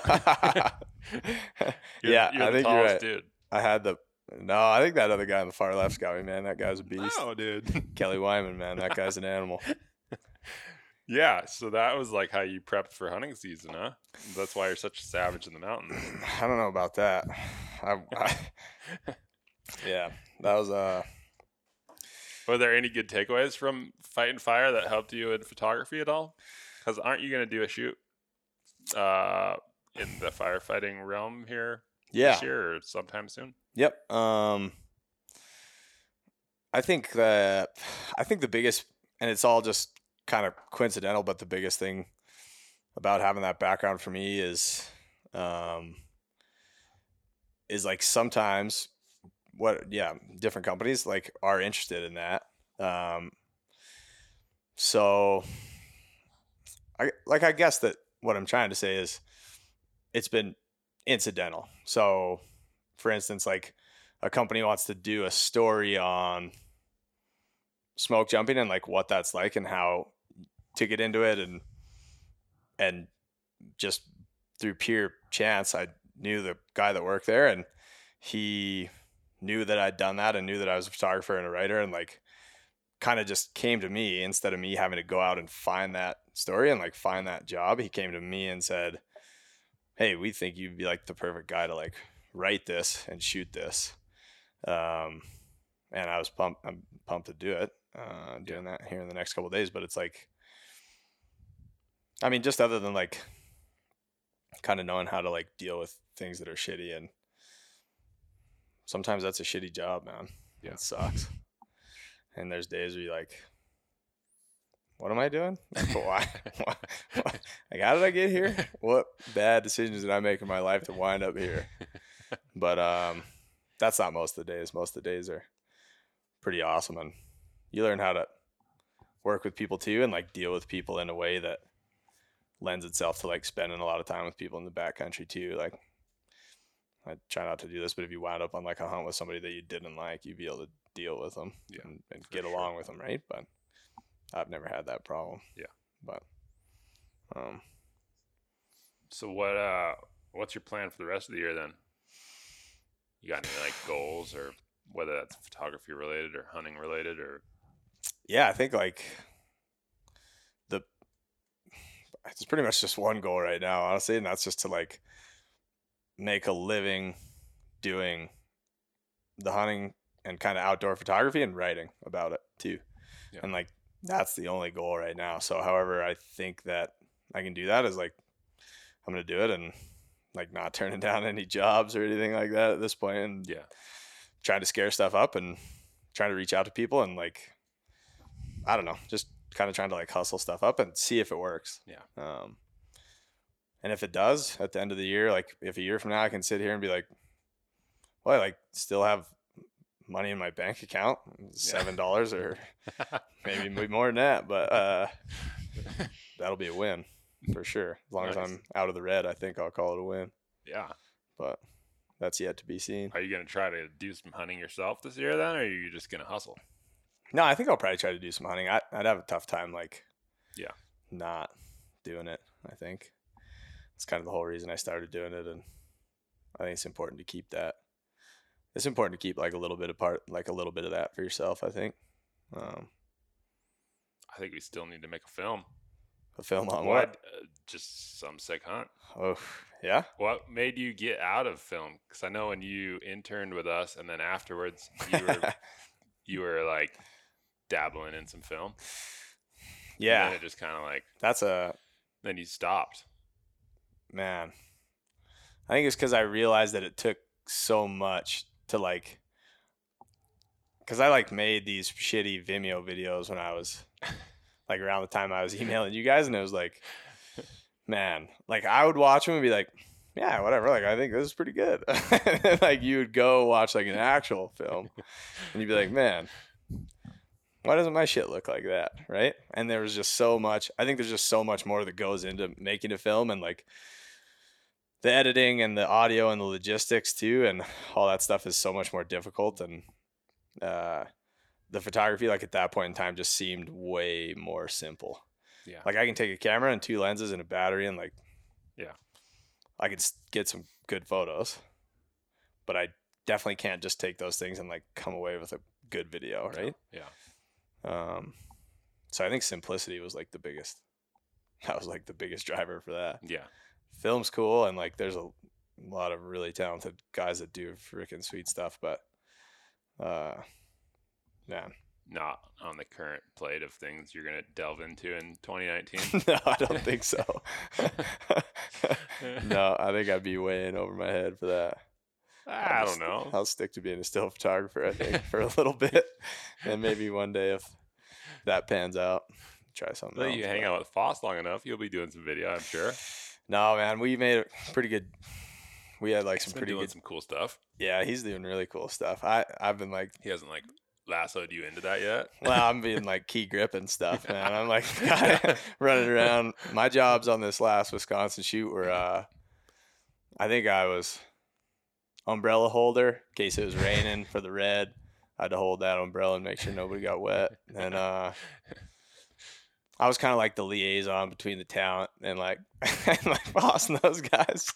yeah, 2.02 2.30
I 2.34 2.52
think 2.52 2.66
you're 2.66 2.84
right. 2.84 3.00
dude. 3.00 3.24
I 3.52 3.60
had 3.60 3.84
the 3.84 3.96
no, 4.40 4.58
I 4.58 4.80
think 4.80 4.96
that 4.96 5.10
other 5.10 5.26
guy 5.26 5.40
on 5.40 5.46
the 5.46 5.52
far 5.52 5.74
left's 5.74 5.98
got 5.98 6.16
me, 6.16 6.22
man. 6.22 6.44
That 6.44 6.58
guy's 6.58 6.80
a 6.80 6.84
beast. 6.84 7.16
Oh, 7.18 7.34
dude. 7.34 7.84
Kelly 7.94 8.18
Wyman, 8.18 8.58
man, 8.58 8.78
that 8.78 8.96
guy's 8.96 9.16
an 9.16 9.24
animal. 9.24 9.62
yeah, 11.06 11.44
so 11.46 11.70
that 11.70 11.96
was 11.96 12.10
like 12.10 12.30
how 12.30 12.40
you 12.40 12.60
prepped 12.60 12.92
for 12.92 13.08
hunting 13.08 13.34
season, 13.36 13.72
huh? 13.74 13.92
That's 14.36 14.56
why 14.56 14.66
you're 14.66 14.76
such 14.76 15.00
a 15.00 15.04
savage 15.04 15.46
in 15.46 15.54
the 15.54 15.60
mountains. 15.60 16.02
I 16.40 16.46
don't 16.46 16.58
know 16.58 16.66
about 16.68 16.94
that. 16.96 17.28
I, 17.82 18.02
I, 18.16 18.36
yeah, 19.86 20.10
that 20.40 20.54
was 20.54 20.70
uh 20.70 21.02
Were 22.46 22.58
there 22.58 22.76
any 22.76 22.88
good 22.88 23.08
takeaways 23.08 23.56
from 23.56 23.92
fighting 24.02 24.38
fire 24.38 24.72
that 24.72 24.86
helped 24.86 25.12
you 25.12 25.32
in 25.32 25.42
photography 25.42 26.00
at 26.00 26.08
all? 26.08 26.36
Because 26.78 26.98
aren't 26.98 27.22
you 27.22 27.30
going 27.30 27.48
to 27.48 27.56
do 27.56 27.62
a 27.62 27.68
shoot 27.68 27.96
uh, 28.96 29.56
in 29.96 30.08
the 30.20 30.28
firefighting 30.28 31.04
realm 31.04 31.44
here 31.48 31.82
yeah. 32.12 32.32
this 32.32 32.42
year 32.42 32.76
or 32.76 32.80
sometime 32.82 33.28
soon? 33.28 33.54
Yep. 33.74 34.10
Um, 34.10 34.72
I 36.72 36.80
think 36.80 37.12
that 37.12 37.70
I 38.18 38.24
think 38.24 38.40
the 38.40 38.48
biggest, 38.48 38.84
and 39.20 39.30
it's 39.30 39.44
all 39.44 39.62
just 39.62 39.90
kind 40.26 40.46
of 40.46 40.54
coincidental, 40.70 41.22
but 41.22 41.38
the 41.38 41.46
biggest 41.46 41.78
thing 41.78 42.06
about 42.96 43.20
having 43.20 43.42
that 43.42 43.58
background 43.58 44.00
for 44.00 44.10
me 44.10 44.40
is, 44.40 44.88
um, 45.34 45.96
is 47.68 47.84
like 47.84 48.02
sometimes 48.02 48.88
what, 49.56 49.92
yeah, 49.92 50.14
different 50.38 50.66
companies 50.66 51.06
like 51.06 51.30
are 51.42 51.60
interested 51.60 52.04
in 52.04 52.14
that. 52.14 52.42
Um, 52.78 53.30
so 54.76 55.42
I 57.00 57.10
like 57.26 57.42
I 57.42 57.52
guess 57.52 57.78
that 57.78 57.96
what 58.20 58.36
I'm 58.36 58.46
trying 58.46 58.70
to 58.70 58.76
say 58.76 58.96
is 58.96 59.20
it's 60.12 60.28
been 60.28 60.54
incidental. 61.06 61.68
So 61.84 62.40
for 62.96 63.10
instance, 63.10 63.46
like 63.46 63.74
a 64.22 64.30
company 64.30 64.62
wants 64.62 64.84
to 64.86 64.94
do 64.94 65.24
a 65.24 65.30
story 65.30 65.96
on 65.96 66.52
smoke 67.96 68.28
jumping 68.28 68.58
and 68.58 68.68
like 68.68 68.88
what 68.88 69.08
that's 69.08 69.34
like 69.34 69.56
and 69.56 69.66
how 69.66 70.08
to 70.76 70.86
get 70.86 71.00
into 71.00 71.22
it 71.22 71.38
and 71.38 71.60
and 72.78 73.06
just 73.78 74.02
through 74.58 74.74
pure 74.74 75.12
chance 75.30 75.74
I 75.74 75.88
knew 76.18 76.42
the 76.42 76.56
guy 76.74 76.92
that 76.92 77.04
worked 77.04 77.26
there 77.26 77.46
and 77.46 77.64
he 78.20 78.90
knew 79.40 79.64
that 79.64 79.78
I'd 79.78 79.96
done 79.96 80.16
that 80.16 80.36
and 80.36 80.46
knew 80.46 80.58
that 80.58 80.68
I 80.68 80.76
was 80.76 80.86
a 80.86 80.90
photographer 80.90 81.36
and 81.36 81.46
a 81.46 81.50
writer 81.50 81.80
and 81.80 81.92
like 81.92 82.20
kind 83.00 83.20
of 83.20 83.26
just 83.26 83.54
came 83.54 83.80
to 83.80 83.90
me 83.90 84.22
instead 84.22 84.54
of 84.54 84.60
me 84.60 84.76
having 84.76 84.96
to 84.96 85.02
go 85.02 85.20
out 85.20 85.38
and 85.38 85.50
find 85.50 85.94
that 85.94 86.18
story 86.32 86.70
and 86.70 86.80
like 86.80 86.94
find 86.94 87.26
that 87.26 87.46
job 87.46 87.78
he 87.78 87.90
came 87.90 88.12
to 88.12 88.20
me 88.20 88.48
and 88.48 88.64
said 88.64 89.00
hey 89.96 90.16
we 90.16 90.30
think 90.30 90.56
you'd 90.56 90.78
be 90.78 90.84
like 90.84 91.04
the 91.04 91.14
perfect 91.14 91.48
guy 91.48 91.66
to 91.66 91.74
like 91.74 91.94
write 92.36 92.66
this 92.66 93.04
and 93.08 93.22
shoot 93.22 93.52
this. 93.52 93.94
Um, 94.68 95.22
and 95.90 96.10
I 96.10 96.18
was 96.18 96.28
pumped. 96.28 96.64
I'm 96.64 96.82
pumped 97.06 97.26
to 97.26 97.32
do 97.32 97.52
it. 97.52 97.70
Uh, 97.98 98.38
doing 98.44 98.64
that 98.64 98.82
here 98.88 99.00
in 99.00 99.08
the 99.08 99.14
next 99.14 99.32
couple 99.32 99.48
days, 99.48 99.70
but 99.70 99.82
it's 99.82 99.96
like, 99.96 100.28
I 102.22 102.28
mean, 102.28 102.42
just 102.42 102.60
other 102.60 102.78
than 102.78 102.92
like, 102.92 103.22
kind 104.62 104.80
of 104.80 104.86
knowing 104.86 105.06
how 105.06 105.22
to 105.22 105.30
like 105.30 105.48
deal 105.58 105.78
with 105.78 105.96
things 106.14 106.38
that 106.38 106.48
are 106.48 106.54
shitty, 106.54 106.94
and 106.94 107.08
sometimes 108.86 109.22
that's 109.22 109.40
a 109.40 109.44
shitty 109.44 109.74
job, 109.74 110.06
man. 110.06 110.28
Yeah. 110.62 110.72
it 110.72 110.80
sucks. 110.80 111.28
And 112.36 112.50
there's 112.50 112.66
days 112.66 112.94
where 112.94 113.02
you're 113.02 113.14
like, 113.14 113.30
what 114.98 115.10
am 115.10 115.18
I 115.18 115.28
doing? 115.28 115.58
Like, 115.74 115.94
why? 115.94 116.28
why? 116.64 116.76
why? 117.22 117.32
Like, 117.70 117.80
how 117.82 117.94
did 117.94 118.02
I 118.02 118.10
get 118.10 118.30
here? 118.30 118.56
What 118.80 119.06
bad 119.34 119.62
decisions 119.62 120.02
did 120.02 120.10
I 120.10 120.20
make 120.20 120.42
in 120.42 120.48
my 120.48 120.60
life 120.60 120.84
to 120.84 120.92
wind 120.92 121.22
up 121.22 121.36
here? 121.36 121.66
But 122.56 122.78
um, 122.80 123.22
that's 123.78 124.00
not 124.00 124.12
most 124.12 124.36
of 124.36 124.44
the 124.44 124.52
days. 124.52 124.74
Most 124.74 124.96
of 124.96 125.02
the 125.02 125.10
days 125.10 125.28
are 125.28 125.44
pretty 126.42 126.60
awesome, 126.60 126.96
and 126.96 127.12
you 127.70 127.84
learn 127.84 128.00
how 128.00 128.14
to 128.14 128.26
work 129.22 129.44
with 129.44 129.54
people 129.54 129.78
too, 129.78 130.02
and 130.02 130.10
like 130.10 130.32
deal 130.32 130.52
with 130.52 130.66
people 130.66 130.98
in 130.98 131.08
a 131.08 131.14
way 131.14 131.38
that 131.38 131.60
lends 132.60 132.84
itself 132.84 133.20
to 133.20 133.28
like 133.28 133.44
spending 133.44 133.78
a 133.78 133.84
lot 133.84 134.00
of 134.00 134.06
time 134.06 134.24
with 134.24 134.36
people 134.36 134.58
in 134.58 134.64
the 134.64 134.72
backcountry 134.72 135.28
too. 135.28 135.54
Like, 135.56 135.74
I 137.06 137.16
try 137.28 137.44
not 137.44 137.58
to 137.60 137.68
do 137.68 137.80
this, 137.80 137.94
but 137.94 138.04
if 138.04 138.10
you 138.10 138.20
wound 138.20 138.42
up 138.42 138.54
on 138.54 138.64
like 138.64 138.80
a 138.80 138.88
hunt 138.88 139.06
with 139.06 139.14
somebody 139.14 139.38
that 139.40 139.50
you 139.50 139.62
didn't 139.62 139.96
like, 139.96 140.24
you'd 140.24 140.36
be 140.38 140.46
able 140.46 140.58
to 140.66 140.68
deal 140.94 141.20
with 141.20 141.34
them 141.34 141.52
Yeah, 141.68 141.80
and, 141.84 142.02
and 142.10 142.28
get 142.30 142.44
sure. 142.44 142.52
along 142.52 142.76
with 142.76 142.86
them, 142.86 142.98
right? 143.00 143.22
But 143.28 143.44
I've 144.34 144.50
never 144.50 144.66
had 144.68 144.86
that 144.86 145.04
problem. 145.04 145.40
Yeah. 145.56 145.66
But 146.02 146.22
um, 147.34 147.60
So 149.10 149.30
what 149.30 149.56
uh 149.56 149.94
what's 150.32 150.54
your 150.54 150.62
plan 150.62 150.90
for 150.90 150.98
the 150.98 151.06
rest 151.06 151.28
of 151.28 151.34
the 151.34 151.40
year 151.40 151.54
then? 151.54 151.74
You 153.20 153.28
got 153.28 153.44
any 153.46 153.64
like 153.64 153.74
goals 153.86 154.34
or 154.34 154.52
whether 154.92 155.14
that's 155.16 155.36
photography 155.36 155.92
related 155.92 156.34
or 156.36 156.46
hunting 156.52 156.76
related 156.76 157.18
or 157.18 157.42
yeah, 158.28 158.48
I 158.48 158.52
think 158.52 158.72
like 158.72 159.04
the 160.68 160.82
it's 162.30 162.44
pretty 162.44 162.64
much 162.64 162.80
just 162.80 162.98
one 162.98 163.20
goal 163.20 163.40
right 163.40 163.60
now, 163.60 163.82
honestly, 163.84 164.16
and 164.16 164.26
that's 164.26 164.44
just 164.44 164.60
to 164.60 164.68
like 164.68 165.00
make 166.18 166.46
a 166.46 166.52
living 166.52 167.14
doing 167.82 168.28
the 169.38 169.52
hunting 169.52 169.92
and 170.24 170.40
kind 170.40 170.58
of 170.58 170.64
outdoor 170.64 170.96
photography 170.96 171.42
and 171.42 171.56
writing 171.56 171.88
about 172.04 172.32
it 172.32 172.40
too. 172.58 172.78
Yeah. 173.32 173.40
And 173.42 173.52
like 173.52 173.68
that's 174.02 174.34
the 174.34 174.48
only 174.48 174.70
goal 174.70 174.96
right 174.96 175.16
now. 175.16 175.38
So 175.38 175.60
however 175.62 176.02
I 176.02 176.14
think 176.34 176.62
that 176.62 176.94
I 177.34 177.42
can 177.42 177.54
do 177.54 177.66
that 177.66 177.84
is 177.84 177.96
like 177.96 178.12
I'm 179.06 179.12
gonna 179.14 179.24
do 179.24 179.42
it 179.42 179.50
and 179.50 179.72
like 180.34 180.52
not 180.52 180.74
turning 180.74 181.00
down 181.08 181.24
any 181.24 181.44
jobs 181.44 181.94
or 181.94 182.02
anything 182.02 182.32
like 182.32 182.50
that 182.52 182.72
at 182.72 182.80
this 182.80 182.94
point 182.94 183.18
and 183.18 183.46
Yeah. 183.46 183.64
trying 184.42 184.60
to 184.60 184.66
scare 184.66 184.90
stuff 184.90 185.14
up 185.14 185.34
and 185.36 185.56
trying 186.14 186.30
to 186.30 186.36
reach 186.36 186.52
out 186.54 186.64
to 186.64 186.70
people 186.72 187.02
and 187.02 187.14
like 187.16 187.50
I 188.66 188.74
don't 188.74 188.84
know, 188.84 188.96
just 189.08 189.28
kind 189.54 189.70
of 189.70 189.76
trying 189.76 189.90
to 189.90 189.94
like 189.94 190.10
hustle 190.10 190.38
stuff 190.38 190.62
up 190.62 190.80
and 190.80 190.96
see 190.96 191.20
if 191.20 191.30
it 191.30 191.36
works. 191.38 191.80
Yeah. 191.86 192.02
Um 192.16 192.56
and 193.86 193.92
if 193.92 194.02
it 194.02 194.10
does 194.10 194.56
at 194.58 194.72
the 194.72 194.80
end 194.80 194.90
of 194.90 194.98
the 194.98 195.06
year, 195.06 195.30
like 195.30 195.56
if 195.60 195.76
a 195.76 195.80
year 195.80 196.00
from 196.00 196.10
now 196.10 196.20
I 196.20 196.28
can 196.28 196.42
sit 196.42 196.60
here 196.60 196.72
and 196.72 196.80
be 196.82 196.88
like, 196.88 197.06
well, 198.24 198.34
I 198.34 198.38
like 198.38 198.56
still 198.72 199.04
have 199.04 199.28
money 200.08 200.30
in 200.30 200.38
my 200.38 200.50
bank 200.50 200.82
account, 200.82 201.20
seven 201.52 201.94
dollars 201.94 202.32
or 202.32 202.58
maybe 203.46 203.86
more 203.86 204.06
than 204.06 204.16
that, 204.16 204.48
but 204.48 204.72
uh 204.72 205.06
that'll 206.40 206.56
be 206.56 206.66
a 206.66 206.74
win 206.74 207.04
for 207.52 207.62
sure. 207.62 208.00
As 208.08 208.12
long 208.12 208.26
as 208.28 208.36
I'm 208.36 208.60
out 208.74 208.88
of 208.88 208.96
the 208.96 209.02
red, 209.02 209.24
I 209.24 209.34
think 209.34 209.56
I'll 209.56 209.70
call 209.70 209.92
it 209.92 210.00
a 210.00 210.02
win. 210.02 210.32
Yeah. 210.66 210.88
But 211.38 211.60
that's 212.18 212.40
yet 212.40 212.56
to 212.56 212.66
be 212.66 212.80
seen. 212.80 213.12
Are 213.14 213.20
you 213.20 213.30
gonna 213.30 213.44
try 213.44 213.70
to 213.70 213.86
do 214.00 214.12
some 214.14 214.32
hunting 214.32 214.58
yourself 214.58 215.00
this 215.00 215.16
year 215.16 215.36
then, 215.36 215.54
or 215.54 215.60
are 215.60 215.64
you 215.64 215.92
just 215.92 216.10
gonna 216.10 216.24
hustle? 216.24 216.58
No, 217.32 217.44
I 217.44 217.54
think 217.54 217.68
I'll 217.68 217.76
probably 217.76 217.98
try 217.98 218.10
to 218.10 218.18
do 218.18 218.32
some 218.32 218.48
hunting. 218.48 218.68
I, 218.68 218.80
I'd 218.92 219.06
have 219.06 219.18
a 219.18 219.22
tough 219.22 219.46
time, 219.46 219.72
like, 219.72 220.02
Yeah. 220.56 220.72
not 221.12 221.50
doing 222.02 222.26
it. 222.26 222.40
I 222.68 222.74
think 222.74 223.12
it's 223.96 224.04
kind 224.04 224.20
of 224.20 224.24
the 224.24 224.30
whole 224.30 224.44
reason 224.44 224.70
I 224.70 224.76
started 224.76 225.10
doing 225.10 225.32
it, 225.32 225.46
and 225.46 225.62
I 226.60 226.64
think 226.64 226.74
it's 226.74 226.86
important 226.86 227.18
to 227.18 227.24
keep 227.24 227.50
that. 227.50 227.76
It's 228.74 228.86
important 228.86 229.18
to 229.18 229.26
keep 229.26 229.38
like 229.38 229.54
a 229.54 229.58
little 229.58 229.76
bit 229.76 229.90
of 229.90 229.98
part, 229.98 230.22
like 230.28 230.48
a 230.48 230.52
little 230.52 230.72
bit 230.72 230.84
of 230.84 230.90
that 230.92 231.14
for 231.14 231.22
yourself. 231.22 231.64
I 231.64 231.70
think. 231.70 231.94
Um, 232.54 232.88
I 234.34 234.38
think 234.38 234.52
we 234.52 234.60
still 234.60 234.86
need 234.86 235.02
to 235.02 235.08
make 235.08 235.24
a 235.24 235.28
film. 235.28 235.64
a 236.38 236.42
film 236.42 236.68
on 236.68 236.84
What? 236.84 237.08
what? 237.08 237.16
Uh, 237.16 237.46
just 237.66 238.20
some 238.20 238.38
sick 238.38 238.62
hunt. 238.64 238.88
Oh, 239.18 239.36
yeah. 239.82 240.04
What 240.18 240.50
made 240.50 240.76
you 240.76 240.92
get 240.92 241.20
out 241.20 241.46
of 241.46 241.58
film? 241.58 241.94
Because 242.06 242.22
I 242.22 242.28
know 242.28 242.48
when 242.48 242.60
you 242.60 243.00
interned 243.06 243.54
with 243.54 243.66
us, 243.66 243.96
and 243.98 244.08
then 244.08 244.20
afterwards 244.20 244.90
you 245.10 245.24
were 245.26 245.54
you 246.26 246.40
were 246.40 246.64
like 246.64 246.92
dabbling 247.70 248.14
in 248.14 248.26
some 248.26 248.42
film. 248.42 248.74
And 249.98 250.04
yeah, 250.04 250.26
then 250.28 250.36
it 250.36 250.42
just 250.42 250.58
kind 250.58 250.76
of 250.76 250.82
like 250.82 251.04
that's 251.20 251.40
a 251.42 251.74
then 252.22 252.36
you 252.36 252.44
stopped. 252.44 253.04
Man. 254.16 254.52
I 255.68 255.74
think 255.74 255.86
it's 255.86 255.96
because 255.96 256.12
I 256.12 256.20
realized 256.20 256.74
that 256.74 256.82
it 256.82 256.96
took 256.96 257.18
so 257.46 257.86
much 257.86 258.44
to 258.68 258.78
like, 258.78 259.18
because 260.80 261.00
I 261.00 261.08
like 261.08 261.30
made 261.30 261.66
these 261.66 261.90
shitty 261.90 262.46
Vimeo 262.46 262.84
videos 262.84 263.28
when 263.28 263.38
I 263.38 263.52
was 263.52 263.84
like 264.68 264.80
around 264.80 265.02
the 265.02 265.08
time 265.08 265.32
I 265.32 265.42
was 265.42 265.54
emailing 265.60 265.92
you 265.92 266.02
guys, 266.02 266.26
and 266.26 266.34
it 266.34 266.40
was 266.40 266.52
like, 266.52 266.80
man, 267.86 268.28
like 268.48 268.64
I 268.64 268.86
would 268.86 268.96
watch 268.96 269.26
them 269.26 269.34
and 269.34 269.42
be 269.42 269.50
like, 269.50 269.68
yeah, 270.16 270.40
whatever. 270.40 270.68
Like 270.68 270.84
I 270.84 270.96
think 270.96 271.12
this 271.12 271.26
is 271.26 271.34
pretty 271.34 271.52
good. 271.52 271.84
like 272.62 272.82
you 272.82 272.98
would 272.98 273.12
go 273.12 273.46
watch 273.46 273.74
like 273.74 273.86
an 273.86 273.96
actual 273.96 274.52
film, 274.56 274.88
and 275.52 275.60
you'd 275.60 275.68
be 275.68 275.74
like, 275.74 275.90
man. 275.90 276.28
Why 277.62 277.74
doesn't 277.74 277.94
my 277.94 278.04
shit 278.04 278.30
look 278.30 278.46
like 278.46 278.62
that? 278.62 278.92
Right. 279.08 279.34
And 279.52 279.68
there 279.68 279.80
was 279.80 279.92
just 279.92 280.12
so 280.12 280.38
much. 280.38 280.70
I 280.78 280.84
think 280.84 280.98
there's 280.98 281.10
just 281.10 281.28
so 281.28 281.42
much 281.42 281.66
more 281.66 281.84
that 281.84 281.96
goes 281.96 282.22
into 282.22 282.54
making 282.56 282.92
a 282.92 282.98
film 282.98 283.28
and 283.28 283.42
like 283.42 283.64
the 285.06 285.12
editing 285.12 285.62
and 285.62 285.78
the 285.78 285.86
audio 285.86 286.30
and 286.30 286.40
the 286.40 286.44
logistics 286.44 287.12
too 287.14 287.46
and 287.46 287.62
all 287.94 288.08
that 288.08 288.22
stuff 288.22 288.46
is 288.46 288.56
so 288.56 288.72
much 288.72 288.92
more 288.92 289.04
difficult 289.04 289.60
and 289.60 289.82
uh 290.62 291.04
the 291.70 291.80
photography 291.80 292.28
like 292.28 292.42
at 292.42 292.52
that 292.52 292.72
point 292.72 292.88
in 292.88 292.94
time 292.94 293.14
just 293.16 293.32
seemed 293.32 293.68
way 293.68 294.34
more 294.36 294.66
simple 294.68 295.20
Yeah. 295.64 295.78
like 295.86 295.96
i 295.96 296.06
can 296.06 296.14
take 296.14 296.32
a 296.34 296.36
camera 296.36 296.72
and 296.72 296.82
two 296.82 296.98
lenses 296.98 297.30
and 297.32 297.40
a 297.40 297.44
battery 297.44 297.86
and 297.86 297.96
like 297.96 298.12
Yeah. 298.76 298.92
i 299.78 299.88
could 299.88 300.04
get 300.32 300.48
some 300.48 300.64
good 300.88 301.06
photos 301.06 301.58
but 302.66 302.76
i 302.76 302.88
definitely 303.26 303.56
can't 303.56 303.82
just 303.82 304.00
take 304.00 304.18
those 304.18 304.36
things 304.36 304.58
and 304.58 304.68
like 304.68 304.82
come 304.94 305.14
away 305.14 305.36
with 305.38 305.52
a 305.52 305.60
good 305.90 306.10
video 306.10 306.50
right 306.56 306.74
Yeah. 306.92 307.08
um 307.84 308.34
so 309.12 309.24
i 309.24 309.28
think 309.28 309.42
simplicity 309.42 310.00
was 310.00 310.14
like 310.16 310.30
the 310.32 310.38
biggest 310.40 310.80
that 311.66 311.78
was 311.78 311.86
like 311.86 312.06
the 312.06 312.12
biggest 312.14 312.44
driver 312.46 312.80
for 312.80 312.92
that 312.92 313.20
Yeah. 313.22 313.46
Film's 314.00 314.30
cool 314.30 314.64
and 314.66 314.76
like 314.76 314.96
there's 314.96 315.16
a 315.16 315.26
lot 315.82 316.12
of 316.12 316.22
really 316.22 316.52
talented 316.52 316.94
guys 317.12 317.38
that 317.40 317.52
do 317.52 317.74
freaking 317.92 318.24
sweet 318.24 318.48
stuff 318.48 318.78
but 318.80 319.00
uh 320.00 320.34
man 321.48 321.72
Not 322.08 322.40
on 322.62 322.76
the 322.76 322.84
current 322.84 323.22
plate 323.36 323.62
of 323.62 323.72
things 323.72 324.14
you're 324.14 324.24
gonna 324.24 324.42
delve 324.54 324.80
into 324.80 325.14
in 325.16 325.36
2019. 325.42 326.22
no 326.28 326.38
i 326.46 326.54
don't 326.58 326.80
think 326.80 327.02
so 327.04 327.24
no 329.44 329.76
i 329.78 329.92
think 329.92 330.08
i'd 330.08 330.22
be 330.22 330.38
way 330.38 330.66
in 330.68 330.76
over 330.76 330.92
my 330.94 331.08
head 331.10 331.38
for 331.38 331.46
that 331.46 331.78
I 332.48 332.84
don't 332.84 333.00
know. 333.00 333.28
i'll 333.32 333.44
stick 333.44 333.72
to 333.72 333.80
being 333.80 333.98
a 333.98 334.04
still 334.04 334.30
photographer 334.30 334.84
i 334.84 334.92
think 334.92 335.22
for 335.24 335.40
a 335.40 335.46
little 335.56 335.72
bit 335.72 336.04
and 336.64 336.80
maybe 336.80 337.10
one 337.10 337.32
day 337.32 337.50
if 337.52 337.64
that 338.44 338.68
pans 338.68 338.96
out 338.96 339.24
try 339.74 339.92
something 339.92 340.22
else, 340.22 340.34
you 340.36 340.44
hang 340.44 340.62
but- 340.62 340.68
out 340.68 340.78
with 340.78 340.88
Foss 340.88 341.22
long 341.22 341.36
enough, 341.38 341.62
you'll 341.66 341.76
be 341.76 341.88
doing 341.90 342.10
some 342.10 342.24
video, 342.24 342.48
I'm 342.50 342.60
sure. 342.60 342.92
No 343.48 343.76
man 343.76 343.98
we 344.00 344.16
made 344.16 344.38
a 344.38 344.72
pretty 344.72 344.88
good 344.88 345.06
we 346.00 346.10
had 346.12 346.24
like 346.24 346.42
He's 346.42 346.52
some 346.52 346.58
pretty 346.58 346.72
doing 346.72 346.82
good 346.82 346.90
some 346.90 347.00
cool 347.02 347.20
stuff. 347.20 347.58
yeah 347.78 348.04
he's 348.04 348.22
doing 348.22 348.42
really 348.42 348.66
cool 348.66 348.88
stuff 348.88 349.24
i 349.24 349.44
i've 349.60 349.78
been 349.78 349.90
like 349.90 350.10
He 350.22 350.28
hasn't 350.28 350.50
like 350.50 350.64
lassoed 351.08 351.52
you 351.52 351.64
into 351.64 351.80
that 351.82 352.00
yet. 352.00 352.26
well, 352.42 352.68
I'm 352.68 352.80
being 352.80 353.04
like 353.04 353.28
key 353.28 353.46
grip 353.46 353.74
and 353.74 353.88
stuff, 353.88 354.28
man. 354.28 354.52
I'm 354.52 354.66
like 354.66 354.84
running 355.78 356.08
around. 356.08 356.54
My 356.72 356.88
jobs 356.88 357.28
on 357.28 357.40
this 357.40 357.60
last 357.60 357.92
Wisconsin 357.92 358.42
shoot 358.42 358.72
were, 358.72 358.90
uh, 358.90 359.22
I 360.36 360.48
think 360.48 360.66
I 360.66 360.86
was 360.86 361.20
umbrella 362.26 362.68
holder 362.68 363.08
in 363.08 363.16
case 363.36 363.56
it 363.56 363.64
was 363.66 363.76
raining 363.76 364.24
for 364.24 364.40
the 364.40 364.50
red. 364.50 364.94
I 365.38 365.44
had 365.44 365.52
to 365.52 365.56
hold 365.58 365.78
that 365.78 365.96
umbrella 365.98 366.34
and 366.34 366.44
make 366.44 366.58
sure 366.58 366.72
nobody 366.72 367.02
got 367.02 367.20
wet. 367.20 367.52
And 367.72 367.94
uh, 367.94 368.32
I 369.98 370.08
was 370.08 370.18
kind 370.18 370.32
of 370.32 370.38
like 370.38 370.56
the 370.56 370.64
liaison 370.64 371.30
between 371.30 371.58
the 371.58 371.64
talent 371.64 372.10
and 372.22 372.38
like 372.38 372.58
and 373.06 373.26
like 373.26 373.52
boss 373.52 373.88
and 373.88 373.98
those 373.98 374.20
guys. 374.20 374.72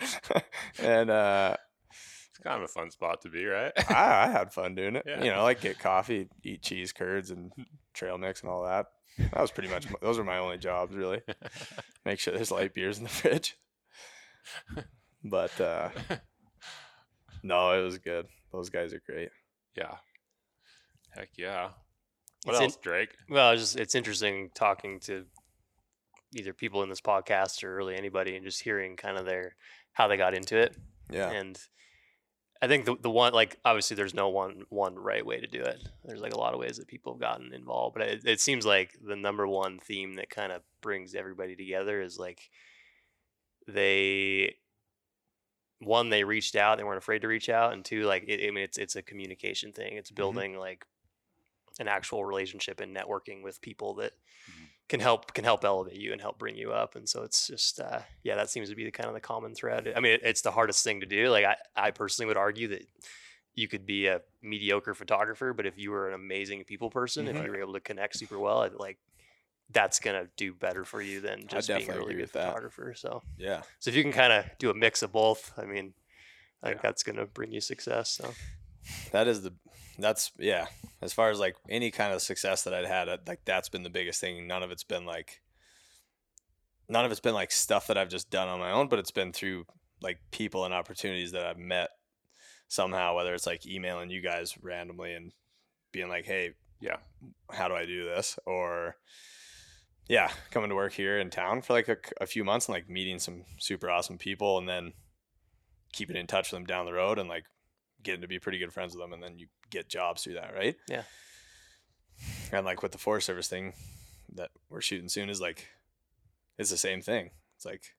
and 0.78 1.10
uh, 1.10 1.56
It's 1.90 2.38
kind 2.42 2.56
of 2.56 2.62
a 2.62 2.68
fun 2.68 2.90
spot 2.90 3.20
to 3.22 3.28
be, 3.28 3.44
right? 3.44 3.72
I, 3.90 4.26
I 4.26 4.30
had 4.30 4.52
fun 4.52 4.74
doing 4.74 4.96
it. 4.96 5.04
Yeah. 5.06 5.22
You 5.22 5.30
know, 5.30 5.42
like 5.42 5.60
get 5.60 5.78
coffee, 5.78 6.28
eat 6.42 6.62
cheese 6.62 6.92
curds, 6.92 7.30
and 7.30 7.52
trail 7.94 8.16
mix 8.18 8.40
and 8.40 8.50
all 8.50 8.64
that. 8.64 8.86
That 9.18 9.40
was 9.40 9.50
pretty 9.50 9.68
much 9.68 9.86
those 10.00 10.16
were 10.16 10.24
my 10.24 10.38
only 10.38 10.56
jobs 10.56 10.94
really. 10.94 11.20
Make 12.06 12.18
sure 12.18 12.32
there's 12.32 12.50
light 12.50 12.72
beers 12.72 12.96
in 12.96 13.04
the 13.04 13.10
fridge. 13.10 13.58
But 15.22 15.60
uh, 15.60 15.90
No, 17.42 17.72
it 17.78 17.82
was 17.84 17.98
good. 17.98 18.26
Those 18.52 18.70
guys 18.70 18.94
are 18.94 19.02
great. 19.04 19.28
Yeah. 19.76 19.96
Heck 21.10 21.28
yeah. 21.36 21.70
What 22.44 22.54
It's 22.54 22.58
in- 22.58 22.64
else, 22.64 22.76
Drake? 22.76 23.10
Well, 23.28 23.52
it's 23.52 23.62
just 23.62 23.78
it's 23.78 23.94
interesting 23.94 24.50
talking 24.54 25.00
to 25.00 25.24
either 26.34 26.52
people 26.52 26.82
in 26.82 26.88
this 26.88 27.00
podcast 27.00 27.62
or 27.62 27.74
really 27.74 27.94
anybody 27.94 28.36
and 28.36 28.44
just 28.44 28.62
hearing 28.62 28.96
kind 28.96 29.18
of 29.18 29.26
their 29.26 29.54
how 29.92 30.08
they 30.08 30.16
got 30.16 30.34
into 30.34 30.56
it. 30.56 30.76
Yeah. 31.10 31.30
And 31.30 31.58
I 32.60 32.68
think 32.68 32.84
the 32.84 32.96
the 33.00 33.10
one 33.10 33.32
like 33.32 33.58
obviously 33.64 33.96
there's 33.96 34.14
no 34.14 34.28
one 34.28 34.64
one 34.70 34.96
right 34.96 35.24
way 35.24 35.40
to 35.40 35.46
do 35.46 35.60
it. 35.60 35.86
There's 36.04 36.20
like 36.20 36.34
a 36.34 36.38
lot 36.38 36.54
of 36.54 36.60
ways 36.60 36.78
that 36.78 36.88
people 36.88 37.12
have 37.12 37.20
gotten 37.20 37.52
involved, 37.52 37.94
but 37.96 38.08
it, 38.08 38.24
it 38.24 38.40
seems 38.40 38.64
like 38.64 38.92
the 39.04 39.16
number 39.16 39.46
one 39.46 39.78
theme 39.78 40.14
that 40.14 40.30
kind 40.30 40.52
of 40.52 40.62
brings 40.80 41.14
everybody 41.14 41.54
together 41.54 42.00
is 42.00 42.18
like 42.18 42.50
they 43.68 44.56
one 45.80 46.10
they 46.10 46.24
reached 46.24 46.54
out 46.54 46.78
they 46.78 46.84
weren't 46.84 46.98
afraid 46.98 47.20
to 47.22 47.28
reach 47.28 47.48
out 47.48 47.72
and 47.72 47.84
two 47.84 48.04
like 48.04 48.24
it, 48.28 48.46
i 48.46 48.50
mean 48.50 48.62
it's 48.62 48.78
it's 48.78 48.94
a 48.94 49.02
communication 49.02 49.72
thing 49.72 49.94
it's 49.94 50.10
mm-hmm. 50.10 50.16
building 50.16 50.56
like 50.56 50.86
an 51.82 51.88
actual 51.88 52.24
relationship 52.24 52.80
and 52.80 52.96
networking 52.96 53.42
with 53.42 53.60
people 53.60 53.94
that 53.96 54.12
Mhm. 54.48 54.68
can 54.88 55.00
help 55.00 55.34
can 55.34 55.44
help 55.44 55.64
elevate 55.64 56.00
you 56.00 56.12
and 56.12 56.20
help 56.20 56.38
bring 56.38 56.56
you 56.56 56.72
up 56.72 56.96
and 56.96 57.08
so 57.08 57.22
it's 57.22 57.46
just 57.46 57.78
uh, 57.80 58.00
yeah 58.22 58.34
that 58.36 58.50
seems 58.50 58.68
to 58.70 58.74
be 58.74 58.84
the 58.84 58.90
kind 58.90 59.08
of 59.08 59.14
the 59.14 59.20
common 59.20 59.54
thread 59.54 59.92
i 59.96 60.00
mean 60.00 60.14
it, 60.14 60.20
it's 60.24 60.42
the 60.42 60.50
hardest 60.50 60.82
thing 60.84 61.00
to 61.00 61.06
do 61.06 61.28
like 61.28 61.44
I, 61.44 61.56
I 61.76 61.90
personally 61.90 62.26
would 62.28 62.36
argue 62.36 62.68
that 62.68 62.86
you 63.54 63.68
could 63.68 63.84
be 63.86 64.06
a 64.06 64.20
mediocre 64.42 64.94
photographer 64.94 65.52
but 65.54 65.66
if 65.66 65.78
you 65.78 65.90
were 65.90 66.08
an 66.08 66.14
amazing 66.14 66.64
people 66.64 66.90
person 66.90 67.28
if 67.28 67.36
Mhm. 67.36 67.44
you 67.44 67.50
were 67.50 67.60
able 67.60 67.72
to 67.74 67.80
connect 67.80 68.16
super 68.18 68.38
well 68.38 68.62
it, 68.62 68.74
like 68.78 68.98
that's 69.70 69.98
gonna 70.00 70.26
do 70.36 70.52
better 70.52 70.84
for 70.84 71.00
you 71.00 71.20
than 71.20 71.46
just 71.46 71.68
being 71.68 71.90
a 71.90 71.96
really 71.96 72.14
good 72.14 72.22
with 72.22 72.32
that. 72.32 72.46
photographer 72.48 72.94
so 72.94 73.22
Yeah. 73.38 73.62
so 73.78 73.88
if 73.90 73.96
you 73.96 74.02
can 74.02 74.12
kind 74.12 74.32
of 74.32 74.44
do 74.58 74.68
a 74.70 74.74
mix 74.74 75.02
of 75.02 75.12
both, 75.12 75.52
I 75.56 75.64
mean, 75.64 75.94
I 76.62 76.68
think 76.68 76.78
Yeah. 76.78 76.82
that's 76.88 77.02
going 77.02 77.16
to 77.16 77.26
bring 77.26 77.50
you 77.52 77.60
success. 77.60 78.10
So 78.10 78.34
That 79.12 79.28
is 79.28 79.42
the 79.42 79.54
that's 79.98 80.32
yeah. 80.38 80.66
As 81.00 81.12
far 81.12 81.30
as 81.30 81.38
like 81.40 81.56
any 81.68 81.90
kind 81.90 82.12
of 82.14 82.22
success 82.22 82.62
that 82.64 82.74
I'd 82.74 82.86
had, 82.86 83.08
like 83.26 83.40
that's 83.44 83.68
been 83.68 83.82
the 83.82 83.90
biggest 83.90 84.20
thing. 84.20 84.46
None 84.46 84.62
of 84.62 84.70
it's 84.70 84.84
been 84.84 85.04
like 85.04 85.40
none 86.88 87.04
of 87.04 87.10
it's 87.10 87.20
been 87.20 87.34
like 87.34 87.50
stuff 87.50 87.86
that 87.86 87.98
I've 87.98 88.08
just 88.08 88.30
done 88.30 88.48
on 88.48 88.58
my 88.60 88.70
own, 88.70 88.88
but 88.88 88.98
it's 88.98 89.10
been 89.10 89.32
through 89.32 89.64
like 90.00 90.18
people 90.30 90.64
and 90.64 90.74
opportunities 90.74 91.32
that 91.32 91.46
I've 91.46 91.58
met 91.58 91.90
somehow, 92.68 93.14
whether 93.16 93.34
it's 93.34 93.46
like 93.46 93.66
emailing 93.66 94.10
you 94.10 94.20
guys 94.20 94.54
randomly 94.62 95.12
and 95.14 95.32
being 95.92 96.08
like, 96.08 96.24
"Hey, 96.24 96.52
Yeah. 96.80 96.96
how 97.50 97.68
do 97.68 97.74
I 97.74 97.84
do 97.86 98.04
this?" 98.04 98.38
or 98.46 98.96
yeah, 100.08 100.30
coming 100.50 100.68
to 100.70 100.74
work 100.74 100.92
here 100.92 101.18
in 101.18 101.30
town 101.30 101.62
for 101.62 101.72
like 101.74 101.88
a, 101.88 101.96
a 102.20 102.26
few 102.26 102.44
months 102.44 102.66
and 102.66 102.74
like 102.74 102.88
meeting 102.88 103.18
some 103.18 103.44
super 103.58 103.88
awesome 103.90 104.18
people 104.18 104.58
and 104.58 104.68
then 104.68 104.92
keeping 105.92 106.16
in 106.16 106.26
touch 106.26 106.50
with 106.50 106.58
them 106.58 106.66
down 106.66 106.86
the 106.86 106.92
road 106.92 107.18
and 107.18 107.28
like 107.28 107.44
getting 108.02 108.22
to 108.22 108.28
be 108.28 108.38
pretty 108.38 108.58
good 108.58 108.72
friends 108.72 108.94
with 108.94 109.02
them 109.02 109.12
and 109.12 109.22
then 109.22 109.38
you 109.38 109.46
get 109.70 109.88
jobs 109.88 110.22
through 110.24 110.34
that, 110.34 110.54
right? 110.54 110.76
Yeah. 110.88 111.02
And 112.52 112.64
like 112.66 112.82
with 112.82 112.92
the 112.92 112.98
Forest 112.98 113.26
Service 113.26 113.48
thing 113.48 113.72
that 114.34 114.50
we're 114.70 114.80
shooting 114.80 115.08
soon 115.08 115.28
is 115.30 115.40
like 115.40 115.68
it's 116.58 116.70
the 116.70 116.76
same 116.76 117.00
thing. 117.02 117.30
It's 117.56 117.64
like 117.64 117.94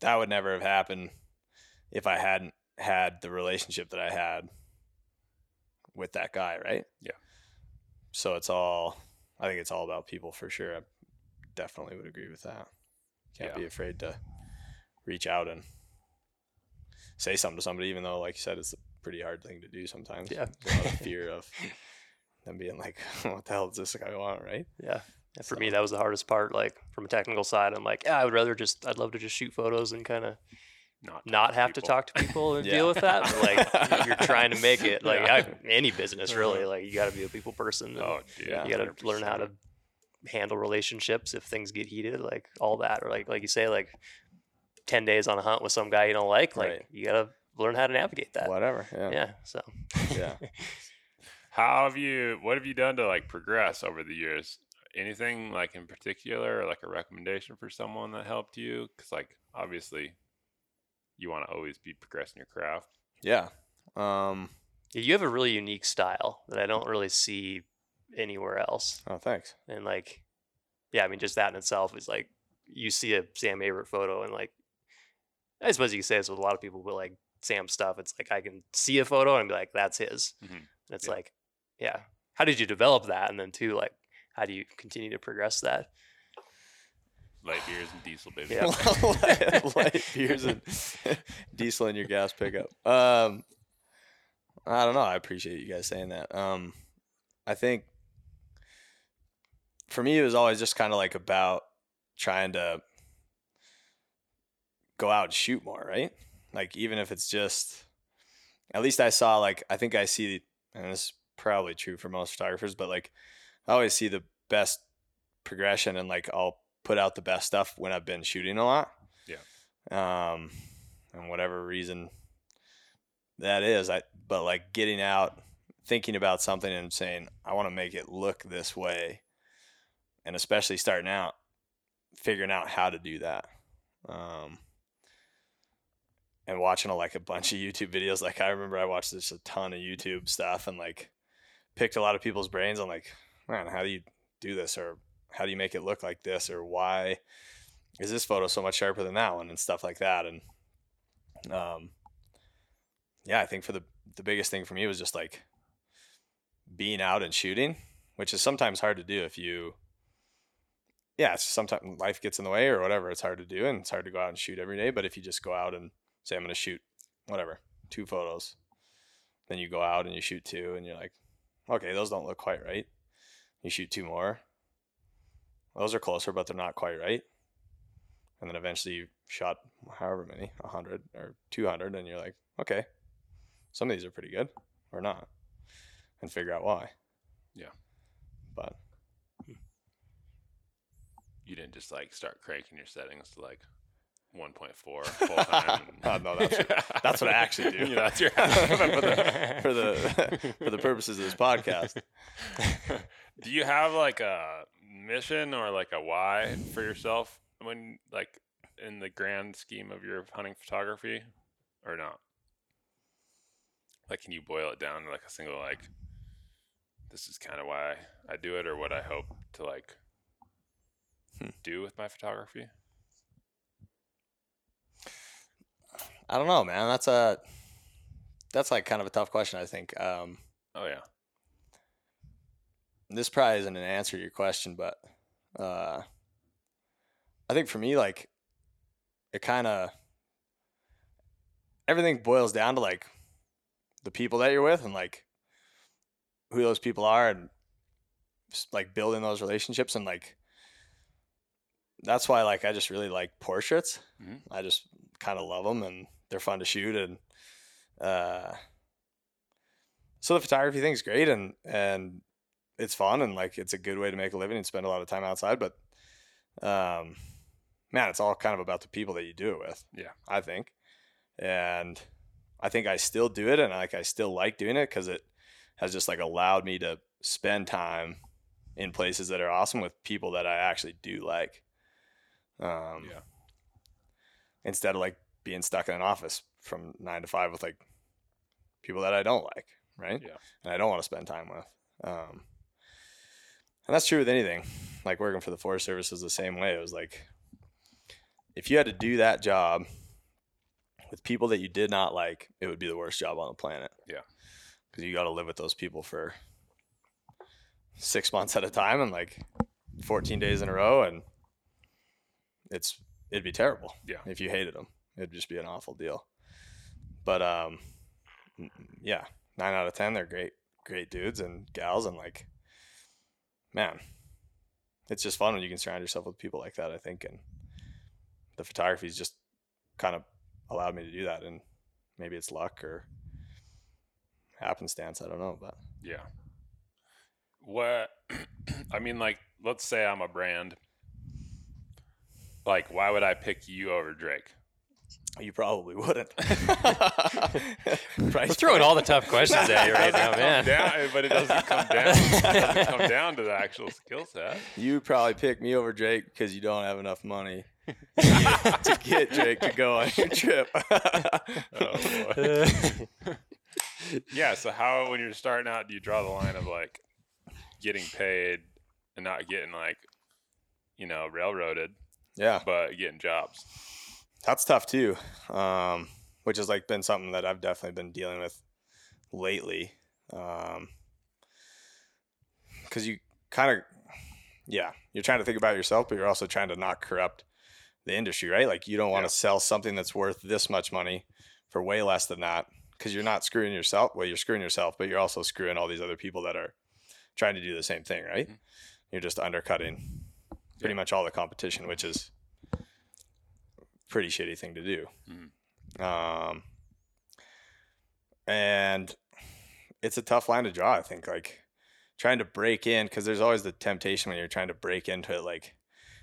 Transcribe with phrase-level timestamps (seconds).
[0.00, 1.10] that would never have happened
[1.90, 4.48] if I hadn't had the relationship that I had
[5.94, 6.84] with that guy, right?
[7.00, 7.12] Yeah.
[8.12, 9.00] So it's all
[9.38, 10.76] I think it's all about people for sure.
[10.76, 10.80] I
[11.54, 12.68] definitely would agree with that.
[13.38, 13.58] Can't Yeah.
[13.58, 14.16] be afraid to
[15.04, 15.62] reach out and
[17.16, 19.68] say something to somebody, even though, like you said, it's a pretty hard thing to
[19.68, 20.30] do sometimes.
[20.30, 20.46] Yeah.
[20.64, 21.48] There's a lot of fear of
[22.44, 24.66] them being like, "What the hell does this guy want?" Right?
[24.82, 25.00] yeah,
[25.36, 26.54] Yeah, for So- me that was the hardest part.
[26.54, 29.18] Like from a technical side, I'm like, yeah, I would rather just, I'd love to
[29.18, 30.36] just shoot photos and kind of
[31.02, 32.74] Not not have to talk to people and Yeah.
[32.76, 33.22] deal with that.
[33.24, 35.34] But like you're trying to make it, like Yeah.
[35.34, 37.96] I, any business really, like you got to be a people person.
[37.98, 38.20] Oh.
[38.44, 38.64] Yeah.
[38.64, 39.50] you got to learn how to
[40.26, 43.88] handle relationships if things get heated, like all that, or like like you say, like
[44.86, 46.86] ten days on a hunt with some guy you don't like, like Right.
[46.90, 47.28] you got to
[47.58, 48.48] learn how to navigate that.
[48.48, 48.86] Whatever.
[48.92, 49.10] Yeah.
[49.10, 49.30] Yeah.
[49.44, 49.60] So
[50.14, 50.34] Yeah.
[51.50, 52.38] How have you?
[52.42, 54.58] What have you done to like progress over the years?
[54.94, 58.88] Anything like in particular, or like a recommendation for someone that helped you?
[58.94, 60.12] Because like obviously,
[61.16, 62.98] you want to always be progressing your craft.
[63.22, 63.48] Yeah.
[63.96, 64.50] Um.
[64.94, 67.62] You have a really unique style that I don't really see
[68.16, 69.02] anywhere else.
[69.06, 69.54] Oh, thanks.
[69.68, 70.22] And like,
[70.92, 72.28] yeah, I mean, just that in itself is like,
[72.66, 74.52] you see a Sam Averett photo and like,
[75.62, 77.98] I suppose you can say this with a lot of people, but like Sam stuff,
[77.98, 80.34] it's like I can see a photo and be like, that's his.
[80.44, 80.50] Mhm.
[80.56, 81.12] And it's Yeah.
[81.14, 81.32] like,
[81.78, 82.00] yeah,
[82.34, 83.30] how did you develop that?
[83.30, 83.92] And then two, like,
[84.34, 85.90] how do you continue to progress that?
[87.44, 88.54] Light beers and diesel, baby.
[88.54, 88.64] Yeah.
[89.02, 90.60] light, light beers and
[91.54, 92.66] diesel in your gas pickup.
[92.84, 93.44] Um,
[94.66, 95.00] I don't know.
[95.00, 96.34] I appreciate you guys saying that.
[96.34, 96.72] Um,
[97.46, 97.84] I think
[99.88, 101.62] for me, it was always just kind of like about
[102.16, 102.80] trying to
[104.98, 106.12] go out and shoot more, right?
[106.52, 107.84] Like even if it's just,
[108.72, 110.42] at least I saw like I think I see,
[110.74, 113.10] and this is probably true for most photographers, but like
[113.66, 114.80] I always see the best
[115.44, 118.90] progression and like I'll put out the best stuff when I've been shooting a lot.
[119.26, 120.32] Yeah.
[120.32, 120.50] Um,
[121.12, 122.10] and whatever reason
[123.38, 125.40] that is, I but like getting out,
[125.84, 129.22] thinking about something and saying I want to make it look this way,
[130.24, 131.34] and especially starting out,
[132.14, 133.46] figuring out how to do that.
[134.08, 134.58] Um,
[136.46, 138.22] and watching like a bunch of YouTube videos.
[138.22, 141.10] Like I remember I watched just a ton of YouTube stuff and like
[141.74, 143.12] picked a lot of people's brains on like,
[143.48, 144.02] man, how do you
[144.40, 144.78] do this?
[144.78, 144.98] Or
[145.30, 146.50] how do you make it look like this?
[146.50, 147.18] Or why
[147.98, 149.48] is this photo so much sharper than that one?
[149.48, 150.26] and stuff like that.
[150.26, 150.40] And
[151.52, 151.90] um
[153.24, 153.82] yeah i think for the
[154.16, 155.42] the biggest thing for me was just like
[156.74, 157.76] being out and shooting
[158.16, 159.74] which is sometimes hard to do if you
[161.18, 163.90] yeah sometimes life gets in the way or whatever it's hard to do and it's
[163.90, 164.90] hard to go out and shoot every day.
[164.90, 165.90] But if you just go out and
[166.26, 166.80] say i'm going to shoot
[167.26, 167.60] whatever
[167.90, 168.56] two photos
[169.48, 171.12] then you go out and you shoot two and you're like
[171.70, 172.86] okay those don't look quite right
[173.62, 174.40] you shoot two more
[175.76, 177.22] those are closer, but they're not quite right.
[178.40, 179.58] And then eventually you shot
[179.98, 182.84] however many, 100 or 200, and you're like, okay,
[183.72, 184.48] some of these are pretty good
[184.92, 185.28] or not,
[186.22, 186.90] and figure out why.
[187.54, 187.74] Yeah.
[188.54, 188.74] But
[189.44, 189.52] hmm.
[191.44, 193.60] You didn't just like start cranking your settings to like
[194.36, 194.74] 1.4
[195.06, 195.82] full time.
[196.04, 196.58] Uh, no, that's
[197.02, 197.78] that's what I actually do.
[197.88, 202.00] Yeah, that's your for the for the for the purposes of this podcast.
[203.42, 204.64] do you have like a
[205.04, 208.40] mission or like a why for yourself when like
[208.86, 211.22] in the grand scheme of your hunting photography
[211.84, 212.20] or not?
[214.08, 215.80] Like can you boil it down to like a single like
[217.10, 217.94] this is kind of why
[218.28, 219.96] I do it or what I hope to like
[221.42, 221.50] Hmm.
[221.62, 222.66] do with my photography?
[226.28, 226.88] I don't know, man.
[226.88, 227.38] That's a
[228.52, 229.60] that's like kind of a tough question.
[229.60, 230.38] I think um,
[230.74, 231.00] Oh yeah.
[233.10, 234.98] this probably isn't an answer to your question, but
[235.58, 236.02] uh,
[237.48, 238.28] I think for me, like
[239.32, 239.90] it kind of
[241.86, 243.06] everything boils down to like
[244.04, 245.24] the people that you're with and like
[246.50, 247.48] who those people are and
[248.50, 250.36] just like building those relationships and like
[252.02, 253.98] that's why like I just really like portraits.
[254.22, 254.40] Mhm.
[254.50, 256.06] I just kind of love them and
[256.36, 257.16] they're fun to shoot and
[257.98, 258.52] uh
[260.20, 262.20] so the photography thing is great and and
[262.78, 264.88] it's fun and like it's a good way to make a living and spend a
[264.90, 265.78] lot of time outside but
[266.60, 267.16] um
[267.90, 270.10] man it's all kind of about the people that you do it with Yeah.
[270.28, 270.74] i think
[271.38, 271.98] and
[272.60, 275.22] i think i still do it and like i still like doing it because it
[275.76, 278.16] has just like allowed me to spend time
[278.76, 281.62] in places that are awesome with people that i actually do like
[282.60, 283.20] um Yeah.
[284.66, 285.16] instead of like
[285.46, 287.76] being stuck in an office from nine to five with like
[288.82, 289.66] people that i don't like
[289.96, 290.36] right Yeah.
[290.64, 291.64] and i don't want to spend time with
[292.04, 292.42] um
[293.88, 294.64] and that's true with anything.
[295.04, 296.74] Like working for the Forest Service was the same way.
[296.74, 297.22] It was like
[298.56, 299.84] if you had to do that job
[301.12, 303.54] with people that you did not like, it would be the worst job on the
[303.54, 303.92] planet.
[304.08, 304.22] Yeah.
[304.90, 306.34] Because you got to live with those people for
[307.94, 309.38] six months at a time and like
[310.02, 311.04] 14 days in a row.
[311.04, 311.22] And
[312.72, 313.94] it's, it'd be terrible.
[314.04, 314.16] Yeah.
[314.26, 316.26] If you hated them, it'd just be an awful deal.
[317.24, 317.78] But, um,
[319.02, 319.24] yeah,
[319.58, 320.52] nine out of 10, they're great,
[320.84, 322.06] great dudes and gals.
[322.06, 322.46] And like,
[323.74, 323.98] man,
[325.10, 327.24] it's just fun when you can surround yourself with people like that, I think.
[327.24, 327.38] And
[328.56, 329.34] the photography's just
[329.98, 330.22] kind of
[330.70, 331.42] allowed me to do that.
[331.42, 331.60] And
[332.18, 333.06] maybe it's luck or
[334.58, 335.22] happenstance.
[335.22, 335.58] I don't know.
[335.60, 336.22] But Yeah.
[337.60, 338.10] What
[338.92, 340.74] I mean, like, let's say I'm a brand.
[342.64, 344.55] Like, why would I pick you over Drake?
[345.40, 346.28] You probably wouldn't.
[348.18, 350.64] We're Price throwing all the tough questions at you right now, man.
[350.64, 352.08] Down, but it doesn't come down.
[352.08, 354.58] It doesn't come down to the actual skill set.
[354.76, 358.98] You probably pick me over Drake because you don't have enough money to get, to
[359.02, 360.68] get Drake to go on your trip.
[361.78, 363.36] Oh, boy.
[364.32, 364.54] yeah.
[364.54, 367.00] So how, when you're starting out, do you draw the line of like
[367.82, 368.60] getting paid
[369.16, 369.98] and not getting like,
[370.96, 371.90] you know, railroaded,
[372.36, 372.60] yeah.
[372.64, 373.64] but getting jobs?
[374.46, 375.16] That's tough too.
[375.50, 376.08] Um,
[376.44, 378.62] which has like been something that I've definitely been dealing with
[379.32, 379.92] lately.
[380.32, 380.88] Um,
[382.90, 383.18] cause you
[383.50, 383.84] kind of,
[384.66, 387.42] yeah, you're trying to think about yourself, but you're also trying to not corrupt
[388.04, 388.68] the industry, right?
[388.68, 389.40] Like you don't want to Yeah.
[389.40, 391.26] sell something that's worth this much money
[391.68, 392.66] for way less than that.
[392.98, 394.12] Cause you're not screwing yourself.
[394.14, 396.74] Well, you're screwing yourself, but you're also screwing all these other people that are
[397.36, 398.48] trying to do the same thing, right?
[398.48, 398.58] Mhm.
[399.10, 400.24] You're just undercutting
[400.78, 400.96] pretty Yeah.
[400.96, 402.30] much all the competition, which is
[404.08, 405.06] pretty shitty thing to do.
[406.02, 406.62] Um,
[408.46, 409.14] and
[410.02, 410.92] it's a tough line to draw.
[410.94, 411.60] I think like
[412.18, 415.34] trying to break in because there's always the temptation when you're trying to break into
[415.34, 415.44] it.
[415.44, 415.74] Like,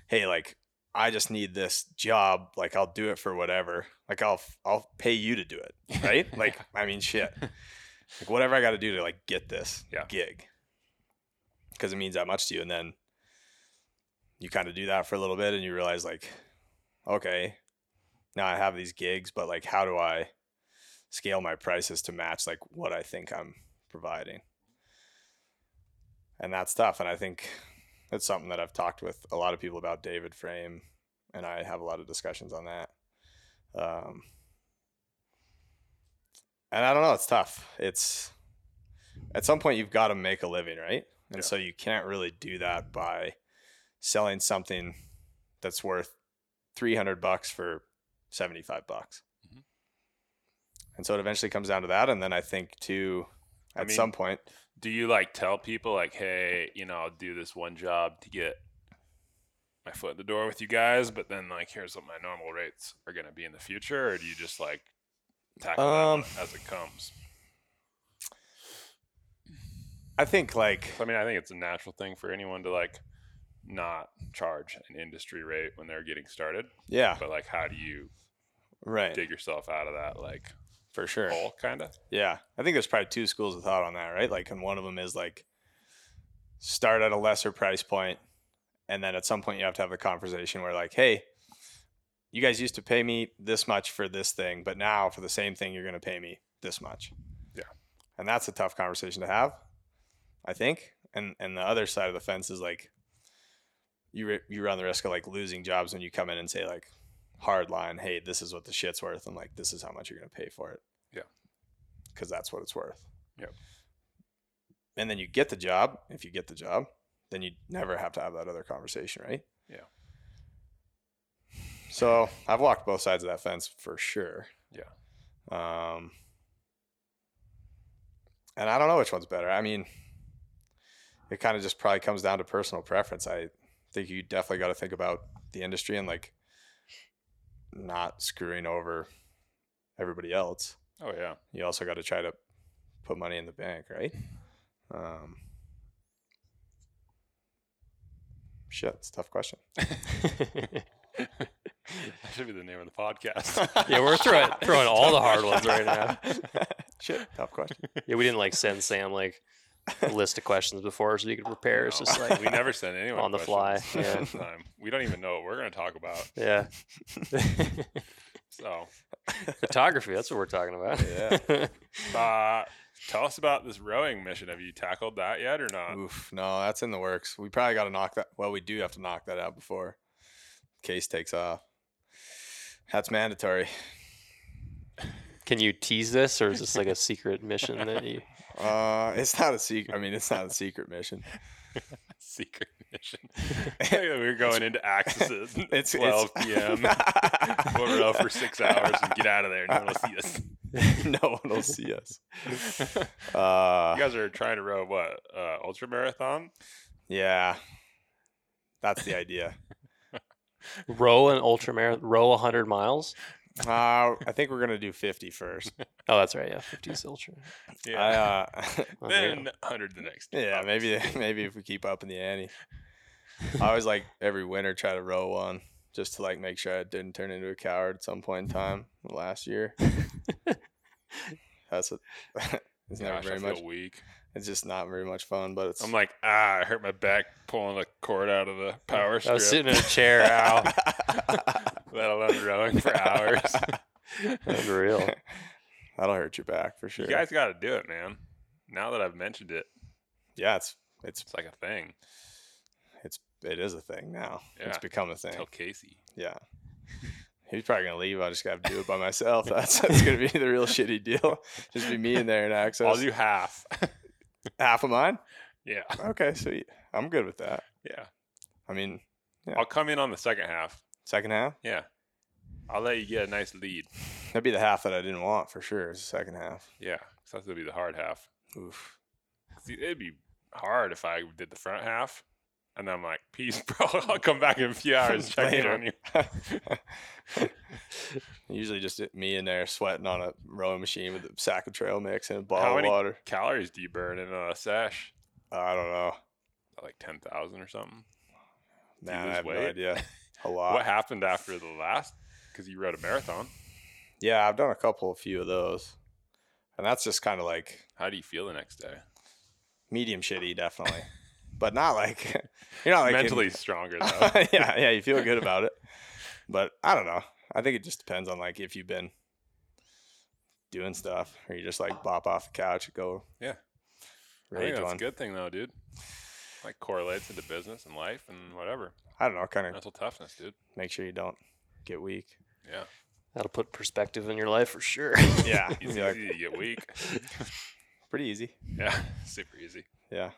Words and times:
hey, 0.08 0.26
like 0.26 0.56
I 0.94 1.10
just 1.10 1.30
need 1.30 1.54
this 1.54 1.84
job. 1.96 2.48
Like 2.56 2.76
I'll 2.76 2.92
do 2.92 3.10
it 3.10 3.18
for 3.18 3.34
whatever. 3.34 3.86
Like 4.08 4.22
I'll 4.22 4.40
I'll 4.64 4.90
pay 4.98 5.12
you 5.12 5.36
to 5.36 5.44
do 5.44 5.58
it, 5.58 5.74
right? 6.04 6.26
like 6.36 6.58
I 6.74 6.86
mean, 6.86 7.00
shit. 7.00 7.32
Like 8.20 8.28
whatever 8.30 8.54
I 8.54 8.60
got 8.60 8.72
to 8.72 8.78
do 8.78 8.94
to 8.96 9.02
like 9.02 9.26
get 9.26 9.48
this 9.48 9.82
Yeah. 9.90 10.04
gig 10.08 10.44
because 11.72 11.92
it 11.92 11.96
means 11.96 12.14
that 12.14 12.26
much 12.28 12.46
to 12.48 12.54
you, 12.54 12.60
and 12.60 12.70
then 12.70 12.92
you 14.38 14.50
kind 14.50 14.68
of 14.68 14.74
do 14.74 14.86
that 14.86 15.06
for 15.08 15.16
a 15.16 15.18
little 15.18 15.36
bit, 15.36 15.52
and 15.54 15.64
you 15.64 15.74
realize 15.74 16.04
like, 16.04 16.30
okay, 17.08 17.56
now 18.36 18.46
I 18.46 18.56
have 18.56 18.76
these 18.76 18.92
gigs, 18.92 19.30
but 19.30 19.48
like, 19.48 19.64
how 19.64 19.84
do 19.84 19.96
I 19.96 20.28
scale 21.10 21.40
my 21.40 21.54
prices 21.54 22.02
to 22.02 22.12
match 22.12 22.46
like 22.46 22.58
what 22.70 22.92
I 22.92 23.02
think 23.02 23.32
I'm 23.32 23.54
providing? 23.88 24.40
And 26.40 26.52
that's 26.52 26.74
tough. 26.74 27.00
And 27.00 27.08
I 27.08 27.16
think 27.16 27.48
that's 28.10 28.26
something 28.26 28.48
that 28.50 28.60
I've 28.60 28.72
talked 28.72 29.02
with 29.02 29.24
a 29.30 29.36
lot 29.36 29.54
of 29.54 29.60
people 29.60 29.78
about 29.78 30.02
David 30.02 30.34
Frame, 30.34 30.82
and 31.32 31.46
I 31.46 31.62
have 31.62 31.80
a 31.80 31.84
lot 31.84 32.00
of 32.00 32.06
discussions 32.06 32.52
on 32.52 32.64
that. 32.64 32.90
Um, 33.76 34.20
and 36.70 36.84
I 36.84 36.92
don't 36.92 37.02
know, 37.02 37.12
it's 37.12 37.26
tough. 37.26 37.68
It's 37.78 38.32
at 39.34 39.44
some 39.44 39.58
point 39.58 39.78
you've 39.78 39.90
got 39.90 40.08
to 40.08 40.14
make 40.14 40.42
a 40.42 40.48
living, 40.48 40.78
right? 40.78 41.04
And 41.30 41.38
Yeah. 41.38 41.42
so 41.42 41.56
you 41.56 41.72
can't 41.72 42.06
really 42.06 42.30
do 42.30 42.58
that 42.58 42.92
by 42.92 43.34
selling 44.00 44.40
something 44.40 44.94
that's 45.60 45.82
worth 45.82 46.16
300 46.76 47.20
bucks 47.20 47.50
for 47.50 47.84
75 48.34 48.86
bucks. 48.86 49.22
Mhm. 49.46 49.62
And 50.96 51.06
so 51.06 51.14
it 51.14 51.20
eventually 51.20 51.50
comes 51.50 51.68
down 51.68 51.82
to 51.82 51.88
that. 51.88 52.08
And 52.08 52.22
then 52.22 52.32
I 52.32 52.40
think 52.40 52.78
too, 52.80 53.26
I 53.76 53.82
at 53.82 53.86
mean- 53.88 53.96
some 53.96 54.12
point, 54.12 54.40
Do 54.78 54.90
you 54.90 55.06
like 55.06 55.32
tell 55.32 55.56
people 55.56 55.94
like, 55.94 56.14
hey, 56.14 56.70
you 56.74 56.84
know, 56.84 56.96
I'll 56.96 57.10
do 57.10 57.32
this 57.34 57.54
one 57.56 57.76
job 57.76 58.20
to 58.22 58.28
get 58.28 58.56
my 59.86 59.92
foot 59.92 60.10
in 60.12 60.16
the 60.16 60.24
door 60.24 60.46
with 60.46 60.60
you 60.60 60.66
guys, 60.66 61.10
but 61.10 61.28
then 61.28 61.48
like 61.48 61.70
here's 61.70 61.94
what 61.94 62.04
my 62.06 62.16
normal 62.22 62.50
rates 62.52 62.94
are 63.06 63.12
gonna 63.12 63.32
be 63.32 63.44
in 63.44 63.52
the 63.52 63.58
future, 63.60 64.08
or 64.08 64.18
do 64.18 64.26
you 64.26 64.34
just 64.34 64.58
like 64.60 64.82
tackle 65.60 65.84
Um, 65.86 66.20
that 66.22 66.38
as 66.42 66.54
it 66.54 66.64
comes? 66.66 67.12
I 70.18 70.24
think 70.24 70.54
like, 70.54 70.92
I 71.00 71.04
mean, 71.04 71.16
I 71.16 71.24
think 71.24 71.38
it's 71.38 71.50
a 71.50 71.56
natural 71.56 71.92
thing 71.96 72.14
for 72.16 72.30
anyone 72.30 72.62
to 72.64 72.70
like 72.70 72.98
not 73.66 74.10
charge 74.32 74.76
an 74.88 75.00
industry 75.00 75.42
rate 75.42 75.72
when 75.76 75.86
they're 75.86 76.04
getting 76.04 76.26
started, 76.26 76.66
Yeah, 76.88 77.16
but 77.18 77.30
like 77.30 77.46
how 77.46 77.66
do 77.68 77.76
you 77.76 78.10
right. 78.84 79.14
dig 79.14 79.30
yourself 79.30 79.68
out 79.68 79.86
of 79.86 79.94
that 79.94 80.20
like 80.20 80.52
For 80.92 81.06
sure. 81.06 81.30
hole 81.30 81.54
kind 81.60 81.82
of? 81.82 81.90
Yeah, 82.10 82.38
I 82.58 82.62
think 82.62 82.74
there's 82.74 82.86
probably 82.86 83.06
two 83.10 83.26
schools 83.26 83.56
of 83.56 83.62
thought 83.62 83.82
on 83.84 83.94
that, 83.94 84.08
right? 84.08 84.30
Like, 84.30 84.50
and 84.50 84.62
one 84.62 84.78
of 84.78 84.84
them 84.84 84.98
is 84.98 85.14
like 85.14 85.44
start 86.58 87.02
at 87.02 87.12
a 87.12 87.16
lesser 87.16 87.52
price 87.52 87.82
point, 87.82 88.18
and 88.88 89.02
then 89.02 89.14
at 89.14 89.26
some 89.26 89.42
point 89.42 89.58
you 89.58 89.64
have 89.64 89.74
to 89.74 89.82
have 89.82 89.92
a 89.92 89.96
conversation 89.96 90.62
where 90.62 90.72
like, 90.74 90.94
hey, 90.94 91.22
you 92.32 92.42
guys 92.42 92.60
used 92.60 92.74
to 92.74 92.82
pay 92.82 93.02
me 93.02 93.30
this 93.38 93.68
much 93.68 93.90
for 93.92 94.08
this 94.08 94.32
thing, 94.32 94.62
but 94.64 94.76
now 94.76 95.08
for 95.08 95.20
the 95.20 95.28
same 95.28 95.54
thing 95.54 95.72
you're 95.72 95.82
going 95.84 95.94
to 95.94 96.00
pay 96.00 96.18
me 96.18 96.38
this 96.62 96.80
much. 96.80 97.12
Yeah. 97.54 97.62
and 98.18 98.26
that's 98.28 98.48
a 98.48 98.52
tough 98.52 98.76
conversation 98.76 99.20
to 99.22 99.28
have, 99.28 99.52
I 100.44 100.52
think. 100.52 100.90
And 101.14 101.36
and 101.38 101.56
the 101.56 101.60
other 101.62 101.86
side 101.86 102.08
of 102.08 102.14
the 102.14 102.20
fence 102.20 102.50
is 102.50 102.60
like, 102.60 102.90
you 104.12 104.38
you 104.48 104.62
run 104.62 104.78
the 104.78 104.84
risk 104.84 105.04
of 105.04 105.10
like 105.12 105.26
losing 105.28 105.62
jobs 105.62 105.92
when 105.92 106.02
you 106.02 106.10
come 106.10 106.28
in 106.30 106.38
and 106.38 106.50
say 106.50 106.66
like, 106.66 106.86
hard 107.38 107.70
line, 107.70 107.98
hey, 107.98 108.20
this 108.24 108.40
is 108.42 108.52
what 108.54 108.64
the 108.64 108.72
shit's 108.72 109.02
worth, 109.02 109.26
and 109.26 109.36
like 109.36 109.50
this 109.56 109.72
is 109.72 109.82
how 109.82 109.92
much 109.92 110.10
you're 110.10 110.18
going 110.18 110.30
to 110.30 110.34
pay 110.34 110.48
for 110.48 110.70
it 110.72 110.80
Yeah. 111.14 111.22
because 112.12 112.28
that's 112.28 112.52
what 112.52 112.62
it's 112.62 112.74
worth. 112.74 113.04
Yep. 113.38 113.54
And 114.96 115.10
then 115.10 115.18
you 115.18 115.26
get 115.26 115.48
the 115.48 115.56
job. 115.56 115.98
If 116.08 116.24
you 116.24 116.30
get 116.30 116.46
the 116.46 116.54
job, 116.54 116.86
then 117.30 117.42
you 117.42 117.50
never 117.68 117.96
have 117.96 118.12
to 118.12 118.20
have 118.20 118.34
that 118.34 118.48
other 118.48 118.62
conversation, 118.62 119.22
right? 119.26 119.42
Yeah. 119.68 119.78
So 121.90 122.28
I've 122.48 122.60
walked 122.60 122.86
both 122.86 123.00
sides 123.00 123.22
of 123.24 123.28
that 123.30 123.40
fence 123.40 123.66
for 123.68 123.96
sure. 123.98 124.46
Yeah. 124.72 124.82
Um, 125.50 126.10
and 128.56 128.70
I 128.70 128.78
don't 128.78 128.88
know 128.88 128.98
which 128.98 129.12
one's 129.12 129.26
better. 129.26 129.50
I 129.50 129.60
mean, 129.62 129.84
it 131.30 131.40
kind 131.40 131.56
of 131.56 131.62
just 131.62 131.78
probably 131.78 132.00
comes 132.00 132.22
down 132.22 132.38
to 132.38 132.44
personal 132.44 132.82
preference. 132.82 133.26
I 133.26 133.48
think 133.92 134.08
you 134.08 134.22
definitely 134.22 134.58
got 134.58 134.68
to 134.68 134.74
think 134.74 134.92
about 134.92 135.20
the 135.52 135.62
industry 135.62 135.96
and 135.96 136.06
like 136.06 136.32
not 137.74 138.22
screwing 138.22 138.66
over 138.66 139.08
everybody 139.98 140.32
else 140.32 140.76
Oh 141.02 141.12
yeah. 141.16 141.34
you 141.52 141.64
also 141.64 141.84
got 141.84 141.94
to 141.94 142.02
try 142.02 142.22
to 142.22 142.32
put 143.04 143.18
money 143.18 143.36
in 143.36 143.46
the 143.46 143.52
bank, 143.52 143.86
right? 143.90 144.14
Um, 144.92 145.36
shit, 148.68 148.94
it's 148.94 149.10
a 149.10 149.12
tough 149.12 149.30
question. 149.30 149.58
That 152.22 152.32
should 152.34 152.46
be 152.46 152.52
the 152.52 152.64
name 152.64 152.80
of 152.80 152.86
the 152.86 152.90
podcast. 152.90 153.88
yeah, 153.88 154.00
we're 154.00 154.16
throwing 154.16 154.48
throwing 154.62 154.88
all 154.88 155.12
the 155.12 155.20
hard 155.20 155.44
ones 155.44 155.66
right 155.66 155.84
now. 155.84 156.18
shit, 157.00 157.28
tough 157.36 157.50
question. 157.50 157.76
Yeah, 158.06 158.16
we 158.16 158.24
didn't 158.24 158.38
like 158.38 158.54
send 158.54 158.82
Sam 158.82 159.12
like 159.12 159.34
a 159.34 159.40
list 160.12 160.38
of 160.38 160.44
questions 160.44 160.82
before 160.82 161.18
so 161.18 161.28
you 161.28 161.36
could 161.36 161.44
prepare. 161.44 161.86
It's 161.86 161.98
just 161.98 162.18
like 162.20 162.40
we 162.40 162.46
never 162.46 162.72
send 162.72 162.96
anyone 162.96 163.20
on 163.20 163.30
the 163.32 163.38
fly, 163.38 163.80
yeah. 163.94 164.24
time. 164.24 164.64
We 164.80 164.90
don't 164.90 165.02
even 165.02 165.20
know 165.20 165.34
what 165.34 165.44
we're 165.44 165.56
going 165.56 165.70
to 165.70 165.76
talk 165.76 165.94
about. 165.96 166.30
yeah. 166.36 166.66
So, 168.50 168.86
Photography, 169.60 170.14
that's 170.14 170.30
what 170.30 170.36
we're 170.36 170.46
talking 170.46 170.76
about. 170.76 171.02
Yeah. 171.02 171.66
uh, 172.16 172.64
tell 173.08 173.24
us 173.24 173.36
about 173.36 173.64
this 173.64 173.80
rowing 173.80 174.22
mission. 174.22 174.46
Have 174.46 174.60
you 174.60 174.70
tackled 174.70 175.16
that 175.16 175.40
yet 175.40 175.60
or 175.60 175.66
not? 175.72 175.96
Oof, 175.96 176.30
no, 176.32 176.60
that's 176.60 176.84
in 176.84 176.92
the 176.92 176.98
works. 177.00 177.36
We 177.36 177.48
probably 177.48 177.74
got 177.74 177.84
to 177.84 177.90
knock 177.90 178.14
that. 178.14 178.28
Well, 178.36 178.52
we 178.52 178.60
do 178.60 178.78
have 178.78 178.92
to 178.92 179.00
knock 179.00 179.26
that 179.26 179.40
out 179.40 179.56
before 179.56 179.96
case 180.84 181.08
takes 181.08 181.34
off. 181.34 181.60
That's 182.92 183.10
mandatory. 183.10 183.66
Can 185.46 185.60
you 185.60 185.72
tease 185.72 186.12
this 186.12 186.40
or 186.40 186.50
is 186.50 186.60
this 186.60 186.76
like 186.76 186.86
a 186.86 186.94
secret 186.94 187.42
mission 187.42 187.84
that 187.86 188.04
you 188.04 188.20
Uh, 188.58 189.12
it's 189.16 189.38
not 189.38 189.54
a 189.54 189.58
secret. 189.58 189.94
I 189.94 189.98
mean, 189.98 190.14
it's 190.14 190.30
not 190.30 190.46
a 190.46 190.50
secret 190.54 190.88
mission. 190.88 191.22
Secret 192.18 192.68
mission. 192.92 193.20
we're 193.92 194.36
going 194.36 194.62
into 194.62 194.84
Axis 194.84 195.30
at 195.58 195.68
It's 195.72 195.92
12 195.92 196.30
it's, 196.36 196.46
p.m. 196.46 196.82
we'll 197.76 197.98
row 198.00 198.12
for 198.12 198.28
six 198.28 198.60
hours 198.60 198.94
and 199.02 199.14
get 199.14 199.26
out 199.26 199.44
of 199.44 199.50
there. 199.50 199.66
No 199.66 199.74
one 199.74 199.86
will 199.86 199.94
see 199.94 200.16
us. 200.16 201.04
no 201.04 201.38
one 201.42 201.52
will 201.52 201.62
see 201.62 201.92
us. 201.92 202.20
Uh, 203.34 203.94
You 203.96 204.02
guys 204.02 204.14
are 204.14 204.28
trying 204.28 204.56
to 204.56 204.62
row 204.62 204.84
what? 204.86 205.20
Uh, 205.36 205.56
ultra 205.64 205.86
marathon? 205.88 206.50
yeah, 207.08 207.56
that's 208.82 209.04
the 209.04 209.16
idea. 209.16 209.54
row 210.88 211.28
an 211.28 211.38
ultra 211.38 211.74
marathon, 211.74 212.08
row 212.08 212.28
100 212.28 212.66
miles? 212.66 213.14
Uh, 213.66 214.14
I 214.26 214.32
think 214.34 214.50
we're 214.50 214.60
gonna 214.60 214.78
do 214.78 214.92
50 214.92 215.30
first. 215.30 215.72
Oh, 216.08 216.18
that's 216.18 216.34
right. 216.34 216.48
Yeah, 216.48 216.60
50 216.60 216.90
is 216.90 217.04
ultra. 217.04 217.34
Yeah. 217.86 218.02
I, 218.02 218.14
uh, 218.14 218.46
there 219.08 219.30
you 219.30 219.34
then 219.36 219.44
100 219.44 219.94
the 219.94 220.02
next. 220.02 220.28
yeah, 220.32 220.62
maybe 220.64 220.98
maybe 221.16 221.44
if 221.44 221.54
we 221.54 221.62
keep 221.62 221.84
up 221.84 222.02
in 222.02 222.08
the 222.08 222.18
ante. 222.18 222.50
I 223.60 223.68
always 223.68 223.86
like 223.86 224.04
every 224.20 224.44
winter 224.44 224.74
try 224.74 224.94
to 224.94 225.02
row 225.02 225.28
one 225.28 225.60
just 225.94 226.14
to 226.14 226.22
like 226.22 226.38
make 226.40 226.58
sure 226.58 226.78
I 226.78 226.84
didn't 226.84 227.14
turn 227.14 227.30
into 227.30 227.48
a 227.48 227.54
coward 227.54 227.96
at 227.96 228.04
some 228.04 228.22
point 228.22 228.44
in 228.44 228.48
time 228.54 228.86
last 229.02 229.46
year. 229.46 229.74
That's 231.70 231.90
a, 231.90 231.98
it's 232.90 233.00
never 233.00 233.16
Gosh, 233.16 233.24
very 233.24 233.36
I 233.36 233.40
feel 233.40 233.54
much. 233.54 233.62
week. 233.62 234.02
It's 234.34 234.46
just 234.46 234.66
not 234.66 234.88
very 234.88 235.04
much 235.04 235.24
fun, 235.24 235.54
but 235.54 235.68
it's. 235.68 235.82
I'm 235.82 235.92
like, 235.92 236.10
ah, 236.22 236.58
I 236.60 236.64
hurt 236.64 236.82
my 236.82 236.92
back 236.92 237.26
pulling 237.46 237.76
the 237.76 237.86
cord 238.00 238.28
out 238.28 238.48
of 238.48 238.56
the 238.56 238.74
power 238.86 239.20
I 239.26 239.32
was 239.32 239.48
sitting 239.48 239.68
in 239.68 239.76
a 239.76 239.82
chair. 239.82 240.22
Ow. 240.22 240.62
let 241.92 242.10
alone 242.10 242.44
rowing 242.44 242.80
for 242.80 242.96
hours. 242.96 243.40
Unreal. 244.46 245.08
That'll 245.98 246.14
hurt 246.14 246.38
your 246.38 246.44
back 246.44 246.78
for 246.78 246.88
sure. 246.88 247.06
You 247.06 247.10
guys 247.14 247.30
got 247.30 247.46
to 247.46 247.54
do 247.54 247.74
it, 247.74 247.88
man. 247.88 248.16
Now 248.68 248.90
that 248.90 249.00
I've 249.00 249.14
mentioned 249.14 249.50
it, 249.50 249.66
yeah, 250.36 250.56
it's 250.56 250.74
it's 251.04 251.22
it's 251.22 251.34
like 251.34 251.46
a 251.46 251.56
thing. 251.66 251.92
it's 253.04 253.20
it 253.42 253.58
is 253.58 253.74
a 253.74 253.80
thing 253.80 254.10
now. 254.10 254.40
It's 254.58 254.78
become 254.78 255.10
a 255.10 255.16
thing. 255.16 255.32
Tell 255.32 255.46
Casey. 255.46 255.98
Yeah. 256.16 256.34
He's 257.50 257.62
probably 257.62 257.84
gonna 257.84 257.98
leave. 257.98 258.20
I 258.20 258.30
just 258.30 258.42
gotta 258.42 258.60
do 258.68 258.80
it 258.80 258.86
by 258.86 258.96
myself. 258.96 259.46
That's 259.48 259.78
that's 259.80 260.02
gonna 260.02 260.16
be 260.18 260.26
the 260.28 260.48
real 260.48 260.66
shitty 260.66 261.04
deal. 261.04 261.36
Just 261.72 261.88
be 261.88 261.98
me 261.98 262.16
in 262.16 262.26
there 262.26 262.44
and 262.46 262.54
access 262.54 262.86
I'll 262.86 262.96
do 262.96 263.10
half. 263.12 263.64
half 264.58 264.82
of 264.82 264.90
mine. 264.90 265.18
yeah, 265.64 265.82
Okay, 266.00 266.34
sweet. 266.34 266.66
I'm 266.92 267.08
good 267.10 267.26
with 267.26 267.36
that. 267.38 267.62
yeah. 267.88 268.04
I 268.68 268.72
mean, 268.72 269.00
Yeah. 269.46 269.54
I'll 269.58 269.66
come 269.66 269.88
in 269.90 269.98
on 269.98 270.10
the 270.10 270.16
second 270.16 270.46
half. 270.48 270.80
second 271.04 271.30
half. 271.32 271.54
Yeah, 271.62 271.82
I'll 272.68 272.80
let 272.80 272.98
you 272.98 273.06
get 273.06 273.28
a 273.28 273.30
nice 273.30 273.54
lead. 273.54 273.84
That'd 274.28 274.42
be 274.44 274.50
the 274.50 274.58
half 274.58 274.82
that 274.84 274.92
I 274.94 275.00
didn't 275.02 275.22
want 275.22 275.50
for 275.50 275.60
sure. 275.60 275.90
Is 275.90 275.98
the 275.98 276.04
second 276.04 276.34
half. 276.36 276.68
Yeah, 276.80 276.96
'cause 276.98 277.32
that's 277.32 277.46
gonna 277.46 277.56
be 277.56 277.62
the 277.64 277.72
hard 277.72 277.94
half. 277.96 278.28
Oof. 278.56 278.98
See, 279.62 279.74
it'd 279.74 279.98
be 279.98 280.12
hard 280.54 280.92
if 280.92 281.04
I 281.04 281.22
did 281.36 281.50
the 281.50 281.56
front 281.56 281.84
half, 281.84 282.22
and 282.76 282.86
then 282.88 282.94
I'm 282.94 283.02
like, 283.02 283.20
"Peace, 283.32 283.62
bro. 283.66 283.86
I'll 284.08 284.18
come 284.18 284.40
back 284.40 284.58
in 284.58 284.70
a 284.70 284.74
few 284.74 284.96
hours, 284.96 285.28
check 285.28 285.52
in 285.52 285.66
on 285.66 285.82
you." 285.84 285.92
Usually 288.48 288.80
just 288.80 289.00
me 289.14 289.36
in 289.36 289.44
there 289.44 289.66
sweating 289.66 290.06
on 290.06 290.20
a 290.20 290.32
rowing 290.46 290.80
machine 290.80 291.12
with 291.14 291.24
a 291.24 291.30
sack 291.36 291.66
of 291.66 291.72
trail 291.72 292.00
mix 292.00 292.30
and 292.30 292.38
a 292.38 292.42
How 292.42 292.46
bottle 292.46 292.78
of 292.78 292.84
water. 292.84 293.18
Calories 293.24 293.70
do 293.70 293.80
you 293.80 293.88
burn 293.88 294.18
in 294.18 294.32
a 294.32 294.54
sesh? 294.54 295.12
I 295.50 295.74
don't 295.74 295.90
know. 295.90 296.12
Like 296.82 296.96
ten 296.98 297.18
thousand 297.20 297.60
or 297.60 297.68
something. 297.68 298.04
Man, 299.02 299.28
I 299.28 299.32
have 299.34 299.44
weight? 299.44 299.60
no 299.60 299.66
idea. 299.68 300.02
A 300.44 300.48
lot. 300.50 300.74
What 300.74 300.84
happened 300.84 301.24
after 301.24 301.58
the 301.58 301.66
last? 301.78 302.14
Because 302.54 302.68
you 302.68 302.78
rowed 302.80 302.94
a 302.94 302.98
marathon. 303.00 303.48
Yeah, 304.20 304.46
I've 304.48 304.56
done 304.56 304.70
a 304.70 304.74
couple, 304.76 305.10
a 305.10 305.14
few 305.16 305.40
of 305.40 305.46
those, 305.48 305.94
and 306.78 306.86
that's 306.86 307.02
just 307.04 307.20
kind 307.20 307.40
of 307.40 307.46
like 307.46 307.80
How 307.96 308.08
do 308.08 308.16
you 308.16 308.22
feel 308.22 308.46
the 308.46 308.52
next 308.52 308.76
day? 308.76 308.94
medium 309.90 310.20
shitty, 310.22 310.56
definitely, 310.56 311.00
but 311.58 311.74
not 311.74 311.92
like 311.92 312.32
you're 312.84 312.94
not 312.94 313.02
like 313.02 313.14
in- 313.14 313.20
Mentally 313.22 313.50
stronger 313.50 313.98
though. 314.00 314.30
yeah, 314.52 314.78
yeah, 314.78 314.90
you 314.90 315.02
feel 315.02 315.22
good 315.22 315.38
about 315.42 315.64
it, 315.64 315.72
but 316.48 316.70
I 316.82 316.94
don't 316.94 317.06
know. 317.06 317.22
I 317.54 317.60
think 317.62 317.76
it 317.76 317.84
just 317.84 317.98
depends 317.98 318.28
on 318.28 318.38
like 318.38 318.60
if 318.60 318.76
you've 318.76 318.86
been 318.86 319.10
doing 320.70 320.94
stuff, 320.94 321.36
or 321.48 321.56
you 321.56 321.62
just 321.64 321.80
like 321.80 322.02
bop 322.02 322.26
off 322.26 322.46
the 322.46 322.52
couch 322.52 322.86
and 322.86 322.94
go. 322.94 323.22
Yeah. 323.40 323.54
Think 324.52 324.76
that's 324.76 324.84
one. 324.84 324.94
a 324.96 324.98
good 324.98 325.16
thing 325.16 325.34
though, 325.34 325.50
dude. 325.50 325.70
Like 326.64 326.78
correlates 326.80 327.28
into 327.30 327.42
business 327.42 327.84
and 327.86 327.96
life 327.96 328.22
and 328.28 328.54
whatever. 328.56 328.92
I 329.20 329.26
don't 329.26 329.34
know, 329.36 329.46
kind 329.46 329.66
of 329.66 329.72
Mental 329.74 329.90
toughness, 329.90 330.34
dude. 330.38 330.54
make 330.76 330.90
sure 330.90 331.04
you 331.04 331.12
don't 331.12 331.36
get 331.84 332.00
weak. 332.00 332.26
Yeah. 332.70 332.84
That'll 333.34 333.50
put 333.50 333.72
perspective 333.72 334.28
in 334.28 334.36
your 334.36 334.48
life 334.48 334.68
for 334.68 334.80
sure. 334.80 335.14
Yeah, 335.44 335.68
Easy, 335.82 335.94
be 335.94 336.02
like, 336.02 336.16
easy 336.16 336.28
to 336.28 336.38
get 336.38 336.56
weak. 336.58 336.78
pretty 338.10 338.26
easy. 338.26 338.54
Yeah. 338.78 338.94
Super 339.26 339.56
easy. 339.56 339.84
Yeah, 340.10 340.30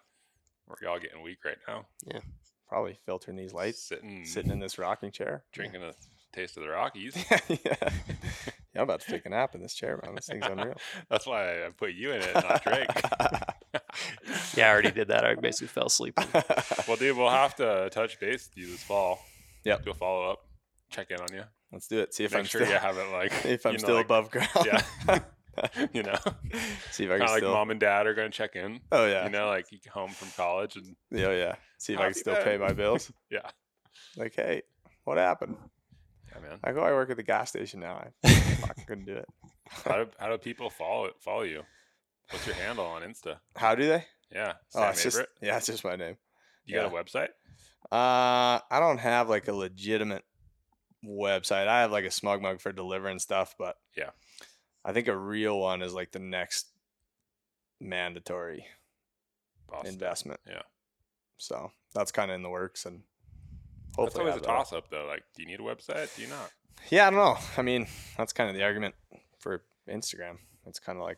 We're 0.66 0.88
all 0.88 0.98
getting 0.98 1.22
weak 1.22 1.38
right 1.44 1.58
now. 1.68 1.86
Yeah. 2.06 2.20
Probably 2.68 2.98
filtering 3.04 3.36
these 3.36 3.52
lights, 3.52 3.82
Sitting, 3.82 4.24
sitting 4.24 4.50
in 4.50 4.58
this 4.58 4.78
rocking 4.78 5.10
chair. 5.12 5.44
drinking 5.52 5.82
a 5.82 5.92
taste 6.32 6.56
of 6.56 6.62
the 6.64 6.68
Rockies. 6.70 7.14
yeah. 7.30 7.38
yeah, 7.64 7.90
I'm 8.74 8.82
about 8.82 9.00
to 9.02 9.06
take 9.10 9.24
a 9.26 9.28
nap 9.28 9.54
in 9.54 9.62
this 9.62 9.74
chair, 9.74 10.00
man. 10.04 10.14
This 10.14 10.26
thing's 10.26 10.46
unreal. 10.46 10.74
That's 11.08 11.26
why 11.26 11.64
I 11.64 11.68
put 11.70 11.92
you 11.92 12.12
in 12.12 12.22
it, 12.22 12.34
not 12.34 12.62
Drake. 12.64 12.88
yeah, 14.56 14.66
I 14.68 14.70
already 14.70 14.90
did 14.90 15.08
that. 15.08 15.24
I 15.24 15.34
basically 15.34 15.68
fell 15.68 15.86
asleep. 15.86 16.18
well, 16.88 16.96
dude, 16.96 17.16
we'll 17.16 17.30
have 17.30 17.54
to 17.56 17.88
touch 17.90 18.18
base 18.18 18.48
with 18.48 18.56
you 18.64 18.72
this 18.72 18.82
fall. 18.82 19.20
Yep. 19.64 19.84
Do 19.84 19.90
a 19.90 19.94
follow 19.94 20.30
up. 20.30 20.40
Check 20.90 21.10
in 21.10 21.20
on 21.20 21.28
you. 21.32 21.42
Let's 21.72 21.88
do 21.88 21.98
it. 22.00 22.14
See 22.14 22.24
if 22.24 22.32
Make 22.32 22.40
I'm 22.40 22.44
sure 22.46 22.60
still, 22.62 22.72
you 22.72 22.78
haven't 22.80 23.12
like 23.12 23.32
if 23.44 23.66
I'm 23.66 23.72
you 23.72 23.78
know, 23.78 23.82
still 23.84 23.94
like- 23.96 24.04
above 24.06 24.30
ground. 24.30 24.48
Yeah. 24.64 24.82
you 25.92 26.02
know, 26.02 26.18
See 26.90 27.04
if 27.04 27.10
I 27.10 27.18
can 27.18 27.26
like 27.26 27.38
still. 27.38 27.52
mom 27.52 27.70
and 27.70 27.80
dad 27.80 28.06
are 28.06 28.14
going 28.14 28.30
to 28.30 28.36
check 28.36 28.56
in. 28.56 28.80
oh 28.92 29.06
yeah. 29.06 29.24
You 29.24 29.30
know, 29.30 29.46
like 29.46 29.66
home 29.92 30.10
from 30.10 30.28
college 30.36 30.76
and 30.76 30.94
Yeah, 31.10 31.32
yeah. 31.32 31.54
See 31.78 31.94
if 31.94 32.00
I 32.00 32.04
can 32.04 32.14
still 32.14 32.34
been? 32.34 32.44
pay 32.44 32.56
my 32.58 32.72
bills. 32.72 33.10
yeah, 33.30 33.48
Like, 34.16 34.34
hey, 34.34 34.62
what 35.04 35.18
happened? 35.18 35.56
yeah, 36.32 36.40
man. 36.40 36.58
I 36.62 36.72
go. 36.72 36.82
I 36.82 36.92
work 36.92 37.10
at 37.10 37.16
the 37.16 37.22
gas 37.22 37.48
station 37.50 37.80
now. 37.80 38.02
I 38.24 38.28
fucking 38.28 38.84
couldn't 38.86 39.04
do 39.06 39.14
it. 39.16 39.26
How 39.84 40.04
do 40.04 40.10
how 40.18 40.28
do 40.28 40.38
people 40.38 40.70
follow 40.70 41.10
follow 41.20 41.42
you? 41.42 41.62
What's 42.30 42.46
your 42.46 42.56
handle 42.56 42.84
on 42.86 43.02
Insta? 43.02 43.36
How 43.56 43.74
do 43.74 43.86
they? 43.88 44.04
Yeah, 44.32 44.54
Oh, 44.74 44.80
Sam 44.80 44.90
it's 44.90 45.02
just 45.04 45.22
yeah, 45.40 45.56
it's 45.56 45.66
just 45.66 45.84
my 45.84 45.96
name. 45.96 46.16
You 46.66 46.74
got 46.80 46.86
a 46.86 46.94
website? 46.94 47.28
Uh, 47.92 48.58
I 48.70 48.78
don't 48.80 48.98
have 48.98 49.28
like 49.28 49.46
a 49.48 49.52
legitimate 49.52 50.24
website. 51.04 51.66
I 51.68 51.80
have 51.82 51.92
like 51.92 52.04
a 52.04 52.08
SmugMug 52.08 52.60
for 52.60 52.72
delivering 52.72 53.18
stuff, 53.18 53.54
but 53.58 53.76
Yeah. 53.96 54.10
I 54.84 54.92
think 54.92 55.08
a 55.08 55.16
real 55.16 55.58
one 55.58 55.82
is 55.82 55.92
like 55.94 56.12
the 56.12 56.18
next 56.18 56.68
mandatory 57.80 58.66
Boston. 59.68 59.92
investment. 59.92 60.40
Yeah. 60.46 60.62
So 61.38 61.70
that's 61.94 62.12
kind 62.12 62.30
of 62.30 62.36
in 62.36 62.42
the 62.42 62.48
works, 62.48 62.86
and 62.86 63.02
hopefully 63.94 64.24
That's 64.26 64.36
always 64.38 64.42
a 64.42 64.46
toss 64.46 64.72
up 64.72 64.90
though. 64.90 65.06
Like, 65.06 65.24
do 65.34 65.42
you 65.42 65.48
need 65.48 65.60
a 65.60 65.62
website? 65.62 66.14
Do 66.16 66.22
you 66.22 66.28
not? 66.28 66.50
Yeah, 66.90 67.06
I 67.06 67.10
don't 67.10 67.18
know. 67.18 67.38
I 67.56 67.62
mean, 67.62 67.86
that's 68.18 68.34
kind 68.34 68.50
of 68.50 68.54
the 68.54 68.62
argument 68.62 68.94
for 69.38 69.62
Instagram. 69.88 70.36
It's 70.66 70.78
kind 70.78 70.98
of 70.98 71.04
like 71.04 71.16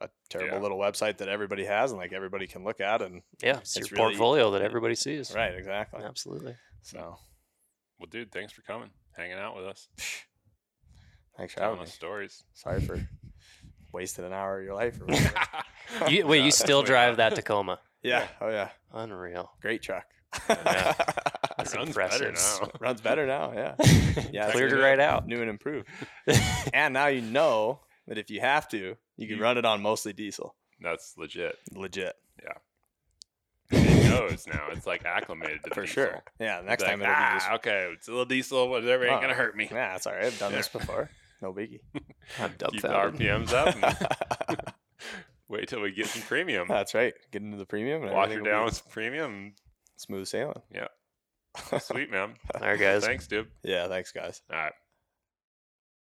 a 0.00 0.08
terrible 0.28 0.56
Yeah. 0.56 0.60
little 0.62 0.76
website 0.78 1.18
that 1.18 1.28
everybody 1.28 1.64
has 1.64 1.92
and 1.92 2.00
like 2.00 2.12
everybody 2.12 2.48
can 2.48 2.64
look 2.64 2.80
at 2.80 3.00
and 3.00 3.22
Yeah, 3.42 3.58
it's, 3.58 3.76
It's 3.76 3.90
your 3.90 3.98
really- 3.98 4.10
portfolio 4.16 4.50
that 4.50 4.62
everybody 4.62 4.96
sees. 4.96 5.32
right, 5.34 5.54
exactly. 5.54 6.02
Absolutely. 6.02 6.56
So 6.82 7.16
Well, 8.00 8.08
dude, 8.10 8.32
thanks 8.32 8.52
for 8.52 8.62
coming, 8.62 8.90
hanging 9.16 9.36
out 9.38 9.54
with 9.54 9.66
us, 9.66 9.88
thanks 11.36 11.54
for 11.54 11.60
having 11.60 11.76
me. 11.78 11.82
us 11.84 11.92
stories. 11.92 12.42
Sorry 12.54 12.80
for 12.80 12.98
wasting 13.92 14.24
an 14.24 14.32
hour 14.32 14.58
of 14.58 14.64
your 14.64 14.74
life. 14.74 14.98
Or 15.00 15.04
whatever. 15.06 16.10
You, 16.10 16.26
wait, 16.26 16.38
No, 16.40 16.44
you 16.46 16.50
still 16.50 16.82
drive 16.82 17.12
not. 17.18 17.30
that 17.30 17.34
Tacoma? 17.36 17.78
yeah. 18.02 18.26
Oh 18.40 18.48
yeah. 18.48 18.70
Unreal. 18.92 19.50
Great 19.60 19.82
truck. 19.82 20.04
Yeah. 20.48 20.90
It 20.90 20.96
That's 21.58 21.76
runs 21.76 21.88
impressive. 21.88 22.20
better 22.20 22.32
now. 22.32 22.70
Runs 22.80 23.00
better 23.02 23.26
now. 23.26 23.52
Yeah. 23.52 23.74
Yeah. 24.32 24.50
Cleared 24.52 24.72
it 24.72 24.76
right 24.80 24.98
out. 25.00 25.26
New 25.26 25.40
and 25.42 25.50
improved. 25.50 25.88
and 26.72 26.94
now 26.94 27.08
you 27.08 27.20
know 27.20 27.80
that 28.06 28.16
if 28.16 28.30
you 28.30 28.40
have 28.40 28.66
to, 28.70 28.96
you 29.18 29.26
can 29.28 29.36
You- 29.36 29.42
run 29.42 29.58
it 29.58 29.64
on 29.66 29.82
mostly 29.82 30.12
diesel. 30.14 30.54
That's 30.80 31.14
legit. 31.18 31.56
Legit. 31.74 32.14
Knows 34.10 34.46
now. 34.46 34.68
It's 34.72 34.86
like 34.86 35.04
acclimated 35.04 35.62
to 35.64 35.70
For 35.74 35.82
diesel. 35.82 36.04
sure. 36.04 36.22
Yeah. 36.38 36.60
Next 36.64 36.82
It's 36.82 36.90
time 36.90 37.00
like, 37.00 37.08
it'll 37.08 37.22
ah, 37.22 37.32
be 37.32 37.38
just 37.38 37.50
okay, 37.52 37.90
it's 37.94 38.08
a 38.08 38.10
little 38.10 38.24
diesel, 38.26 38.68
whatever, 38.68 39.04
ain't 39.06 39.14
Oh, 39.16 39.20
gonna 39.20 39.34
hurt 39.34 39.56
me. 39.56 39.68
Yeah, 39.70 39.92
that's 39.92 40.06
all 40.06 40.12
right. 40.14 40.24
I've 40.26 40.38
done 40.38 40.52
this 40.52 40.68
before. 40.68 41.10
No 41.42 41.52
biggie. 41.52 41.80
I'm 42.38 42.50
Keep 42.70 42.82
the. 42.82 42.88
RPMs 42.88 43.52
up. 43.52 44.74
Wait 45.48 45.68
till 45.68 45.80
we 45.80 45.90
get 45.90 46.06
some 46.06 46.22
premium. 46.22 46.68
that's 46.68 46.94
right. 46.94 47.14
Get 47.32 47.42
into 47.42 47.56
the 47.56 47.66
premium 47.66 48.02
and 48.04 48.12
Wash 48.12 48.30
her 48.30 48.40
down 48.40 48.66
with 48.66 48.74
some 48.74 48.86
premium. 48.90 49.54
smooth 49.96 50.26
sailing. 50.28 50.60
Yeah. 50.72 50.88
Sweet 51.80 52.10
man. 52.10 52.34
All 52.54 52.60
right, 52.60 52.78
guys. 52.78 53.04
Thanks, 53.04 53.26
dude. 53.26 53.48
yeah, 53.64 53.88
thanks 53.88 54.12
guys. 54.12 54.42
All 54.52 54.56
right. 54.58 54.72